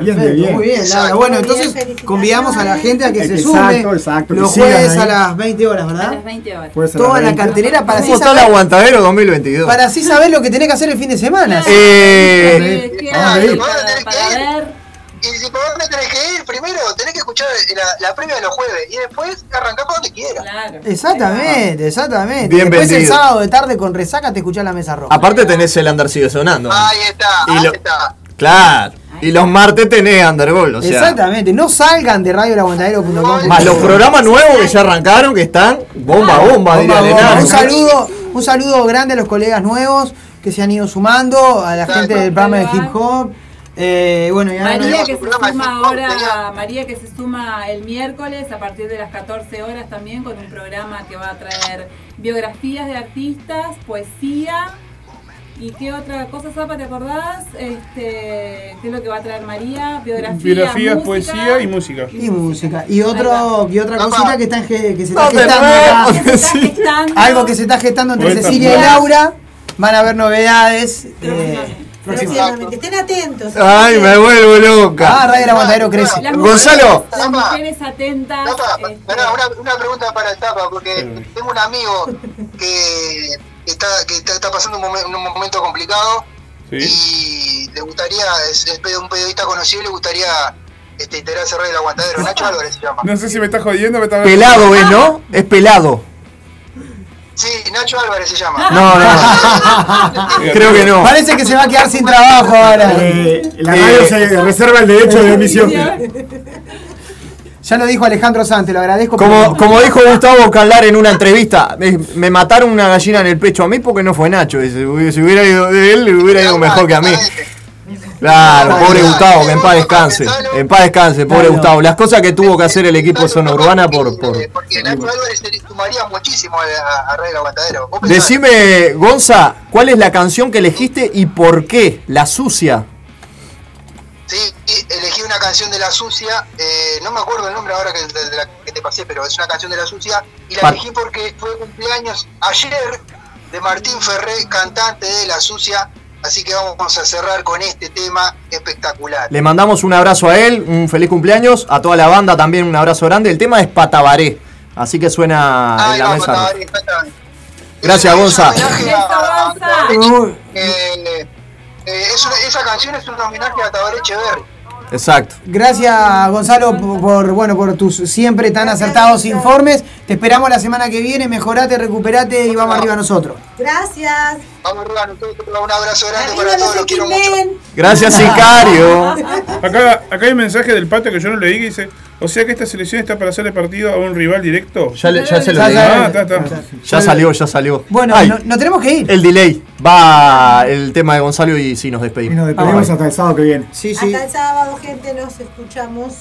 Bien, 0.00 0.16
Perfecto, 0.16 0.42
bien. 0.42 0.54
muy 0.54 0.64
bien, 0.64 0.76
Laura. 0.78 0.84
Exacto. 0.86 1.16
Bueno, 1.16 1.34
Muy 1.38 1.44
bien, 1.48 1.62
entonces 1.62 2.02
convidamos 2.04 2.56
a 2.56 2.64
la 2.64 2.78
gente 2.78 3.04
a 3.04 3.12
que 3.12 3.26
se 3.26 3.34
Exacto, 3.34 3.50
sume 3.52 3.80
exacto, 3.96 4.34
que 4.34 4.40
los 4.40 4.50
jueves 4.52 4.96
a 4.96 5.06
las 5.06 5.36
20 5.36 5.66
horas, 5.66 5.82
A 5.84 5.86
¿verdad? 5.86 6.12
las 6.14 6.24
20 6.24 6.56
horas. 6.56 6.72
Toda 6.92 7.20
la 7.20 7.26
20. 7.28 7.36
cartelera 7.44 7.84
para 7.86 7.98
así, 7.98 8.06
¿Cómo 8.08 8.14
está 8.16 8.30
el 8.30 8.36
saber, 8.36 8.50
aguantadero 8.50 9.00
2022? 9.02 9.66
para 9.66 9.84
así 9.86 10.02
saber 10.02 10.30
lo 10.30 10.40
que 10.42 10.50
tenés 10.50 10.68
que 10.68 10.74
hacer 10.74 10.88
el 10.88 10.98
fin 10.98 11.08
de 11.10 11.18
semana. 11.18 11.62
Eh, 11.66 12.90
¿Qué- 12.92 12.96
qué 13.06 13.12
vamos 13.12 13.26
a 13.26 13.32
hay 13.34 13.46
ir. 13.50 13.58
para, 13.58 13.72
a 13.72 14.04
para 14.04 14.28
ver? 14.56 14.82
Y 15.24 15.26
si 15.38 15.50
por 15.50 15.60
dónde 15.70 15.86
tenés 15.88 16.08
que 16.08 16.34
ir, 16.34 16.44
primero 16.44 16.78
tenés 16.96 17.12
que 17.12 17.18
escuchar 17.20 17.46
la, 17.76 18.08
la 18.08 18.14
previa 18.14 18.34
de 18.34 18.40
los 18.40 18.50
jueves 18.50 18.86
y 18.90 18.96
después 18.96 19.44
arrancar 19.52 19.86
por 19.86 19.94
donde 19.96 20.10
quieras. 20.10 20.42
Claro. 20.42 20.80
Exactamente, 20.84 21.86
exactamente. 21.86 22.48
Bien 22.56 22.68
Después 22.68 22.88
el 22.90 22.94
vendido. 22.96 23.14
sábado 23.14 23.38
de 23.40 23.46
tarde 23.48 23.76
con 23.76 23.94
resaca 23.94 24.32
te 24.32 24.40
escuchás 24.40 24.64
la 24.64 24.72
mesa 24.72 24.96
roja. 24.96 25.14
Aparte 25.14 25.44
tenés 25.46 25.76
el 25.76 26.08
sigue 26.10 26.28
sonando. 26.28 26.70
Ahí 26.72 26.98
está, 27.08 27.28
Y 27.46 27.50
ahí 27.58 27.62
lo- 27.64 27.72
está. 27.72 28.16
Claro. 28.36 28.94
Y 29.22 29.30
los 29.30 29.46
martes 29.46 29.88
tenés 29.88 30.28
Undergol, 30.28 30.74
o 30.74 30.82
sea. 30.82 30.90
Exactamente, 30.90 31.52
no 31.52 31.68
salgan 31.68 32.22
de 32.22 32.32
radioelaguantadero.com. 32.32 33.46
Más 33.46 33.64
los 33.64 33.76
programas 33.76 34.24
nuevos 34.24 34.56
que 34.60 34.66
ya 34.68 34.80
arrancaron, 34.80 35.34
que 35.34 35.42
están 35.42 35.78
bomba, 35.94 36.38
bomba, 36.38 36.80
diría 36.80 36.98
el 36.98 37.06
enano. 37.06 37.40
Un 37.40 37.46
saludo, 37.46 38.08
un 38.34 38.42
saludo 38.42 38.84
grande 38.84 39.14
a 39.14 39.16
los 39.16 39.28
colegas 39.28 39.62
nuevos 39.62 40.12
que 40.42 40.50
se 40.50 40.60
han 40.60 40.70
ido 40.72 40.88
sumando, 40.88 41.64
a 41.64 41.76
la 41.76 41.86
gente 41.86 42.14
del 42.14 42.32
programa 42.32 42.56
de 42.58 42.64
hip 42.76 42.90
hop. 42.94 43.30
Eh, 43.74 44.28
bueno, 44.34 44.52
y 44.52 44.58
ahora 44.58 44.76
María 44.76 45.04
que 45.04 45.16
se 45.16 45.30
suma 45.32 45.76
ahora, 45.78 46.08
tenía- 46.08 46.52
María 46.54 46.86
que 46.86 46.96
se 46.96 47.06
suma 47.16 47.70
el 47.70 47.84
miércoles 47.84 48.52
a 48.52 48.58
partir 48.58 48.86
de 48.88 48.98
las 48.98 49.10
14 49.10 49.62
horas 49.62 49.88
también 49.88 50.22
con 50.24 50.36
un 50.36 50.44
programa 50.50 51.04
que 51.08 51.16
va 51.16 51.30
a 51.30 51.38
traer 51.38 51.88
biografías 52.18 52.86
de 52.86 52.96
artistas, 52.96 53.68
poesía 53.86 54.72
y 55.60 55.70
qué 55.72 55.92
otra 55.92 56.26
cosa, 56.26 56.50
Zapa, 56.52 56.76
¿te 56.76 56.84
acordás? 56.84 57.44
Este, 57.58 58.76
¿Qué 58.80 58.88
es 58.88 58.92
lo 58.92 59.02
que 59.02 59.08
va 59.08 59.18
a 59.18 59.22
traer 59.22 59.42
María? 59.42 60.00
Biografía, 60.04 60.38
Biografías, 60.42 60.94
música. 60.96 61.06
poesía 61.06 61.60
y 61.60 61.66
música. 61.66 62.06
y 62.12 62.30
música. 62.30 62.84
Y 62.88 63.02
otro, 63.02 63.68
y 63.70 63.78
otra 63.78 63.98
cosita 63.98 64.36
que 64.36 64.42
está 64.44 64.62
que 64.66 64.94
se 64.96 65.02
está 65.02 65.22
No 65.24 65.30
gestando 65.30 65.66
acá. 65.66 66.08
Está. 66.64 67.06
Algo 67.16 67.44
que 67.46 67.54
se 67.54 67.62
está 67.62 67.78
gestando 67.78 68.14
entre 68.14 68.34
Cecilia 68.42 68.76
y. 68.76 68.80
Laura. 68.80 69.34
Van 69.78 69.94
a 69.94 70.00
haber 70.00 70.16
novedades. 70.16 71.06
eh, 71.22 71.76
Próximamente. 72.04 72.74
Estén 72.74 72.94
atentos. 72.96 73.52
Ay, 73.56 73.98
me 74.00 74.18
vuelvo 74.18 74.54
Ah, 74.54 74.58
loca. 74.58 75.26
Radio 75.28 75.44
El 75.44 75.50
Aguantadero 75.50 75.88
crece. 75.90 76.20
Las 76.20 76.36
Gonzalo. 76.36 77.04
mujeres- 77.04 77.18
Las 77.18 77.30
mujeres 77.30 77.82
atentas. 77.82 78.56
Tapa, 78.56 78.90
este, 78.90 79.60
una 79.60 79.76
pregunta 79.76 80.12
para 80.12 80.32
el 80.32 80.38
Tapa, 80.38 80.68
porque 80.68 81.24
tengo 81.32 81.50
un 81.52 81.58
amigo 81.58 82.06
que 82.58 83.36
está, 83.66 83.86
que 84.06 84.14
está, 84.16 84.32
está 84.34 84.50
pasando 84.50 84.78
un, 84.78 84.84
momen- 84.84 85.06
un 85.06 85.22
momento 85.22 85.60
complicado 85.60 86.24
y 86.70 87.68
le 87.74 87.80
gustaría, 87.82 88.24
es, 88.50 88.66
es 88.66 88.80
un 88.96 89.08
periodista 89.08 89.44
conocido 89.44 89.82
y 89.82 89.84
le 89.84 89.90
gustaría 89.90 90.26
este, 90.98 91.18
integrarse 91.18 91.54
a 91.54 91.58
Radio 91.58 91.70
El 91.70 91.76
Aguantadero. 91.76 92.22
Nacho 92.22 92.46
Álvarez 92.46 92.74
se 92.74 92.80
llama. 92.80 93.02
No 93.04 93.16
sé 93.16 93.28
si 93.28 93.38
me 93.38 93.46
estás 93.46 93.62
jodiendo 93.62 93.98
me 93.98 94.04
estás 94.06 94.24
Pelado 94.24 94.74
es, 94.74 94.90
¿no? 94.90 95.20
Es 95.32 95.44
pelado. 95.44 96.02
Sí, 97.34 97.48
Nacho 97.72 97.98
Álvarez 97.98 98.28
se 98.28 98.36
llama. 98.36 98.70
No, 98.70 98.94
no. 98.98 100.28
Creo 100.52 100.72
que 100.72 100.84
no. 100.84 101.02
Parece 101.02 101.36
que 101.36 101.44
se 101.46 101.54
va 101.54 101.62
a 101.64 101.68
quedar 101.68 101.90
sin 101.90 102.04
trabajo 102.04 102.54
ahora. 102.54 102.92
Eh, 102.98 103.52
la 103.58 103.72
radio 103.72 104.00
Eh, 104.02 104.06
se 104.08 104.40
reserva 104.42 104.78
el 104.80 104.86
derecho 104.86 105.22
de 105.22 105.32
emisión. 105.34 105.72
Ya 107.62 107.76
lo 107.78 107.86
dijo 107.86 108.04
Alejandro 108.04 108.44
Santos, 108.44 108.72
lo 108.74 108.80
agradezco. 108.80 109.16
Como, 109.16 109.40
pero- 109.40 109.56
como 109.56 109.80
dijo 109.80 110.00
Gustavo 110.04 110.50
Calar 110.50 110.84
en 110.84 110.96
una 110.96 111.10
entrevista, 111.10 111.76
me, 111.78 111.96
me 112.16 112.28
mataron 112.30 112.70
una 112.70 112.88
gallina 112.88 113.20
en 113.20 113.28
el 113.28 113.38
pecho 113.38 113.62
a 113.62 113.68
mí 113.68 113.78
porque 113.78 114.02
no 114.02 114.12
fue 114.14 114.28
Nacho. 114.28 114.58
Si 114.60 114.84
hubiera 114.84 115.44
ido 115.44 115.70
de 115.70 115.92
él, 115.92 116.04
le 116.04 116.14
hubiera 116.14 116.42
ido 116.42 116.58
mejor 116.58 116.86
que 116.88 116.94
a 116.94 117.00
mí. 117.00 117.12
Claro, 118.18 118.78
pobre 118.86 119.02
Gustavo, 119.02 119.44
que 119.46 119.52
en 119.52 119.60
paz 119.60 119.74
descanse. 119.74 120.26
En 120.54 120.68
paz 120.68 120.82
descanse, 120.82 121.26
pobre 121.26 121.40
Claro. 121.40 121.52
Gustavo. 121.54 121.82
Las 121.82 121.96
cosas 121.96 122.20
que 122.22 122.32
tuvo 122.32 122.56
que 122.56 122.64
hacer 122.64 122.86
el 122.86 122.94
equipo 122.94 123.22
de 123.22 123.28
zona 123.28 123.52
urbana 123.52 123.88
por. 123.88 124.16
por... 124.18 124.50
Porque 124.52 124.82
Nacho 124.82 125.02
Álvarez 125.08 125.40
se 125.40 125.50
le 125.50 125.58
sumaría 125.60 126.04
muchísimo 126.08 126.56
a, 126.58 127.28
El 127.28 127.36
Aguantadero. 127.36 127.90
Decime, 128.02 128.92
Gonza, 128.94 129.54
¿cuál 129.70 129.88
es 129.88 129.98
la 129.98 130.12
canción 130.12 130.50
que 130.52 130.58
elegiste 130.58 131.10
y 131.12 131.26
por 131.26 131.66
qué? 131.66 132.02
La 132.06 132.24
sucia. 132.26 132.84
Sí, 134.26 134.38
elegí 134.88 135.11
una 135.32 135.40
canción 135.40 135.70
de 135.70 135.78
La 135.78 135.90
Sucia, 135.90 136.46
eh, 136.58 137.00
no 137.02 137.10
me 137.10 137.18
acuerdo 137.20 137.48
el 137.48 137.54
nombre 137.54 137.72
ahora 137.72 137.90
que, 137.92 138.00
de, 138.00 138.30
de 138.30 138.36
la 138.36 138.46
que 138.66 138.70
te 138.70 138.82
pasé, 138.82 139.06
pero 139.06 139.24
es 139.24 139.34
una 139.38 139.46
canción 139.46 139.70
de 139.70 139.78
La 139.78 139.86
Sucia, 139.86 140.22
y 140.50 140.56
la 140.56 140.68
elegí 140.68 140.90
porque 140.90 141.34
fue 141.38 141.56
cumpleaños 141.58 142.28
ayer 142.40 143.00
de 143.50 143.60
Martín 143.62 143.98
Ferré, 144.00 144.46
cantante 144.50 145.06
de 145.06 145.26
La 145.26 145.40
Sucia, 145.40 145.88
así 146.22 146.44
que 146.44 146.52
vamos 146.54 146.98
a 146.98 147.06
cerrar 147.06 147.42
con 147.44 147.62
este 147.62 147.88
tema 147.88 148.36
espectacular. 148.50 149.28
Le 149.30 149.40
mandamos 149.40 149.84
un 149.84 149.94
abrazo 149.94 150.28
a 150.28 150.36
él, 150.36 150.62
un 150.68 150.86
feliz 150.86 151.08
cumpleaños, 151.08 151.66
a 151.70 151.80
toda 151.80 151.96
la 151.96 152.08
banda 152.08 152.36
también 152.36 152.66
un 152.66 152.76
abrazo 152.76 153.06
grande. 153.06 153.30
El 153.30 153.38
tema 153.38 153.60
es 153.62 153.68
Patabaré, 153.68 154.38
así 154.76 155.00
que 155.00 155.08
suena 155.08 155.92
en 155.94 155.98
la 155.98 156.08
mesa. 156.10 156.26
Patabaré. 156.26 156.68
Gracias, 157.80 158.14
Gonza. 158.14 158.52
Eh, 160.54 161.26
eh, 161.86 162.06
esa 162.46 162.62
canción 162.64 162.94
es 162.94 163.08
un 163.08 163.18
homenaje 163.18 163.62
a 163.62 163.70
Tabaré 163.70 163.96
Echeverri. 163.96 164.51
Exacto. 164.92 165.36
Gracias 165.46 166.30
Gonzalo 166.30 166.76
por, 166.76 167.00
por, 167.00 167.30
bueno 167.32 167.56
por 167.56 167.74
tus 167.76 167.96
siempre 167.96 168.50
tan 168.50 168.68
acertados 168.68 169.24
informes. 169.24 169.82
Te 170.06 170.14
esperamos 170.14 170.50
la 170.50 170.58
semana 170.58 170.90
que 170.90 171.00
viene, 171.00 171.28
mejorate, 171.28 171.78
recuperate 171.78 172.46
y 172.46 172.54
vamos 172.54 172.76
arriba 172.76 172.94
nosotros. 172.94 173.36
Gracias. 173.58 174.51
Vamos 174.62 174.86
nosotros, 174.86 175.48
un 175.48 175.70
abrazo 175.70 176.06
grande 176.08 176.32
para 176.36 176.56
todos, 176.56 176.76
los 176.76 176.86
quiero 176.86 177.06
mucho. 177.06 177.30
Gracias, 177.74 178.14
Sicario. 178.14 179.10
Acá, 179.62 180.02
acá 180.10 180.26
hay 180.26 180.30
un 180.32 180.38
mensaje 180.38 180.72
del 180.72 180.86
patio 180.86 181.10
que 181.10 181.18
yo 181.20 181.30
no 181.30 181.36
leí 181.36 181.58
que 181.58 181.64
dice: 181.66 181.88
O 182.20 182.28
sea 182.28 182.44
que 182.46 182.52
esta 182.52 182.64
selección 182.64 183.00
está 183.00 183.18
para 183.18 183.30
hacerle 183.30 183.50
partido 183.52 183.92
a 183.92 183.96
un 183.98 184.14
rival 184.14 184.40
directo. 184.40 184.94
Ya, 184.94 185.10
le- 185.10 185.24
ya 185.24 185.42
se 185.42 185.52
lo 185.52 185.62
Ah, 185.62 185.68
leí. 185.68 186.06
está, 186.06 186.22
está. 186.22 186.44
Ya 186.84 187.00
salió, 187.00 187.32
ya 187.32 187.46
salió. 187.48 187.84
Bueno, 187.88 188.14
Ay, 188.16 188.28
no, 188.28 188.38
no 188.44 188.56
tenemos 188.56 188.80
que 188.80 188.92
ir. 188.98 189.10
el 189.10 189.20
delay. 189.20 189.62
Va 189.84 190.64
el 190.68 190.92
tema 190.92 191.14
de 191.14 191.20
Gonzalo 191.20 191.58
y 191.58 191.74
sí, 191.74 191.90
nos 191.90 192.00
despedimos. 192.02 192.34
Y 192.34 192.36
nos 192.36 192.46
despedimos 192.46 192.88
Ah, 192.88 192.92
hasta 192.92 193.06
el 193.06 193.12
sábado 193.12 193.34
que 193.36 193.42
viene. 193.42 193.66
Sí, 193.72 193.92
Hasta 193.92 194.24
el 194.24 194.30
sábado, 194.30 194.76
gente, 194.80 195.12
nos 195.14 195.40
escuchamos. 195.40 196.14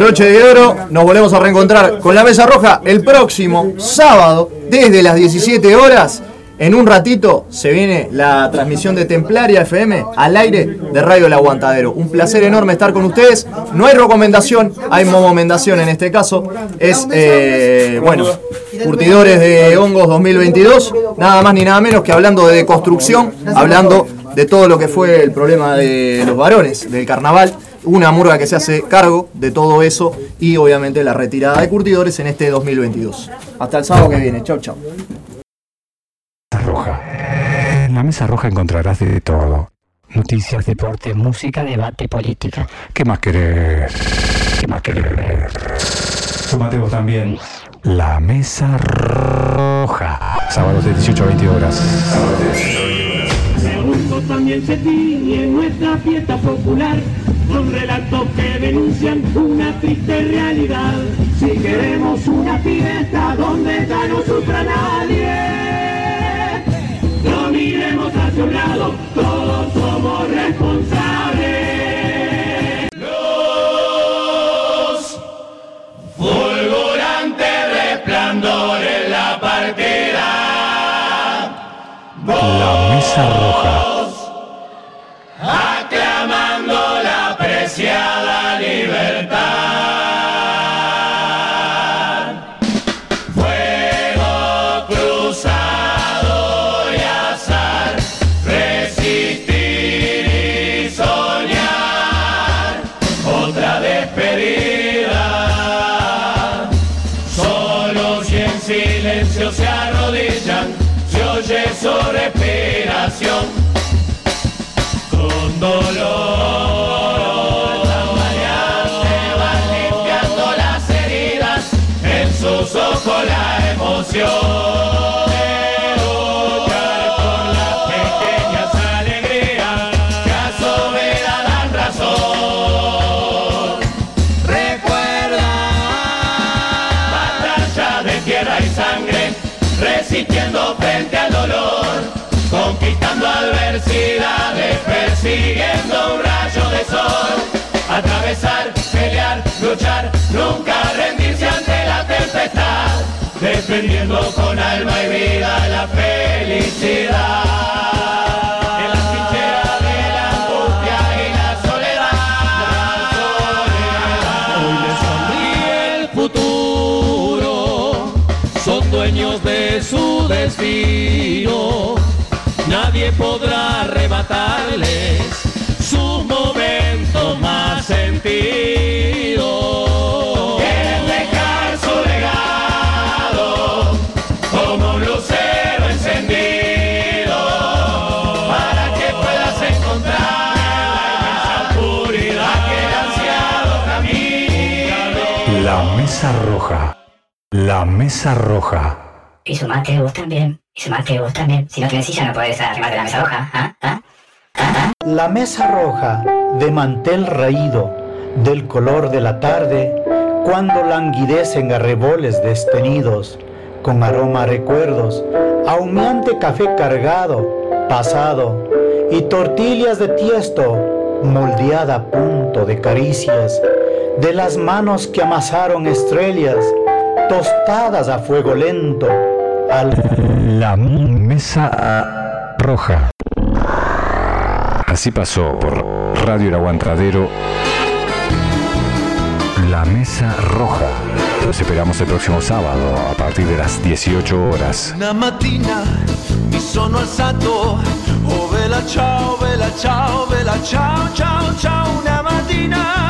Broche 0.00 0.24
de 0.24 0.42
oro. 0.42 0.74
Nos 0.88 1.04
volvemos 1.04 1.30
a 1.34 1.40
reencontrar 1.40 1.98
con 1.98 2.14
la 2.14 2.24
Mesa 2.24 2.46
Roja 2.46 2.80
el 2.86 3.04
próximo 3.04 3.74
sábado 3.76 4.50
desde 4.70 5.02
las 5.02 5.14
17 5.14 5.76
horas. 5.76 6.22
En 6.58 6.74
un 6.74 6.86
ratito 6.86 7.44
se 7.50 7.70
viene 7.70 8.08
la 8.10 8.50
transmisión 8.50 8.94
de 8.94 9.04
Templaria 9.04 9.60
FM 9.60 10.06
al 10.16 10.36
aire 10.38 10.64
de 10.64 11.02
Radio 11.02 11.26
El 11.26 11.34
Aguantadero. 11.34 11.92
Un 11.92 12.08
placer 12.08 12.42
enorme 12.44 12.72
estar 12.72 12.94
con 12.94 13.04
ustedes. 13.04 13.46
No 13.74 13.84
hay 13.84 13.94
recomendación, 13.94 14.72
hay 14.90 15.04
momendación 15.04 15.80
en 15.80 15.90
este 15.90 16.10
caso. 16.10 16.44
Es, 16.78 17.06
eh, 17.12 18.00
bueno, 18.02 18.24
Curtidores 18.82 19.38
de 19.38 19.76
Hongos 19.76 20.08
2022. 20.08 20.94
Nada 21.18 21.42
más 21.42 21.52
ni 21.52 21.64
nada 21.64 21.80
menos 21.82 22.02
que 22.02 22.12
hablando 22.12 22.46
de 22.46 22.64
construcción, 22.64 23.34
hablando 23.54 24.06
de 24.34 24.46
todo 24.46 24.66
lo 24.66 24.78
que 24.78 24.88
fue 24.88 25.22
el 25.22 25.32
problema 25.32 25.76
de 25.76 26.22
los 26.26 26.38
varones 26.38 26.90
del 26.90 27.04
carnaval. 27.04 27.52
Una 27.84 28.10
murga 28.10 28.36
que 28.36 28.46
se 28.46 28.56
hace 28.56 28.82
cargo 28.82 29.30
de 29.32 29.50
todo 29.50 29.82
eso 29.82 30.16
y 30.38 30.56
obviamente 30.56 31.02
la 31.02 31.14
retirada 31.14 31.60
de 31.60 31.68
curtidores 31.68 32.18
en 32.20 32.26
este 32.26 32.50
2022. 32.50 33.30
Hasta 33.58 33.78
el 33.78 33.84
sábado 33.84 34.10
que 34.10 34.16
viene. 34.16 34.42
Chau, 34.42 34.58
chau. 34.58 34.76
Roja. 36.66 37.86
En 37.86 37.94
la 37.94 38.02
mesa 38.02 38.26
roja 38.26 38.48
encontrarás 38.48 38.98
de 38.98 39.20
todo. 39.20 39.70
Noticias, 40.14 40.66
Deporte, 40.66 41.14
música, 41.14 41.62
debate, 41.62 42.08
política. 42.08 42.66
¿Qué 42.92 43.04
más 43.04 43.20
querés? 43.20 43.92
¿Qué 44.60 44.66
más 44.66 44.82
querés? 44.82 45.52
Súmate 46.50 46.78
vos 46.78 46.90
también. 46.90 47.38
La 47.84 48.20
mesa 48.20 48.76
roja. 48.76 50.38
Sábados 50.50 50.84
de 50.84 50.92
18 50.94 51.22
a 51.22 51.26
20 51.26 51.48
horas. 51.48 51.74
Sábados 51.76 52.38
de 52.40 52.44
18 52.52 52.78
a 52.78 52.82
20 52.82 53.04
horas. 53.14 53.40
Segundo 53.60 54.20
también 54.22 54.66
se 54.66 54.76
tiñe 54.76 55.44
en 55.44 55.54
nuestra 55.54 55.96
fiesta 55.98 56.36
popular 56.38 56.98
con 57.50 57.72
relatos 57.72 58.28
que 58.36 58.58
denuncian 58.58 59.22
una 59.34 59.72
triste 59.80 60.22
realidad. 60.22 60.94
Si 61.38 61.50
queremos 61.58 62.26
una 62.26 62.58
fiesta 62.58 63.34
donde 63.36 63.86
ya 63.86 64.06
no 64.08 64.22
sufra 64.22 64.62
nadie, 64.62 65.34
no 67.24 67.48
miremos 67.50 68.12
hacia 68.14 68.44
un 68.44 68.54
lado, 68.54 68.94
todos 69.14 69.72
somos 69.72 70.28
responsables. 70.28 72.90
Los 72.96 73.18
fulgurantes 76.16 77.72
resplandor 77.82 78.80
en 78.82 79.10
la 79.10 79.40
partida. 79.40 80.26
La 82.26 82.94
mesa 82.94 83.49
sangre, 138.74 139.34
resistiendo 139.80 140.76
frente 140.78 141.16
al 141.16 141.32
dolor 141.32 142.20
conquistando 142.50 143.26
adversidades, 143.26 144.39
defendiendo 153.80 154.20
con 154.34 154.58
alma 154.58 154.92
y 155.04 155.08
vida 155.08 155.68
la 155.68 155.88
felicidad. 155.88 157.44
En 158.78 158.88
la 158.90 159.02
trinchera 159.10 159.78
de 159.88 159.98
la 160.16 160.24
angustia 160.36 160.98
y 161.16 161.26
la 161.38 161.50
soledad, 161.66 163.12
hoy 164.60 164.76
les 164.84 164.98
sonríe 165.06 166.00
el 166.00 166.08
futuro, 166.08 167.54
son 168.62 168.82
dueños 168.90 169.42
de 169.44 169.82
su 169.82 170.28
destino. 170.28 171.94
Nadie 172.68 173.12
podrá 173.12 173.82
arrebatarles 173.82 175.22
su 175.80 176.24
momento 176.24 177.36
más 177.40 177.86
sentido. 177.86 178.89
Mesa 196.30 196.42
roja. 196.44 196.96
La 197.50 197.84
mesa 197.84 198.34
roja. 198.34 198.98
Y 199.44 199.56
sumate 199.56 200.00
vos 200.00 200.12
también. 200.12 200.60
Y 200.74 200.80
sumate 200.80 201.20
vos 201.20 201.32
también. 201.32 201.68
Si 201.68 201.80
no 201.80 201.88
tienes 201.88 202.06
silla 202.06 202.26
no 202.26 202.32
podés 202.32 202.60
arrimarte 202.60 202.96
la 202.96 203.02
mesa 203.02 203.20
roja. 203.20 203.50
¿ah? 203.52 203.74
¿ah? 203.82 204.92
La 205.04 205.28
mesa 205.28 205.66
roja 205.68 206.24
de 206.58 206.70
mantel 206.70 207.26
raído, 207.26 207.90
del 208.44 208.68
color 208.68 209.10
de 209.10 209.20
la 209.20 209.40
tarde, 209.40 209.92
cuando 210.44 210.84
languidecen 210.84 211.72
arreboles 211.72 212.40
destenidos, 212.42 213.38
con 213.82 214.02
aroma 214.02 214.44
a 214.44 214.46
recuerdos, 214.46 215.24
a 215.66 215.76
humeante 215.76 216.38
café 216.38 216.76
cargado, 216.76 217.88
pasado, 217.88 218.68
y 219.10 219.22
tortillas 219.22 219.98
de 219.98 220.08
tiesto, 220.08 221.20
moldeada 221.24 221.96
a 221.96 222.04
punto 222.04 222.64
de 222.64 222.80
caricias, 222.80 223.60
de 224.18 224.32
las 224.34 224.56
manos 224.56 225.06
que 225.06 225.22
amasaron 225.22 225.86
estrellas, 225.86 226.64
tostadas 227.28 228.08
a 228.08 228.18
fuego 228.18 228.54
lento, 228.54 229.08
al 229.70 229.90
La 230.58 230.76
mesa 230.76 232.54
roja. 232.58 233.10
Así 234.86 235.10
pasó 235.10 235.58
por 235.58 235.84
Radio 236.26 236.48
El 236.48 236.54
Aguantadero. 236.54 237.28
La 239.70 239.84
mesa 239.84 240.34
roja. 240.34 240.90
Los 241.46 241.60
esperamos 241.60 242.00
el 242.00 242.08
próximo 242.08 242.40
sábado 242.40 242.96
a 243.10 243.14
partir 243.14 243.46
de 243.46 243.56
las 243.56 243.82
18 243.82 244.50
horas. 244.50 244.92
Una 244.96 245.12
mattina 245.12 245.84
mi 246.50 246.60
sono 246.60 246.98
alzato, 246.98 247.78
oh 248.26 248.48
vela 248.48 248.82
ciao, 248.86 249.38
vela 249.38 249.70
ciao, 249.76 250.26
vela 250.26 250.58
ciao, 250.62 251.08
ciao, 251.14 251.54
ciao. 251.56 252.00
Una 252.00 252.22
mattina 252.22 253.09